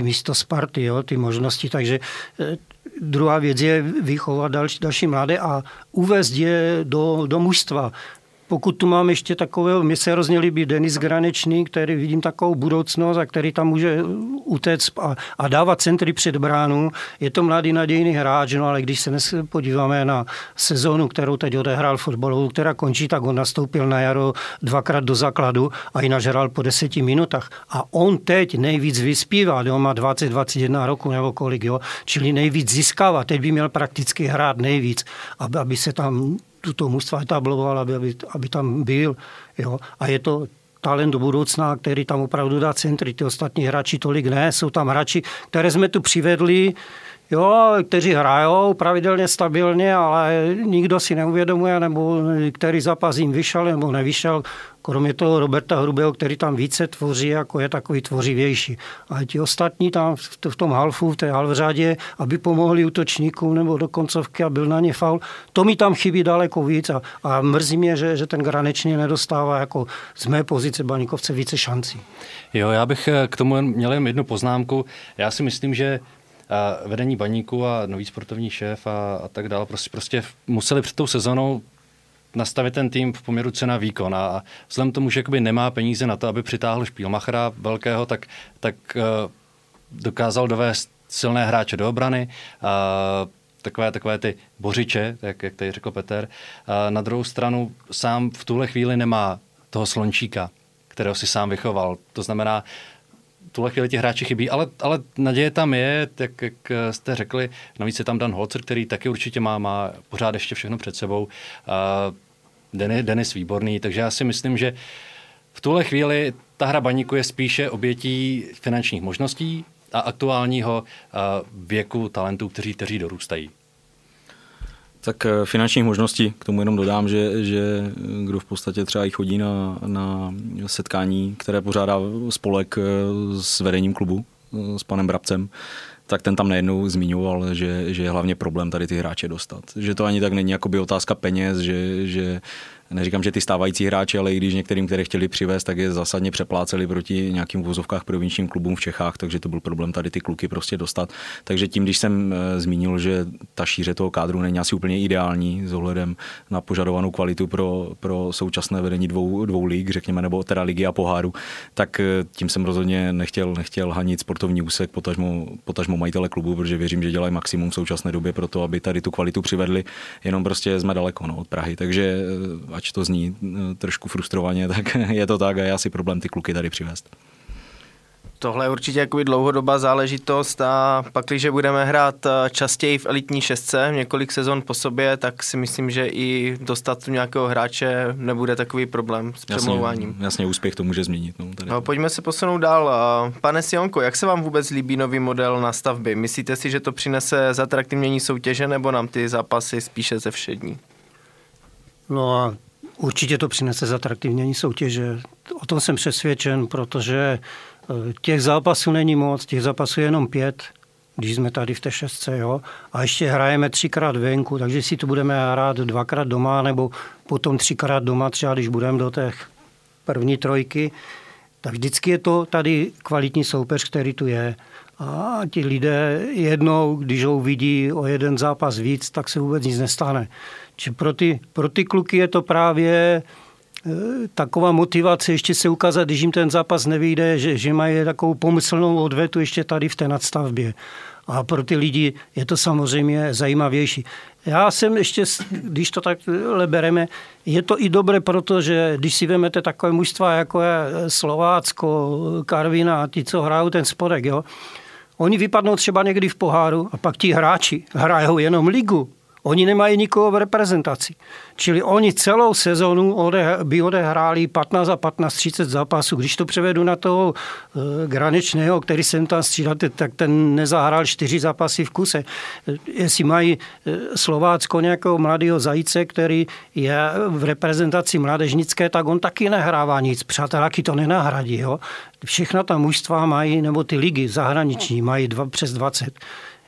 místo 0.03 0.35
Sparty, 0.35 0.85
jo, 0.85 1.03
ty 1.03 1.17
možnosti. 1.17 1.69
Takže 1.69 2.01
eh, 2.41 2.57
Druhá 3.01 3.39
věc 3.39 3.61
je 3.61 3.83
vychovat 3.83 4.53
další, 4.53 4.79
další 4.81 5.07
mladé 5.07 5.39
a 5.39 5.63
uvést 5.93 6.31
je 6.31 6.81
do, 6.83 7.27
do 7.27 7.41
mužstva 7.41 7.93
pokud 8.53 8.73
tu 8.73 8.87
mám 8.87 9.11
ještě 9.11 9.37
takového, 9.37 9.83
mě 9.83 9.97
se 9.97 10.13
hrozně 10.13 10.39
líbí 10.39 10.67
Denis 10.67 10.99
Granečný, 10.99 11.65
který 11.65 11.95
vidím 11.95 12.21
takovou 12.21 12.55
budoucnost 12.55 13.17
a 13.17 13.27
který 13.27 13.53
tam 13.53 13.69
může 13.69 14.03
utéct 14.45 14.99
a, 14.99 15.17
a 15.39 15.49
dávat 15.49 15.81
centry 15.81 16.13
před 16.13 16.37
bránu. 16.37 16.91
Je 17.21 17.31
to 17.31 17.43
mladý 17.43 17.73
nadějný 17.73 18.13
hráč, 18.13 18.53
no 18.53 18.69
ale 18.69 18.83
když 18.83 19.01
se 19.01 19.11
dnes 19.11 19.35
podíváme 19.49 20.05
na 20.05 20.25
sezónu, 20.57 21.09
kterou 21.09 21.37
teď 21.37 21.57
odehrál 21.57 21.97
fotbalovou, 21.97 22.49
která 22.49 22.75
končí, 22.75 23.09
tak 23.09 23.23
on 23.23 23.35
nastoupil 23.37 23.87
na 23.89 24.01
jaro 24.01 24.33
dvakrát 24.63 25.05
do 25.05 25.15
základu 25.15 25.71
a 25.95 26.03
jinak 26.03 26.23
hrál 26.25 26.49
po 26.49 26.63
deseti 26.63 27.03
minutách. 27.03 27.51
A 27.71 27.85
on 27.91 28.19
teď 28.19 28.59
nejvíc 28.59 29.01
vyspívá, 29.01 29.65
on 29.73 29.83
má 29.83 29.95
20-21 29.95 30.87
roku 30.87 31.11
nebo 31.11 31.33
kolik, 31.33 31.65
jo, 31.65 31.81
čili 32.05 32.33
nejvíc 32.33 32.71
získává. 32.71 33.25
Teď 33.25 33.41
by 33.41 33.53
měl 33.53 33.69
prakticky 33.69 34.27
hrát 34.27 34.57
nejvíc, 34.57 35.05
aby, 35.39 35.59
aby 35.59 35.77
se 35.77 35.93
tam 35.93 36.37
tuto 36.63 36.89
mužstva 36.89 37.23
etabloval, 37.23 37.79
aby, 37.79 37.95
aby, 37.95 38.15
aby 38.35 38.49
tam 38.49 38.83
byl. 38.83 39.17
Jo. 39.59 39.79
A 40.01 40.07
je 40.07 40.19
to 40.19 40.47
talent 40.81 41.13
do 41.13 41.19
budoucna, 41.19 41.77
který 41.77 42.05
tam 42.05 42.21
opravdu 42.21 42.61
dá 42.61 42.73
centry. 42.73 43.15
Ty 43.15 43.25
ostatní 43.25 43.65
hráči 43.67 43.99
tolik 43.99 44.27
ne. 44.27 44.53
Jsou 44.53 44.71
tam 44.71 44.89
hráči, 44.89 45.23
které 45.51 45.71
jsme 45.71 45.89
tu 45.89 46.01
přivedli, 46.01 46.75
jo, 47.31 47.75
kteří 47.89 48.15
hrajou 48.15 48.75
pravidelně, 48.75 49.29
stabilně, 49.29 49.95
ale 49.95 50.57
nikdo 50.65 51.01
si 51.01 51.15
neuvědomuje, 51.15 51.81
nebo 51.81 52.19
který 52.53 52.81
zápas 52.81 53.17
jim 53.17 53.33
vyšel 53.33 53.65
nebo 53.65 53.93
nevyšel. 53.93 54.43
Kromě 54.83 55.15
toho 55.15 55.41
Roberta 55.41 55.81
Hrubého, 55.81 56.13
který 56.13 56.37
tam 56.37 56.57
více 56.57 56.87
tvoří, 56.87 57.29
jako 57.29 57.61
je 57.61 57.69
takový 57.69 58.03
tvořivější. 58.03 58.79
A 59.11 59.25
ti 59.25 59.41
ostatní 59.41 59.91
tam 59.91 60.17
v 60.51 60.57
tom 60.57 60.73
halfu, 60.73 61.13
v 61.13 61.17
té 61.17 61.33
halvřádě, 61.33 61.97
aby 62.19 62.39
pomohli 62.39 62.85
útočníkům 62.85 63.55
nebo 63.55 63.79
do 63.79 63.89
koncovky 63.89 64.45
a 64.45 64.51
byl 64.51 64.67
na 64.67 64.81
ně 64.81 64.93
faul, 64.93 65.21
to 65.53 65.65
mi 65.65 65.77
tam 65.77 65.95
chybí 65.95 66.25
daleko 66.25 66.65
víc 66.65 66.91
a, 66.91 67.03
a 67.23 67.41
mrzí 67.41 67.77
mě, 67.77 67.97
že, 67.97 68.17
že 68.17 68.27
ten 68.27 68.41
Granečný 68.41 68.97
nedostává 68.97 69.59
jako 69.59 69.87
z 70.15 70.27
mé 70.27 70.45
pozice 70.45 70.85
Baníkovce 70.85 71.33
více 71.33 71.59
šancí. 71.59 72.01
Jo, 72.55 72.71
já 72.71 72.87
bych 72.87 73.09
eh, 73.09 73.29
k 73.29 73.37
tomu 73.37 73.63
měl 73.63 73.93
jen 73.93 74.07
jednu 74.07 74.25
poznámku. 74.25 74.85
Já 75.19 75.31
si 75.31 75.43
myslím, 75.43 75.75
že 75.75 76.01
a 76.53 76.77
vedení 76.87 77.17
baníku 77.17 77.67
a 77.67 77.87
nový 77.87 78.05
sportovní 78.05 78.51
šéf 78.51 78.87
a, 78.87 79.17
a 79.17 79.29
tak 79.29 79.49
dále 79.49 79.67
prostě, 79.67 79.91
prostě 79.91 80.23
museli 80.47 80.83
před 80.83 80.97
tou 80.97 81.07
sezonou 81.07 81.63
nastavit 82.35 82.75
ten 82.75 82.91
tým 82.91 83.13
v 83.13 83.23
poměru 83.23 83.51
cena 83.51 83.77
výkon 83.77 84.15
a 84.15 84.43
vzhledem 84.69 84.93
tomu, 84.93 85.11
že 85.11 85.21
jakoby 85.21 85.41
nemá 85.41 85.71
peníze 85.71 86.07
na 86.07 86.17
to, 86.17 86.29
aby 86.29 86.43
přitáhl 86.43 86.85
špílmachra 86.85 87.53
velkého, 87.57 88.07
tak, 88.07 88.27
tak 88.61 88.75
uh, 88.97 89.03
dokázal 89.91 90.49
dovést 90.49 90.91
silné 91.09 91.47
hráče 91.47 91.77
do 91.77 91.89
obrany, 91.89 92.29
uh, 92.63 93.31
takové, 93.63 93.93
takové 93.93 94.19
ty 94.19 94.35
bořiče, 94.59 95.19
jak, 95.23 95.43
jak 95.43 95.55
tady 95.55 95.73
řekl 95.73 95.91
Peter. 95.91 96.29
Uh, 96.29 96.75
na 96.91 97.01
druhou 97.01 97.25
stranu 97.25 97.73
sám 97.91 98.31
v 98.31 98.45
tuhle 98.45 98.67
chvíli 98.67 98.97
nemá 98.97 99.41
toho 99.71 99.87
slončíka, 99.87 100.51
kterého 100.89 101.15
si 101.15 101.27
sám 101.27 101.51
vychoval. 101.51 101.97
To 102.13 102.23
znamená, 102.23 102.65
tuhle 103.53 103.71
chvíli 103.71 103.89
ti 103.89 103.97
hráči 103.97 104.25
chybí, 104.25 104.51
ale, 104.51 104.67
ale 104.81 104.99
naděje 105.19 105.51
tam 105.51 105.75
je, 105.75 106.09
jak, 106.19 106.43
jak 106.43 106.55
jste 106.91 107.15
řekli, 107.15 107.51
navíc 107.79 107.99
je 107.99 108.05
tam 108.05 108.19
Dan 108.19 108.33
Holzer, 108.33 108.63
který 108.63 108.87
taky 108.87 109.09
určitě 109.09 109.41
má, 109.41 109.59
má 109.59 109.93
pořád 110.09 110.35
ještě 110.35 110.55
všechno 110.55 110.79
před 110.79 110.97
sebou. 110.97 111.25
Uh, 111.25 112.15
Denis, 112.73 113.05
Denis 113.05 113.35
výborný, 113.35 113.81
takže 113.81 114.01
já 114.01 114.11
si 114.11 114.25
myslím, 114.25 114.59
že 114.59 114.75
v 115.53 115.61
tuhle 115.61 115.85
chvíli 115.85 116.33
ta 116.57 116.67
hra 116.67 116.81
baníku 116.81 117.15
je 117.15 117.25
spíše 117.25 117.71
obětí 117.71 118.45
finančních 118.55 119.03
možností 119.03 119.65
a 119.93 120.01
aktuálního 120.01 120.83
uh, 120.83 121.49
věku 121.67 122.09
talentů, 122.09 122.49
kteří, 122.49 122.75
kteří 122.75 122.99
dorůstají. 122.99 123.51
Tak 125.05 125.27
eh, 125.27 125.31
finančních 125.45 125.85
možností, 125.85 126.35
k 126.39 126.45
tomu 126.45 126.61
jenom 126.61 126.77
dodám, 126.77 127.09
že, 127.09 127.45
že 127.45 127.93
kdo 128.25 128.41
v 128.41 128.45
podstatě 128.45 128.85
třeba 128.85 129.05
i 129.05 129.11
chodí 129.11 129.39
na, 129.39 129.79
na 129.87 130.35
setkání, 130.67 131.35
které 131.39 131.61
pořádá 131.61 131.99
spolek 132.31 132.79
eh, 132.79 132.83
s 133.43 133.61
vedením 133.61 133.95
klubu, 133.95 134.25
eh, 134.55 134.79
s 134.79 134.83
panem 134.83 135.07
Brabcem, 135.07 135.49
tak 136.07 136.23
ten 136.23 136.37
tam 136.37 136.49
nejednou 136.49 136.89
zmiňoval, 136.89 137.55
že, 137.55 137.95
že 137.95 138.03
je 138.03 138.11
hlavně 138.11 138.35
problém 138.35 138.71
tady 138.71 138.87
ty 138.87 138.99
hráče 138.99 139.29
dostat. 139.29 139.65
Že 139.77 139.95
to 139.95 140.05
ani 140.05 140.21
tak 140.21 140.33
není 140.33 140.53
jakoby 140.53 140.79
otázka 140.79 141.15
peněz, 141.15 141.59
že, 141.59 142.07
že 142.07 142.41
neříkám, 142.93 143.23
že 143.23 143.33
ty 143.33 143.41
stávající 143.41 143.87
hráči, 143.87 144.19
ale 144.19 144.35
i 144.35 144.37
když 144.37 144.55
některým, 144.55 144.87
které 144.87 145.05
chtěli 145.05 145.29
přivést, 145.29 145.65
tak 145.65 145.79
je 145.79 145.93
zásadně 145.93 146.31
přepláceli 146.31 146.87
proti 146.87 147.33
nějakým 147.33 147.63
vozovkách 147.63 148.05
provinčním 148.05 148.49
klubům 148.49 148.77
v 148.77 148.81
Čechách, 148.81 149.17
takže 149.17 149.41
to 149.41 149.49
byl 149.49 149.61
problém 149.61 149.93
tady 149.93 150.11
ty 150.11 150.21
kluky 150.21 150.49
prostě 150.49 150.77
dostat. 150.77 151.13
Takže 151.45 151.69
tím, 151.69 151.85
když 151.85 151.99
jsem 151.99 152.33
eh, 152.33 152.61
zmínil, 152.61 152.99
že 152.99 153.27
ta 153.55 153.67
šíře 153.67 153.95
toho 153.95 154.11
kádru 154.11 154.41
není 154.41 154.59
asi 154.59 154.77
úplně 154.77 155.01
ideální 155.01 155.67
s 155.67 155.73
ohledem 155.73 156.17
na 156.51 156.61
požadovanou 156.61 157.11
kvalitu 157.11 157.47
pro, 157.47 157.93
pro 158.01 158.29
současné 158.31 158.83
vedení 158.83 159.09
dvou, 159.09 159.47
dvou 159.47 159.65
lig, 159.65 159.91
řekněme, 159.91 160.23
nebo 160.23 160.43
teda 160.43 160.63
ligy 160.63 160.87
a 160.87 160.93
poháru, 160.93 161.33
tak 161.75 162.01
eh, 162.01 162.05
tím 162.33 162.49
jsem 162.49 162.65
rozhodně 162.65 163.13
nechtěl, 163.13 163.55
nechtěl 163.57 163.91
hanit 163.91 164.21
sportovní 164.21 164.63
úsek, 164.63 164.91
potažmo, 164.91 165.47
potažmo 165.65 165.97
majitele 165.97 166.29
klubu, 166.29 166.57
protože 166.57 166.77
věřím, 166.77 167.03
že 167.03 167.11
dělají 167.11 167.33
maximum 167.33 167.71
v 167.71 167.75
současné 167.75 168.13
době 168.13 168.33
pro 168.33 168.49
to, 168.49 168.63
aby 168.63 168.81
tady 168.81 169.01
tu 169.01 169.11
kvalitu 169.11 169.43
přivedli, 169.43 169.85
jenom 170.25 170.45
prostě 170.45 170.81
jsme 170.81 170.95
daleko 170.95 171.27
no, 171.27 171.37
od 171.37 171.49
Prahy, 171.49 171.77
takže 171.77 172.25
ať 172.83 172.93
to 172.93 173.05
zní 173.05 173.37
trošku 173.79 174.09
frustrovaně, 174.09 174.69
tak 174.75 174.95
je 174.95 175.27
to 175.27 175.39
tak 175.39 175.59
a 175.59 175.63
já 175.63 175.79
si 175.79 175.91
problém 175.91 176.21
ty 176.21 176.29
kluky 176.29 176.55
tady 176.55 176.71
přivést 176.71 177.17
tohle 178.43 178.65
je 178.65 178.69
určitě 178.69 178.99
jakoby 178.99 179.25
dlouhodobá 179.25 179.79
záležitost 179.79 180.61
a 180.61 181.05
pak, 181.13 181.27
když 181.27 181.49
budeme 181.49 181.85
hrát 181.85 182.27
eh, 182.27 182.31
častěji 182.51 182.99
v 182.99 183.07
elitní 183.07 183.41
šestce, 183.41 183.89
několik 183.95 184.33
sezon 184.33 184.63
po 184.63 184.75
sobě, 184.75 185.17
tak 185.17 185.43
si 185.43 185.57
myslím, 185.57 185.91
že 185.91 186.07
i 186.07 186.59
dostat 186.61 187.05
tu 187.05 187.11
nějakého 187.11 187.49
hráče 187.49 188.07
nebude 188.17 188.57
takový 188.57 188.87
problém 188.87 189.33
s 189.37 189.45
přemlouváním. 189.45 190.09
Jasně, 190.09 190.25
jasně 190.25 190.47
úspěch 190.47 190.75
to 190.75 190.85
může 190.85 191.05
změnit. 191.05 191.37
No, 191.39 191.47
tady. 191.55 191.71
No, 191.71 191.81
pojďme 191.81 192.11
se 192.11 192.23
posunout 192.23 192.59
dál. 192.59 192.91
Eh, 192.93 193.35
pane 193.41 193.63
Sionko, 193.63 194.01
jak 194.01 194.17
se 194.17 194.27
vám 194.27 194.43
vůbec 194.43 194.71
líbí 194.71 194.97
nový 194.97 195.19
model 195.19 195.61
na 195.61 195.73
stavby? 195.73 196.15
Myslíte 196.15 196.57
si, 196.57 196.71
že 196.71 196.81
to 196.81 196.93
přinese 196.93 197.55
zatraktivnění 197.55 198.21
soutěže 198.21 198.69
nebo 198.69 198.91
nám 198.91 199.09
ty 199.09 199.29
zápasy 199.29 199.81
spíše 199.81 200.19
ze 200.19 200.31
všední? 200.31 200.79
No 202.09 202.37
a 202.37 202.55
určitě 203.03 203.39
to 203.39 203.49
přinese 203.49 203.87
zatraktivnění 203.87 204.55
soutěže. 204.55 205.21
O 205.63 205.67
tom 205.67 205.81
jsem 205.81 205.97
přesvědčen, 205.97 206.67
protože 206.67 207.39
Těch 208.21 208.43
zápasů 208.43 208.93
není 208.93 209.17
moc, 209.17 209.47
těch 209.47 209.63
zápasů 209.63 210.01
je 210.01 210.07
jenom 210.07 210.27
pět, 210.27 210.63
když 211.17 211.35
jsme 211.35 211.51
tady 211.51 211.75
v 211.75 211.81
té 211.81 211.91
šestce, 211.91 212.39
jo. 212.39 212.61
A 212.93 213.03
ještě 213.03 213.31
hrajeme 213.31 213.71
třikrát 213.71 214.17
venku, 214.17 214.59
takže 214.59 214.83
si 214.83 214.97
to 214.97 215.07
budeme 215.07 215.53
hrát 215.53 215.77
dvakrát 215.77 216.29
doma, 216.29 216.63
nebo 216.63 216.91
potom 217.27 217.59
třikrát 217.59 218.05
doma, 218.05 218.31
třeba 218.31 218.55
když 218.55 218.69
budeme 218.69 218.99
do 218.99 219.11
těch 219.11 219.47
první 220.05 220.37
trojky. 220.37 220.93
Tak 221.61 221.73
vždycky 221.73 222.11
je 222.11 222.19
to 222.19 222.47
tady 222.47 222.93
kvalitní 223.03 223.45
soupeř, 223.45 223.85
který 223.85 224.13
tu 224.13 224.27
je. 224.27 224.57
A 224.99 225.41
ti 225.51 225.67
lidé 225.67 226.27
jednou, 226.33 226.97
když 226.97 227.25
ho 227.25 227.41
vidí 227.41 227.93
o 227.93 228.07
jeden 228.07 228.39
zápas 228.39 228.79
víc, 228.79 229.11
tak 229.11 229.29
se 229.29 229.41
vůbec 229.41 229.65
nic 229.65 229.79
nestane. 229.79 230.29
Či 230.83 230.91
pro 230.91 231.13
ty, 231.13 231.41
pro 231.53 231.69
ty 231.69 231.85
kluky 231.85 232.17
je 232.17 232.29
to 232.29 232.43
právě 232.43 233.23
Eh, 233.87 234.29
taková 234.35 234.73
motivace 234.73 235.33
ještě 235.33 235.55
se 235.55 235.69
ukázat, 235.69 236.05
když 236.05 236.21
jim 236.21 236.33
ten 236.33 236.51
zápas 236.51 236.87
nevyjde, 236.87 237.39
že, 237.39 237.59
že 237.59 237.73
mají 237.73 238.05
takovou 238.05 238.35
pomyslnou 238.35 238.97
odvetu 238.97 239.41
ještě 239.41 239.65
tady 239.65 239.89
v 239.89 239.97
té 239.97 240.09
nadstavbě. 240.09 240.75
A 241.27 241.45
pro 241.45 241.65
ty 241.65 241.77
lidi 241.77 242.15
je 242.37 242.47
to 242.47 242.57
samozřejmě 242.57 243.35
zajímavější. 243.35 244.05
Já 244.47 244.71
jsem 244.71 244.97
ještě, 244.97 245.25
když 245.51 245.91
to 245.91 246.01
tak 246.01 246.19
bereme, 246.67 247.09
je 247.47 247.63
to 247.63 247.83
i 247.83 247.89
dobré, 247.89 248.21
protože 248.21 248.95
když 248.97 249.15
si 249.15 249.27
vezmete 249.27 249.63
takové 249.63 249.93
mužstva, 249.93 250.33
jako 250.33 250.61
je 250.61 250.75
Slovácko, 251.09 252.19
Karvina 252.47 253.03
a 253.03 253.07
ti, 253.07 253.25
co 253.25 253.43
hrajou 253.43 253.71
ten 253.71 253.85
spodek, 253.85 254.25
jo, 254.25 254.45
oni 255.17 255.39
vypadnou 255.39 255.77
třeba 255.77 256.03
někdy 256.03 256.29
v 256.29 256.35
poháru 256.35 256.89
a 256.93 256.97
pak 256.97 257.17
ti 257.17 257.33
hráči 257.33 257.85
hrajou 257.95 258.39
jenom 258.39 258.67
ligu 258.67 259.11
Oni 259.43 259.67
nemají 259.67 259.97
nikoho 259.97 260.31
v 260.31 260.37
reprezentaci. 260.37 261.15
Čili 261.57 261.83
oni 261.83 262.13
celou 262.13 262.55
sezonu 262.55 263.31
by 263.63 263.83
odehráli 263.83 264.47
15 264.47 264.89
a 264.89 264.97
15, 264.97 265.35
30 265.35 265.65
zápasů. 265.65 266.17
Když 266.17 266.37
to 266.37 266.45
převedu 266.45 266.85
na 266.85 266.97
toho 266.97 267.35
eh, 267.35 268.07
Granečného, 268.07 268.81
který 268.81 269.05
jsem 269.05 269.27
tam 269.27 269.43
střídal, 269.43 269.75
tak 269.95 270.15
ten 270.17 270.55
nezahrál 270.55 271.07
čtyři 271.07 271.41
zápasy 271.41 271.85
v 271.85 271.91
kuse. 271.91 272.25
Eh, 272.69 272.77
jestli 272.93 273.25
mají 273.25 273.59
eh, 273.87 273.99
Slovácko 274.17 274.81
nějakého 274.81 275.19
mladého 275.19 275.61
zajíce, 275.61 276.05
který 276.05 276.47
je 276.75 276.97
v 277.29 277.45
reprezentaci 277.45 278.19
mládežnické, 278.19 278.89
tak 278.89 279.07
on 279.07 279.21
taky 279.21 279.51
nehrává 279.51 280.01
nic. 280.01 280.23
Přáteláky 280.23 280.83
to 280.83 280.95
nenahradí. 280.95 281.59
Jo? 281.59 281.81
Všechna 282.25 282.63
ta 282.63 282.79
mužstva 282.79 283.27
mají, 283.27 283.63
nebo 283.63 283.85
ty 283.85 283.97
ligy 283.97 284.29
zahraniční 284.29 285.03
mají 285.03 285.29
dva, 285.29 285.47
přes 285.47 285.73
20. 285.73 286.19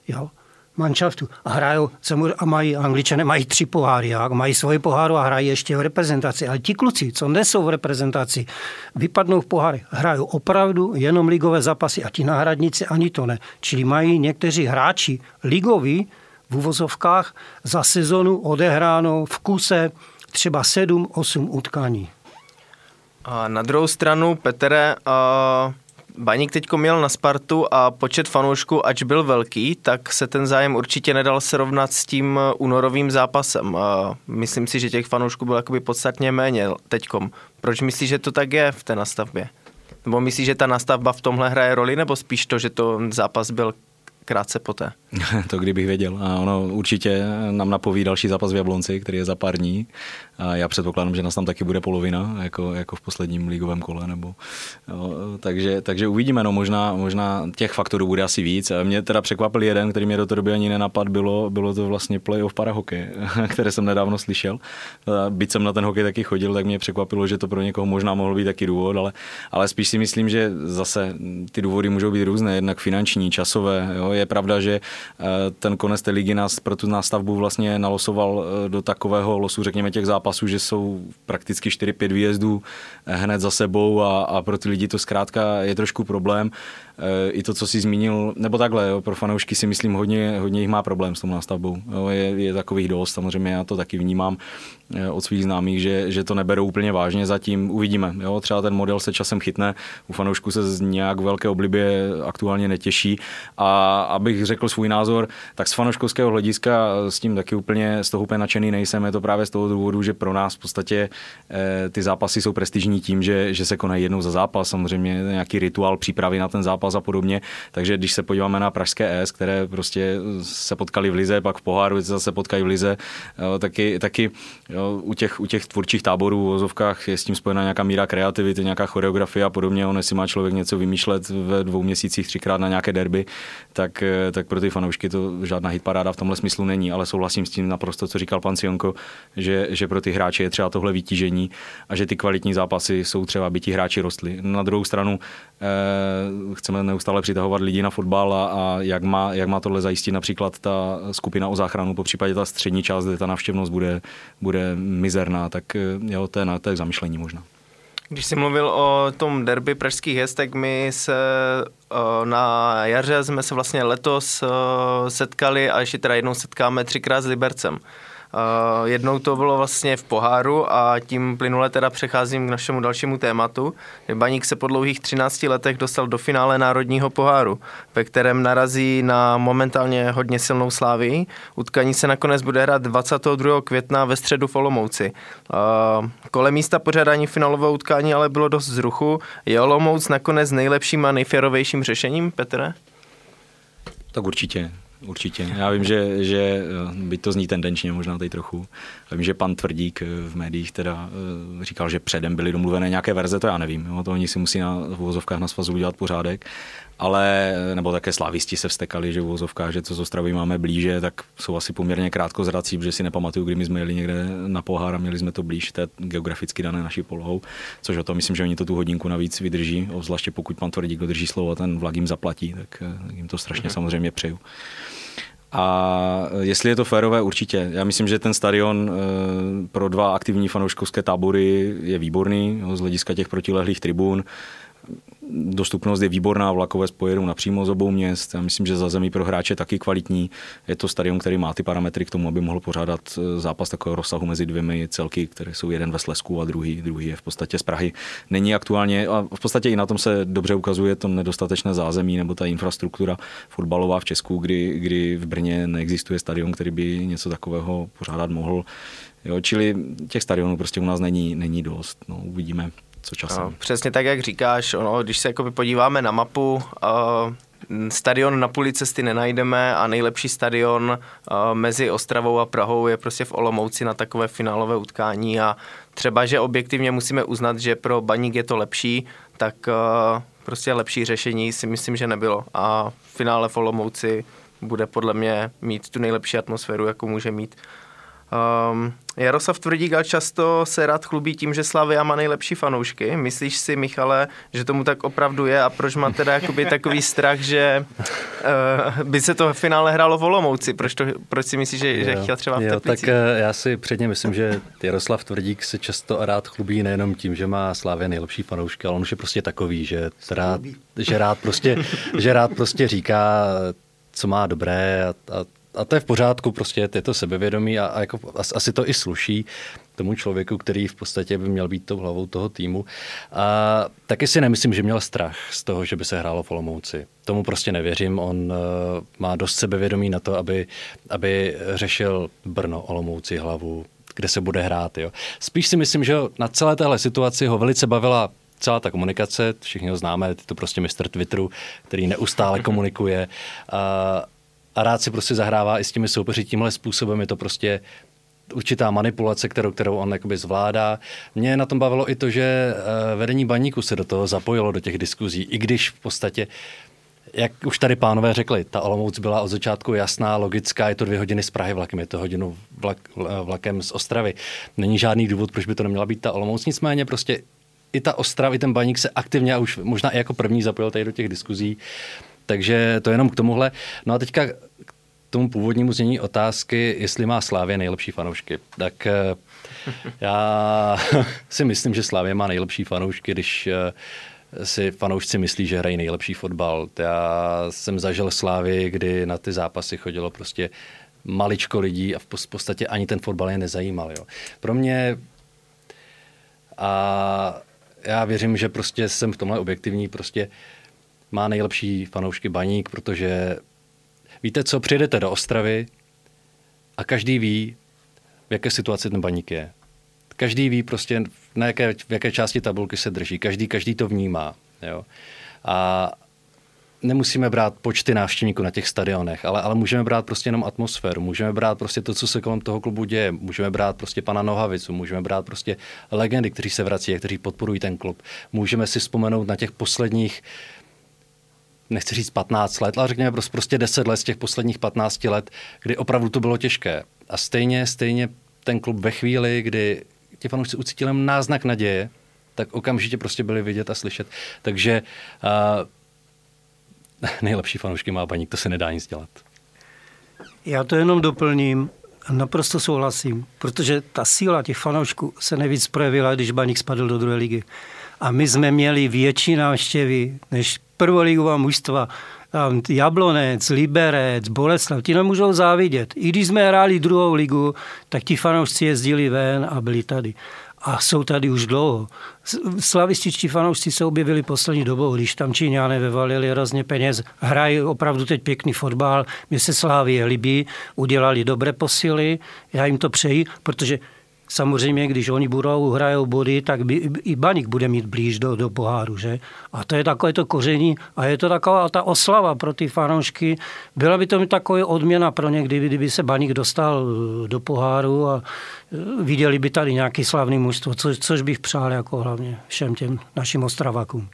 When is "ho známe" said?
339.89-340.29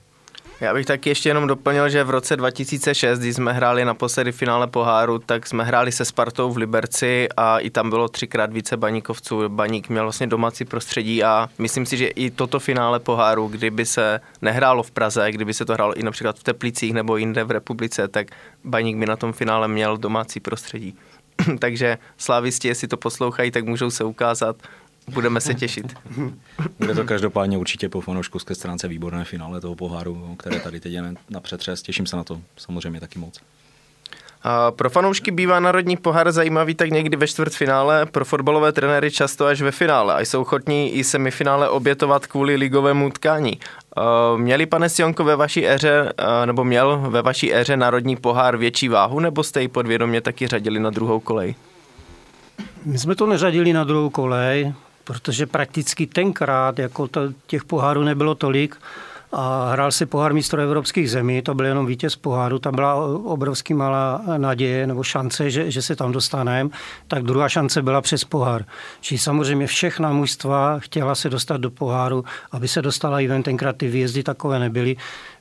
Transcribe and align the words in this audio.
Já 0.60 0.74
bych 0.74 0.86
taky 0.86 1.08
ještě 1.08 1.28
jenom 1.28 1.46
doplnil, 1.46 1.88
že 1.88 2.04
v 2.04 2.10
roce 2.10 2.36
2006, 2.36 3.18
kdy 3.18 3.34
jsme 3.34 3.52
hráli 3.52 3.84
naposledy 3.84 4.32
finále 4.32 4.66
poháru, 4.66 5.18
tak 5.18 5.46
jsme 5.46 5.64
hráli 5.64 5.92
se 5.92 6.04
Spartou 6.04 6.52
v 6.52 6.56
Liberci 6.56 7.28
a 7.36 7.58
i 7.58 7.70
tam 7.70 7.90
bylo 7.90 8.08
třikrát 8.08 8.52
více 8.52 8.76
baníkovců. 8.76 9.48
Baník 9.48 9.88
měl 9.88 10.04
vlastně 10.04 10.26
domácí 10.26 10.64
prostředí 10.64 11.24
a 11.24 11.48
myslím 11.58 11.86
si, 11.86 11.96
že 11.96 12.06
i 12.06 12.30
toto 12.30 12.60
finále 12.60 13.00
poháru, 13.00 13.48
kdyby 13.48 13.86
se 13.86 14.20
nehrálo 14.42 14.82
v 14.82 14.90
Praze, 14.90 15.32
kdyby 15.32 15.54
se 15.54 15.64
to 15.64 15.72
hrálo 15.72 15.94
i 15.94 16.02
například 16.02 16.38
v 16.38 16.44
Teplicích 16.44 16.92
nebo 16.92 17.16
jinde 17.16 17.44
v 17.44 17.50
republice, 17.50 18.08
tak 18.08 18.26
Baník 18.64 18.96
by 18.96 19.06
na 19.06 19.16
tom 19.16 19.32
finále 19.32 19.68
měl 19.68 19.96
domácí 19.96 20.40
prostředí. 20.40 20.96
Takže 21.58 21.98
slávisti, 22.16 22.68
jestli 22.68 22.88
to 22.88 22.96
poslouchají, 22.96 23.50
tak 23.50 23.64
můžou 23.64 23.90
se 23.90 24.04
ukázat 24.04 24.56
Budeme 25.12 25.40
se 25.40 25.54
těšit. 25.54 25.94
Bude 26.78 26.94
to 26.94 27.04
každopádně 27.04 27.58
určitě 27.58 27.88
po 27.88 28.00
fanouškovské 28.00 28.54
stránce 28.54 28.88
výborné 28.88 29.24
finále 29.24 29.60
toho 29.60 29.74
poháru, 29.74 30.36
které 30.38 30.60
tady 30.60 30.80
teď 30.80 30.92
je 30.92 31.14
na 31.30 31.40
přetřes. 31.40 31.82
Těším 31.82 32.06
se 32.06 32.16
na 32.16 32.24
to 32.24 32.40
samozřejmě 32.56 33.00
taky 33.00 33.18
moc. 33.18 33.40
A 34.42 34.70
pro 34.70 34.90
fanoušky 34.90 35.30
bývá 35.30 35.60
národní 35.60 35.96
pohár 35.96 36.32
zajímavý 36.32 36.74
tak 36.74 36.90
někdy 36.90 37.16
ve 37.16 37.26
čtvrtfinále, 37.26 38.06
pro 38.06 38.24
fotbalové 38.24 38.72
trenéry 38.72 39.10
často 39.10 39.46
až 39.46 39.60
ve 39.60 39.70
finále 39.70 40.14
a 40.14 40.20
jsou 40.20 40.40
ochotní 40.40 40.92
i 40.92 41.04
semifinále 41.04 41.68
obětovat 41.68 42.26
kvůli 42.26 42.56
ligovému 42.56 43.06
utkání. 43.06 43.60
Měli, 44.36 44.66
pane 44.66 44.88
Sionko, 44.88 45.24
ve 45.24 45.36
vaší 45.36 45.68
éře, 45.68 46.12
nebo 46.44 46.64
měl 46.64 46.98
ve 47.08 47.22
vaší 47.22 47.54
éře 47.54 47.76
národní 47.76 48.16
pohár 48.16 48.56
větší 48.56 48.88
váhu, 48.88 49.20
nebo 49.20 49.44
jste 49.44 49.62
ji 49.62 49.68
podvědomě 49.68 50.20
taky 50.20 50.46
řadili 50.46 50.80
na 50.80 50.90
druhou 50.90 51.20
kolej? 51.20 51.54
My 52.84 52.98
jsme 52.98 53.14
to 53.14 53.26
neřadili 53.26 53.72
na 53.72 53.84
druhou 53.84 54.10
kolej, 54.10 54.72
protože 55.10 55.46
prakticky 55.46 56.06
tenkrát 56.06 56.78
jako 56.78 57.08
to, 57.08 57.20
těch 57.46 57.64
pohárů 57.64 58.04
nebylo 58.04 58.34
tolik 58.34 58.76
a 59.32 59.70
hrál 59.72 59.92
se 59.92 60.06
pohár 60.06 60.32
evropských 60.60 61.10
zemí, 61.10 61.42
to 61.42 61.54
byl 61.54 61.66
jenom 61.66 61.86
vítěz 61.86 62.16
poháru, 62.16 62.58
tam 62.58 62.74
byla 62.74 62.94
obrovský 63.24 63.74
malá 63.74 64.22
naděje 64.36 64.86
nebo 64.86 65.02
šance, 65.02 65.50
že, 65.50 65.70
že 65.70 65.82
se 65.82 65.96
tam 65.96 66.12
dostaneme, 66.12 66.70
tak 67.08 67.22
druhá 67.22 67.48
šance 67.48 67.82
byla 67.82 68.00
přes 68.00 68.24
pohár. 68.24 68.64
Čili 69.00 69.18
samozřejmě 69.18 69.66
všechna 69.66 70.12
mužstva 70.12 70.78
chtěla 70.78 71.14
se 71.14 71.30
dostat 71.30 71.56
do 71.56 71.70
poháru, 71.70 72.24
aby 72.52 72.68
se 72.68 72.82
dostala 72.82 73.20
i 73.20 73.26
ven, 73.26 73.42
tenkrát 73.42 73.76
ty 73.76 73.88
výjezdy 73.88 74.22
takové 74.22 74.58
nebyly. 74.58 74.96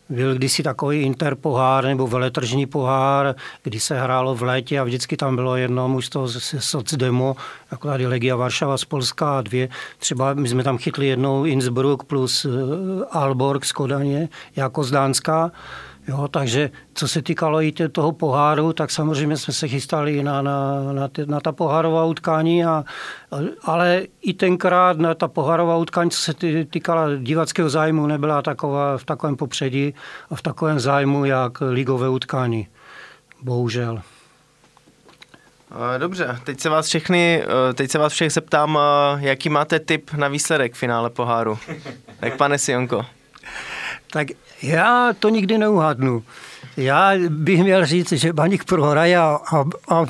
Byl 0.10 0.36
kdysi 0.36 0.64
takový 0.64 1.02
interpohár 1.02 1.84
nebo 1.86 2.08
veletržní 2.08 2.66
pohár, 2.66 3.36
kdy 3.64 3.80
se 3.80 4.02
hrálo 4.02 4.36
v 4.36 4.42
létě 4.42 4.80
a 4.80 4.84
vždycky 4.84 5.18
tam 5.18 5.36
bylo 5.36 5.56
jedno 5.56 5.88
mužstvo 5.88 6.28
z 6.28 6.56
Socdemo, 6.60 7.36
jako 7.72 7.88
tady 7.88 8.08
Legia 8.08 8.36
Varšava 8.36 8.78
z 8.78 8.86
Polska 8.86 9.38
a 9.38 9.42
dvě. 9.42 9.70
Třeba 9.98 10.34
my 10.34 10.50
jsme 10.50 10.64
tam 10.64 10.78
chytli 10.78 11.08
jednou 11.08 11.46
Innsbruck 11.46 12.04
plus 12.04 12.46
eh, 12.46 12.50
Alborg 13.12 13.66
z 13.66 13.72
Kodaně, 13.72 14.30
jako 14.56 14.84
z 14.84 14.92
Dánska. 14.92 15.52
Jo, 16.10 16.28
takže 16.28 16.70
co 16.94 17.08
se 17.08 17.22
týkalo 17.22 17.62
i 17.62 17.72
toho 17.92 18.12
poháru, 18.12 18.74
tak 18.74 18.92
samozřejmě 18.92 19.38
jsme 19.38 19.54
se 19.54 19.68
chystali 19.68 20.24
na, 20.24 20.42
na, 20.42 20.94
na, 20.94 21.08
ty, 21.08 21.26
na 21.26 21.40
ta 21.40 21.52
pohárová 21.52 22.06
utkání, 22.06 22.66
a, 22.66 22.84
ale 23.64 24.04
i 24.22 24.34
tenkrát 24.34 24.98
na 24.98 25.14
ta 25.14 25.28
pohárová 25.28 25.78
utkání, 25.78 26.12
co 26.12 26.20
se 26.20 26.34
týkala 26.70 27.06
divackého 27.18 27.70
zájmu, 27.70 28.08
nebyla 28.08 28.42
taková 28.42 28.98
v 28.98 29.04
takovém 29.04 29.36
popředí 29.36 29.94
a 30.30 30.36
v 30.36 30.42
takovém 30.42 30.80
zájmu, 30.80 31.26
jak 31.26 31.62
ligové 31.62 32.10
utkání. 32.10 32.68
Bohužel. 33.42 34.02
Dobře, 35.98 36.40
teď 36.44 36.60
se 36.60 36.70
vás 36.70 36.88
všechny, 36.88 37.44
eh, 37.70 37.74
teď 37.74 37.92
se 37.92 37.98
vás 37.98 38.14
všech 38.14 38.32
zeptám, 38.32 38.80
eh, 38.80 39.28
jaký 39.28 39.50
máte 39.50 39.80
tip 39.80 40.14
na 40.14 40.28
výsledek 40.28 40.76
finále 40.76 41.10
poháru. 41.10 41.60
Tak 42.20 42.38
pane 42.38 42.58
Sionko. 42.58 43.06
Tak 44.12 44.28
já 44.62 45.14
to 45.20 45.30
nikdy 45.30 45.58
neuhadnu. 45.58 46.24
Já 46.78 47.12
bych 47.30 47.64
měl 47.64 47.86
říct, 47.86 48.12
že 48.12 48.34
Baník 48.34 48.64
prohraje 48.64 49.18
a, 49.18 49.40
a, 49.54 49.66
a 49.96 50.06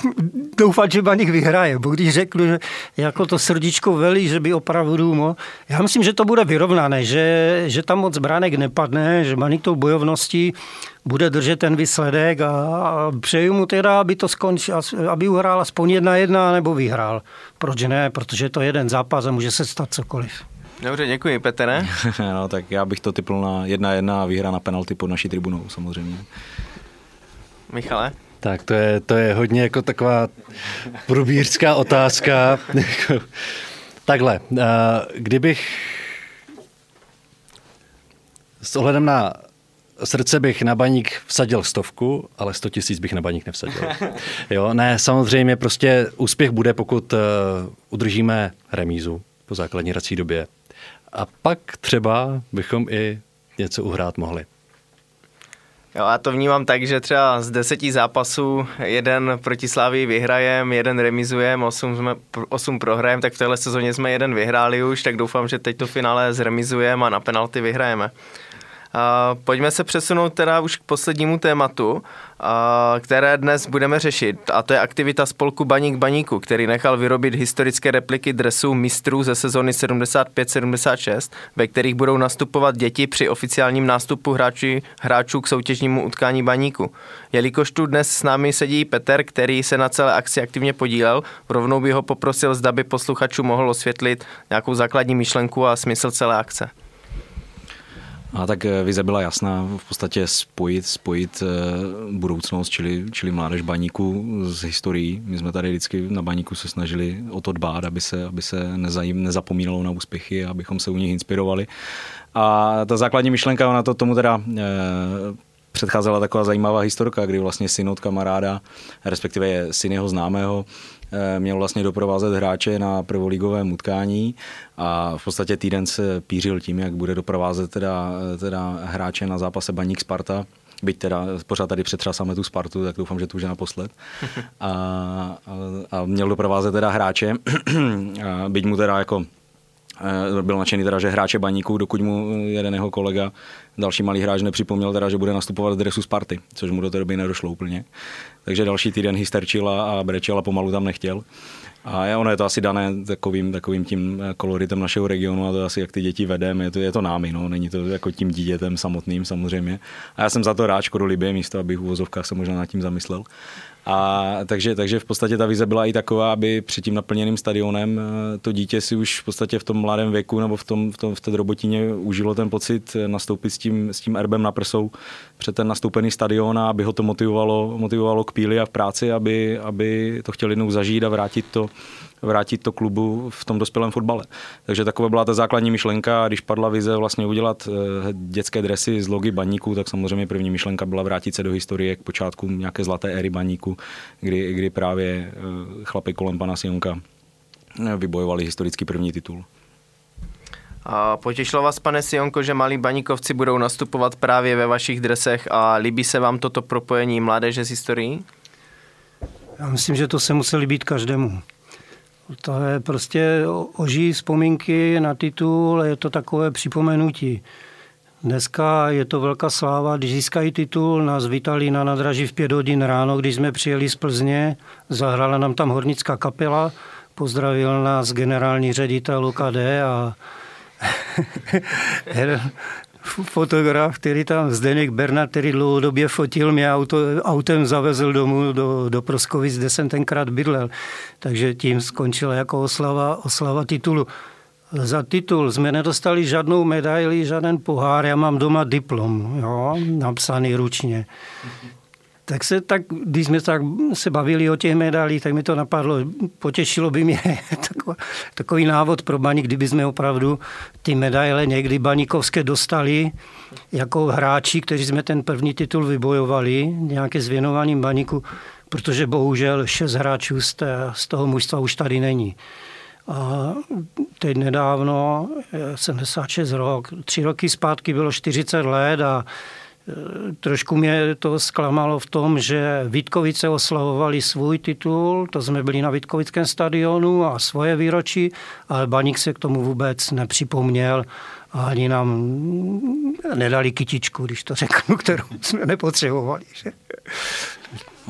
doufat, 0.57 0.91
že 0.91 1.01
Baník 1.01 1.29
vyhraje. 1.29 1.79
Bo 1.79 1.89
když 1.89 2.13
řeknu, 2.13 2.45
že 2.45 2.59
jako 2.97 3.25
to 3.25 3.39
srdíčko 3.39 3.93
velí, 3.93 4.27
že 4.27 4.39
by 4.39 4.53
opravdu 4.53 5.15
mohl. 5.15 5.35
Já 5.69 5.81
myslím, 5.81 6.03
že 6.03 6.13
to 6.13 6.25
bude 6.25 6.45
vyrovnané, 6.45 7.05
že, 7.05 7.63
že 7.67 7.83
tam 7.83 7.99
moc 7.99 8.17
bránek 8.17 8.53
nepadne, 8.53 9.23
že 9.23 9.35
Baník 9.35 9.61
tou 9.61 9.75
bojovností 9.75 10.53
bude 11.05 11.29
držet 11.29 11.59
ten 11.59 11.75
výsledek 11.75 12.41
a, 12.41 12.49
a 12.49 13.11
přeju 13.19 13.53
mu 13.53 13.65
teda, 13.65 13.99
aby 13.99 14.15
to 14.15 14.27
skončil, 14.27 14.79
aby 15.09 15.29
uhrál 15.29 15.61
aspoň 15.61 15.89
jedna 15.91 16.15
jedna 16.15 16.51
nebo 16.51 16.73
vyhrál. 16.73 17.21
Proč 17.57 17.83
ne? 17.83 18.09
Protože 18.09 18.45
je 18.45 18.49
to 18.49 18.61
jeden 18.61 18.89
zápas 18.89 19.25
a 19.25 19.31
může 19.31 19.51
se 19.51 19.65
stát 19.65 19.93
cokoliv. 19.93 20.31
Dobře, 20.82 21.07
děkuji, 21.07 21.39
Petere. 21.39 21.86
no, 22.19 22.47
tak 22.47 22.71
já 22.71 22.86
bych 22.86 22.99
to 22.99 23.11
typl 23.11 23.41
na 23.41 23.65
jedna 23.65 23.93
jedna 23.93 24.23
a 24.23 24.25
výhra 24.25 24.51
na 24.51 24.59
penalty 24.59 24.95
pod 24.95 25.07
naší 25.07 25.30
tribunou 25.30 25.69
samozřejmě. 25.69 26.17
Michale? 27.73 28.11
Tak 28.39 28.63
to 28.63 28.73
je, 28.73 28.99
to 28.99 29.15
je 29.15 29.34
hodně 29.34 29.61
jako 29.61 29.82
taková 29.82 30.27
průbířská 31.07 31.75
otázka. 31.75 32.59
Takhle, 34.05 34.39
eh, 34.57 34.65
kdybych 35.17 35.69
s 38.61 38.75
ohledem 38.75 39.05
na 39.05 39.34
srdce 40.03 40.39
bych 40.39 40.61
na 40.61 40.75
baník 40.75 41.21
vsadil 41.27 41.63
stovku, 41.63 42.30
ale 42.38 42.53
sto 42.53 42.69
tisíc 42.69 42.99
bych 42.99 43.13
na 43.13 43.21
baník 43.21 43.45
nevsadil. 43.45 43.82
Jo, 44.49 44.73
ne, 44.73 44.99
samozřejmě 44.99 45.55
prostě 45.55 46.07
úspěch 46.17 46.51
bude, 46.51 46.73
pokud 46.73 47.13
uh, 47.13 47.19
udržíme 47.89 48.51
remízu 48.71 49.21
po 49.45 49.55
základní 49.55 49.93
rací 49.93 50.15
době. 50.15 50.47
A 51.14 51.28
pak 51.41 51.60
třeba 51.82 52.41
bychom 52.51 52.86
i 52.89 53.20
něco 53.57 53.84
uhrát 53.84 54.18
mohli. 54.18 54.45
Jo, 55.95 56.05
já 56.05 56.18
to 56.18 56.32
vnímám 56.32 56.66
tak, 56.66 56.88
že 56.88 56.99
třeba 56.99 57.41
z 57.41 57.51
deseti 57.51 57.91
zápasů 57.91 58.68
jeden 58.84 59.39
proti 59.43 59.68
Slávii 59.68 60.05
vyhrajem, 60.05 60.74
jeden 60.74 60.99
remizujeme, 60.99 61.66
osm, 61.66 61.95
jsme, 61.95 62.16
osm 62.49 62.80
prohrajem, 62.80 63.22
tak 63.22 63.34
v 63.34 63.38
téhle 63.38 63.57
sezóně 63.57 63.93
jsme 63.93 64.12
jeden 64.12 64.36
vyhráli 64.36 64.84
už, 64.84 65.03
tak 65.03 65.18
doufám, 65.18 65.47
že 65.47 65.60
teď 65.60 65.78
to 65.78 65.88
finále 65.88 66.34
zremizujeme 66.34 67.05
a 67.05 67.10
na 67.10 67.20
penalty 67.20 67.62
vyhrajeme. 67.62 68.12
Pojďme 69.43 69.71
se 69.71 69.83
přesunout 69.83 70.33
teda 70.33 70.59
už 70.59 70.77
k 70.77 70.83
poslednímu 70.83 71.39
tématu, 71.39 72.03
které 72.99 73.37
dnes 73.37 73.67
budeme 73.67 73.99
řešit. 73.99 74.37
A 74.53 74.63
to 74.63 74.73
je 74.73 74.79
aktivita 74.79 75.25
spolku 75.25 75.65
Baník 75.65 75.95
Baníku, 75.95 76.39
který 76.39 76.67
nechal 76.67 76.97
vyrobit 76.97 77.35
historické 77.35 77.91
repliky 77.91 78.33
dresů 78.33 78.73
mistrů 78.73 79.23
ze 79.23 79.35
sezony 79.35 79.71
75-76, 79.71 81.31
ve 81.55 81.67
kterých 81.67 81.95
budou 81.95 82.17
nastupovat 82.17 82.77
děti 82.77 83.07
při 83.07 83.29
oficiálním 83.29 83.87
nástupu 83.87 84.33
hráči, 84.33 84.81
hráčů 85.01 85.41
k 85.41 85.47
soutěžnímu 85.47 86.05
utkání 86.05 86.43
Baníku. 86.43 86.91
Jelikož 87.33 87.71
tu 87.71 87.85
dnes 87.85 88.11
s 88.11 88.23
námi 88.23 88.53
sedí 88.53 88.85
Petr, 88.85 89.23
který 89.23 89.63
se 89.63 89.77
na 89.77 89.89
celé 89.89 90.13
akci 90.13 90.41
aktivně 90.41 90.73
podílel, 90.73 91.23
rovnou 91.49 91.81
by 91.81 91.91
ho 91.91 92.01
poprosil, 92.01 92.55
zda 92.55 92.71
by 92.71 92.83
posluchačů 92.83 93.43
mohl 93.43 93.69
osvětlit 93.69 94.25
nějakou 94.49 94.73
základní 94.73 95.15
myšlenku 95.15 95.67
a 95.67 95.75
smysl 95.75 96.11
celé 96.11 96.37
akce. 96.37 96.69
A 98.34 98.47
tak 98.47 98.65
eh, 98.65 98.84
vize 98.84 99.03
byla 99.03 99.21
jasná, 99.21 99.67
v 99.77 99.88
podstatě 99.88 100.27
spojit, 100.27 100.86
spojit 100.86 101.43
eh, 101.43 101.45
budoucnost, 102.11 102.69
čili, 102.69 103.05
čili 103.11 103.32
mládež 103.32 103.61
baníku 103.61 104.25
s 104.43 104.63
historií. 104.63 105.21
My 105.25 105.38
jsme 105.38 105.51
tady 105.51 105.69
vždycky 105.69 106.05
na 106.09 106.21
baníku 106.21 106.55
se 106.55 106.67
snažili 106.67 107.17
o 107.32 107.41
to 107.41 107.51
dbát, 107.51 107.86
aby 107.86 108.01
se, 108.01 108.25
aby 108.25 108.41
se 108.41 108.77
nezajím, 108.77 109.23
nezapomínalo 109.23 109.84
na 109.84 109.91
úspěchy, 109.91 110.45
abychom 110.45 110.80
se 110.80 110.91
u 110.91 110.97
nich 110.97 111.11
inspirovali. 111.11 111.67
A 112.34 112.75
ta 112.86 112.97
základní 112.97 113.32
myšlenka, 113.32 113.69
ona 113.69 113.84
to 113.84 113.93
tomu 113.93 114.15
teda 114.15 114.41
e, 114.57 114.61
předcházela 115.71 116.19
taková 116.19 116.43
zajímavá 116.43 116.80
historka, 116.80 117.25
kdy 117.25 117.39
vlastně 117.39 117.69
syn 117.69 117.89
od 117.89 117.99
kamaráda, 117.99 118.61
respektive 119.05 119.73
syn 119.73 119.91
jeho 119.91 120.09
známého, 120.09 120.65
Eh, 120.65 120.98
měl 121.39 121.57
vlastně 121.57 121.84
doprovázet 121.84 122.34
hráče 122.36 122.80
na 122.80 123.03
prvoligovém 123.03 123.72
utkání 123.72 124.36
a 124.78 125.18
v 125.18 125.24
podstatě 125.24 125.57
týden 125.57 125.86
se 125.86 126.22
pířil 126.22 126.60
tím, 126.60 126.80
jak 126.80 126.93
bude 126.93 127.16
doprovázet 127.16 127.72
teda, 127.72 128.12
teda 128.39 128.80
hráče 128.84 129.28
na 129.28 129.38
zápase 129.38 129.72
Baník 129.72 129.99
Sparta 129.99 130.45
byť 130.84 130.97
teda 130.97 131.26
pořád 131.47 131.68
tady 131.68 131.84
přetřásáme 131.84 132.36
tu 132.36 132.43
Spartu, 132.43 132.84
tak 132.84 132.95
doufám, 132.95 133.20
že 133.20 133.28
to 133.28 133.38
už 133.38 133.41
je 133.41 133.47
naposled. 133.47 133.91
A, 134.60 134.70
a, 134.70 135.38
a 135.91 136.05
měl 136.05 136.30
doprovázet 136.30 136.72
teda 136.72 136.89
hráče, 136.89 137.34
a 138.26 138.49
byť 138.49 138.66
mu 138.66 138.78
teda 138.78 138.99
jako 138.99 139.26
Eh, 140.01 140.41
byl 140.41 140.57
nadšený 140.57 140.84
teda, 140.84 140.99
že 140.99 141.10
hráče 141.10 141.39
baníků, 141.39 141.78
dokud 141.78 142.01
mu 142.01 142.34
jeden 142.47 142.74
jeho 142.74 142.91
kolega, 142.91 143.32
další 143.78 144.03
malý 144.03 144.22
hráč 144.22 144.41
nepřipomněl 144.41 144.93
teda, 144.93 145.10
že 145.10 145.18
bude 145.18 145.34
nastupovat 145.34 145.74
v 145.74 145.78
dresu 145.78 146.01
Sparty, 146.01 146.39
což 146.53 146.72
mu 146.72 146.82
do 146.82 146.89
té 146.89 146.99
doby 146.99 147.18
nedošlo 147.18 147.51
úplně. 147.51 147.86
Takže 148.49 148.65
další 148.65 148.91
týden 148.91 149.15
hysterčil 149.15 149.69
a 149.69 150.03
brečel 150.03 150.37
a 150.37 150.41
pomalu 150.41 150.71
tam 150.71 150.83
nechtěl. 150.83 151.23
A 151.85 152.05
je, 152.05 152.17
ono 152.17 152.29
je 152.29 152.37
to 152.37 152.45
asi 152.45 152.61
dané 152.61 153.05
takovým, 153.05 153.51
takovým 153.51 153.85
tím 153.85 154.23
koloritem 154.37 154.79
našeho 154.79 155.07
regionu 155.07 155.47
a 155.47 155.51
to 155.51 155.65
asi 155.65 155.79
jak 155.79 155.91
ty 155.91 156.01
děti 156.01 156.25
vedeme, 156.25 156.63
je 156.63 156.71
to, 156.71 156.79
je 156.79 156.91
to 156.91 157.01
námi, 157.01 157.31
no. 157.31 157.49
není 157.49 157.69
to 157.69 157.87
jako 157.87 158.11
tím 158.11 158.31
dítětem 158.31 158.77
samotným 158.77 159.25
samozřejmě. 159.25 159.79
A 160.15 160.21
já 160.21 160.29
jsem 160.29 160.43
za 160.43 160.53
to 160.53 160.67
rád, 160.67 160.81
škodolibě 160.81 161.33
místo, 161.33 161.59
abych 161.59 161.77
v 161.77 161.81
uvozovkách 161.81 162.25
se 162.25 162.35
možná 162.35 162.55
nad 162.55 162.65
tím 162.65 162.81
zamyslel. 162.81 163.23
A 163.91 164.39
takže, 164.45 164.75
takže 164.75 164.99
v 164.99 165.05
podstatě 165.05 165.37
ta 165.37 165.45
vize 165.45 165.65
byla 165.65 165.85
i 165.85 165.93
taková, 165.93 166.33
aby 166.33 166.61
před 166.61 166.83
tím 166.83 166.93
naplněným 166.93 167.37
stadionem 167.37 167.99
eh, 167.99 168.37
to 168.37 168.51
dítě 168.51 168.81
si 168.81 168.95
už 168.95 169.19
v 169.21 169.25
podstatě 169.25 169.59
v 169.59 169.63
tom 169.63 169.77
mladém 169.77 170.11
věku 170.11 170.39
nebo 170.39 170.55
v, 170.55 170.63
tom, 170.63 170.91
v, 170.91 170.97
tom, 170.97 171.15
v 171.15 171.21
té 171.21 171.37
robotině 171.37 171.93
užilo 171.93 172.35
ten 172.35 172.49
pocit 172.49 172.95
eh, 172.95 173.07
nastoupit 173.07 173.49
s 173.49 173.57
tím, 173.57 173.89
s 173.93 173.99
tím 173.99 174.15
erbem 174.15 174.41
na 174.41 174.51
prsou 174.51 174.91
před 175.37 175.55
ten 175.55 175.67
nastoupený 175.67 176.11
stadion 176.11 176.59
a 176.59 176.69
aby 176.69 176.83
ho 176.83 176.93
to 176.93 177.03
motivovalo, 177.03 177.77
motivovalo 177.77 178.23
k 178.23 178.31
píli 178.31 178.59
a 178.59 178.65
v 178.65 178.69
práci, 178.69 179.11
aby, 179.11 179.59
aby 179.59 180.21
to 180.25 180.31
chtěl 180.31 180.49
jednou 180.49 180.71
zažít 180.71 181.03
a 181.03 181.09
vrátit 181.09 181.45
to 181.51 181.69
vrátit 182.22 182.57
to 182.63 182.72
klubu 182.72 183.30
v 183.30 183.45
tom 183.45 183.59
dospělém 183.59 183.91
fotbale. 183.91 184.24
Takže 184.65 184.86
taková 184.86 185.09
byla 185.09 185.26
ta 185.26 185.34
základní 185.34 185.72
myšlenka. 185.72 186.28
Když 186.28 186.41
padla 186.41 186.70
vize 186.70 186.95
vlastně 186.95 187.26
udělat 187.26 187.67
eh, 187.72 188.13
dětské 188.13 188.61
dresy 188.61 189.01
z 189.01 189.07
logy 189.07 189.32
baníků, 189.32 189.76
tak 189.76 189.88
samozřejmě 189.88 190.28
první 190.28 190.51
myšlenka 190.51 190.86
byla 190.86 191.03
vrátit 191.03 191.36
se 191.36 191.43
do 191.43 191.51
historie 191.51 191.95
k 191.95 192.03
počátku 192.03 192.47
nějaké 192.47 192.84
zlaté 192.84 193.13
éry 193.13 193.30
baníku, 193.30 193.78
kdy, 194.22 194.53
kdy 194.53 194.70
právě 194.70 195.32
eh, 195.34 195.39
chlapy 195.84 196.13
kolem 196.13 196.38
pana 196.38 196.55
Sionka 196.55 196.99
eh, 197.88 197.97
vybojovali 197.97 198.45
historický 198.45 198.86
první 198.86 199.11
titul. 199.11 199.43
A 200.84 201.17
potěšilo 201.17 201.63
vás, 201.63 201.80
pane 201.80 202.01
Sionko, 202.01 202.43
že 202.43 202.53
malí 202.53 202.78
baníkovci 202.78 203.34
budou 203.34 203.57
nastupovat 203.57 204.15
právě 204.15 204.55
ve 204.55 204.67
vašich 204.67 205.01
dresech 205.01 205.47
a 205.51 205.76
líbí 205.76 206.03
se 206.03 206.20
vám 206.20 206.39
toto 206.39 206.61
propojení 206.61 207.22
mládeže 207.22 207.65
s 207.65 207.70
historií? 207.70 208.26
Já 209.59 209.70
myslím, 209.70 209.95
že 209.95 210.07
to 210.07 210.20
se 210.20 210.34
museli 210.34 210.67
být 210.67 210.84
každému. 210.84 211.41
To 212.41 212.63
je 212.63 212.80
prostě 212.80 213.43
oží 213.75 214.13
vzpomínky 214.13 214.99
na 214.99 215.15
titul, 215.15 215.84
je 215.84 215.95
to 215.95 216.09
takové 216.09 216.51
připomenutí. 216.51 217.41
Dneska 218.23 218.89
je 218.89 219.05
to 219.05 219.19
velká 219.19 219.49
sláva, 219.49 219.97
když 219.97 220.11
získají 220.11 220.51
titul, 220.51 221.03
nás 221.03 221.27
vítali 221.27 221.71
na 221.71 221.84
nadraží 221.84 222.27
v 222.27 222.34
pět 222.34 222.51
hodin 222.51 222.82
ráno, 222.82 223.17
když 223.17 223.36
jsme 223.36 223.51
přijeli 223.51 223.89
z 223.89 223.95
Plzně, 223.95 224.57
zahrála 224.89 225.38
nám 225.38 225.53
tam 225.53 225.69
hornická 225.69 226.17
kapela, 226.17 226.71
pozdravil 227.15 227.84
nás 227.84 228.13
generální 228.13 228.73
ředitel 228.73 229.25
UKD 229.25 229.57
a 229.86 230.15
fotograf, 233.03 233.95
který 233.95 234.25
tam, 234.25 234.51
Zdeněk 234.51 234.89
Bernard, 234.89 235.31
který 235.31 235.51
dlouhodobě 235.51 236.07
fotil, 236.07 236.51
mě 236.51 236.73
auto, 236.73 236.97
autem 237.21 237.65
zavezl 237.65 238.13
domů 238.13 238.51
do, 238.51 238.89
do 238.89 239.01
Proskovic, 239.01 239.57
kde 239.57 239.69
jsem 239.69 239.89
tenkrát 239.89 240.29
bydlel. 240.29 240.69
Takže 241.19 241.53
tím 241.53 241.81
skončila 241.81 242.33
jako 242.33 242.61
oslava, 242.63 243.25
oslava 243.25 243.65
titulu. 243.65 244.07
Za 244.71 245.03
titul 245.03 245.51
jsme 245.51 245.71
nedostali 245.71 246.25
žádnou 246.25 246.63
medaili, 246.63 247.25
žádný 247.25 247.57
pohár, 247.57 248.05
já 248.05 248.15
mám 248.15 248.37
doma 248.37 248.63
diplom, 248.63 249.39
jo, 249.41 249.77
napsaný 249.85 250.55
ručně. 250.55 251.05
Tak 252.30 252.43
se 252.43 252.61
tak, 252.61 252.82
když 253.03 253.25
jsme 253.25 253.41
tak 253.41 253.61
se 253.93 254.09
bavili 254.09 254.49
o 254.49 254.55
těch 254.55 254.75
medálích, 254.75 255.23
tak 255.23 255.34
mi 255.34 255.43
to 255.43 255.55
napadlo, 255.55 255.95
potěšilo 256.39 256.91
by 256.91 257.03
mě 257.03 257.19
takový, 257.49 257.97
takový 258.34 258.65
návod 258.65 259.01
pro 259.01 259.19
baník, 259.19 259.45
kdyby 259.45 259.67
jsme 259.67 259.86
opravdu 259.86 260.39
ty 260.82 260.95
medaile 260.95 261.45
někdy 261.45 261.80
baníkovské 261.80 262.43
dostali 262.43 263.11
jako 263.71 264.05
hráči, 264.05 264.61
kteří 264.61 264.86
jsme 264.86 265.03
ten 265.03 265.23
první 265.23 265.53
titul 265.53 265.86
vybojovali, 265.86 266.65
nějaké 266.80 267.21
zvěnovaním 267.21 267.82
baníku, 267.82 268.23
protože 268.69 269.07
bohužel 269.07 269.67
šest 269.67 269.93
hráčů 269.93 270.41
z, 270.41 270.53
té, 270.53 270.75
z 270.93 271.07
toho 271.07 271.27
mužstva 271.27 271.59
už 271.59 271.75
tady 271.75 271.99
není. 271.99 272.36
A 273.07 273.53
teď 274.19 274.38
nedávno, 274.38 275.30
76 275.75 276.51
rok, 276.51 276.88
tři 277.05 277.23
roky 277.23 277.49
zpátky 277.49 277.93
bylo 277.93 278.11
40 278.11 278.65
let 278.65 279.01
a 279.01 279.25
Trošku 280.39 280.77
mě 280.77 281.15
to 281.15 281.39
zklamalo 281.39 281.99
v 281.99 282.05
tom, 282.05 282.39
že 282.39 282.85
Vítkovice 282.87 283.49
oslavovali 283.49 284.21
svůj 284.21 284.57
titul, 284.57 285.27
to 285.27 285.41
jsme 285.41 285.63
byli 285.63 285.81
na 285.81 285.89
Vítkovickém 285.89 286.45
stadionu 286.45 287.25
a 287.25 287.39
svoje 287.39 287.75
výročí, 287.75 288.31
ale 288.69 288.87
Baník 288.87 289.17
se 289.17 289.33
k 289.33 289.39
tomu 289.39 289.63
vůbec 289.63 290.11
nepřipomněl 290.11 291.03
a 291.51 291.65
ani 291.65 291.89
nám 291.89 292.31
nedali 293.35 293.71
kytičku, 293.71 294.25
když 294.25 294.43
to 294.43 294.55
řeknu, 294.55 294.97
kterou 294.97 295.23
jsme 295.41 295.65
nepotřebovali. 295.65 296.43
Že? 296.53 296.71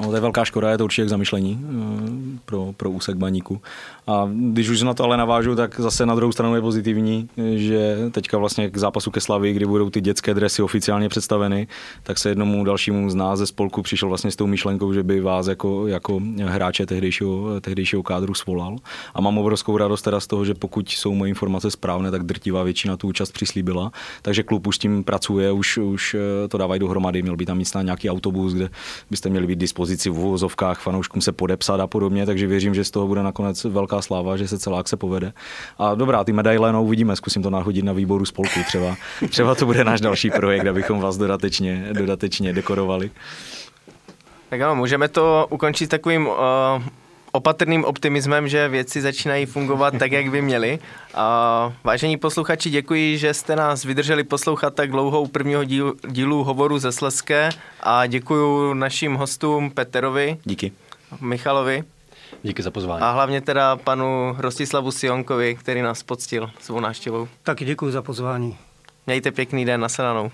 No, 0.01 0.09
to 0.09 0.15
je 0.15 0.21
velká 0.21 0.45
škoda, 0.45 0.71
je 0.71 0.77
to 0.77 0.83
určitě 0.83 1.05
k 1.05 1.09
zamyšlení 1.09 1.59
eh, 1.63 2.39
pro, 2.45 2.73
pro 2.77 2.91
úsek 2.91 3.17
baníku. 3.17 3.61
A 4.07 4.29
když 4.33 4.69
už 4.69 4.81
na 4.81 4.93
to 4.93 5.03
ale 5.03 5.17
navážu, 5.17 5.55
tak 5.55 5.79
zase 5.79 6.05
na 6.05 6.15
druhou 6.15 6.31
stranu 6.31 6.55
je 6.55 6.61
pozitivní, 6.61 7.29
že 7.55 7.97
teďka 8.11 8.37
vlastně 8.37 8.69
k 8.69 8.77
zápasu 8.77 9.11
ke 9.11 9.21
Slavii, 9.21 9.53
kdy 9.53 9.65
budou 9.65 9.89
ty 9.89 10.01
dětské 10.01 10.33
dresy 10.33 10.61
oficiálně 10.61 11.09
představeny, 11.09 11.67
tak 12.03 12.17
se 12.17 12.29
jednomu 12.29 12.63
dalšímu 12.63 13.09
z 13.09 13.15
nás 13.15 13.39
ze 13.39 13.47
spolku 13.47 13.81
přišel 13.81 14.09
vlastně 14.09 14.31
s 14.31 14.35
tou 14.35 14.47
myšlenkou, 14.47 14.93
že 14.93 15.03
by 15.03 15.21
vás 15.21 15.47
jako, 15.47 15.87
jako 15.87 16.21
hráče 16.45 16.85
tehdejšího, 16.85 17.61
tehdejšího 17.61 18.03
kádru 18.03 18.33
svolal. 18.33 18.77
A 19.13 19.21
mám 19.21 19.37
obrovskou 19.37 19.77
radost 19.77 20.01
teda 20.01 20.19
z 20.19 20.27
toho, 20.27 20.45
že 20.45 20.53
pokud 20.53 20.89
jsou 20.89 21.13
moje 21.13 21.29
informace 21.29 21.71
správné, 21.71 22.11
tak 22.11 22.23
drtivá 22.23 22.63
většina 22.63 22.97
tu 22.97 23.07
účast 23.07 23.31
přislíbila. 23.31 23.91
Takže 24.21 24.43
klub 24.43 24.67
už 24.67 24.75
s 24.75 24.79
tím 24.79 25.03
pracuje, 25.03 25.51
už, 25.51 25.77
už 25.77 26.15
eh, 26.15 26.47
to 26.47 26.57
dávají 26.57 26.79
dohromady, 26.79 27.21
měl 27.21 27.35
by 27.35 27.45
tam 27.45 27.57
mít 27.57 27.67
nějaký 27.81 28.09
autobus, 28.09 28.53
kde 28.53 28.69
byste 29.09 29.29
měli 29.29 29.47
být 29.47 29.59
dispozici 29.59 29.88
v 29.95 30.19
uvozovkách 30.19 30.79
fanouškům 30.79 31.21
se 31.21 31.31
podepsat 31.31 31.79
a 31.79 31.87
podobně, 31.87 32.25
takže 32.25 32.47
věřím, 32.47 32.75
že 32.75 32.83
z 32.83 32.91
toho 32.91 33.07
bude 33.07 33.23
nakonec 33.23 33.63
velká 33.63 34.01
sláva, 34.01 34.37
že 34.37 34.47
se 34.47 34.59
celá 34.59 34.79
akce 34.79 34.97
povede. 34.97 35.33
A 35.77 35.95
dobrá, 35.95 36.23
ty 36.23 36.33
medaile, 36.33 36.73
no 36.73 36.83
uvidíme, 36.83 37.15
zkusím 37.15 37.43
to 37.43 37.49
nahodit 37.49 37.85
na 37.85 37.93
výboru 37.93 38.25
spolku 38.25 38.59
třeba. 38.67 38.95
Třeba 39.29 39.55
to 39.55 39.65
bude 39.65 39.83
náš 39.83 40.01
další 40.01 40.29
projekt, 40.29 40.67
abychom 40.67 40.99
vás 40.99 41.17
dodatečně, 41.17 41.89
dodatečně 41.93 42.53
dekorovali. 42.53 43.11
Tak 44.49 44.61
ano, 44.61 44.75
můžeme 44.75 45.07
to 45.07 45.47
ukončit 45.49 45.87
takovým 45.87 46.27
uh, 46.27 46.35
opatrným 47.31 47.85
optimismem, 47.85 48.47
že 48.47 48.67
věci 48.67 49.01
začínají 49.01 49.45
fungovat 49.45 49.93
tak, 49.99 50.11
jak 50.11 50.29
by 50.29 50.41
měly. 50.41 50.79
A 51.13 51.73
vážení 51.83 52.17
posluchači, 52.17 52.69
děkuji, 52.69 53.17
že 53.17 53.33
jste 53.33 53.55
nás 53.55 53.83
vydrželi 53.83 54.23
poslouchat 54.23 54.75
tak 54.75 54.91
dlouhou 54.91 55.27
prvního 55.27 55.63
dílu, 55.63 55.95
dílu 56.07 56.43
hovoru 56.43 56.79
ze 56.79 56.91
Sleské 56.91 57.49
a 57.79 58.05
děkuji 58.05 58.73
našim 58.73 59.15
hostům 59.15 59.71
Peterovi. 59.71 60.37
Díky. 60.43 60.71
Michalovi. 61.21 61.83
Díky 62.43 62.63
za 62.63 62.71
pozvání. 62.71 63.01
A 63.01 63.11
hlavně 63.11 63.41
teda 63.41 63.75
panu 63.75 64.35
Rostislavu 64.37 64.91
Sionkovi, 64.91 65.55
který 65.55 65.81
nás 65.81 66.03
poctil 66.03 66.51
svou 66.59 66.79
návštěvou. 66.79 67.27
Taky 67.43 67.65
děkuji 67.65 67.91
za 67.91 68.01
pozvání. 68.01 68.57
Mějte 69.07 69.31
pěkný 69.31 69.65
den, 69.65 69.81
nasledanou. 69.81 70.31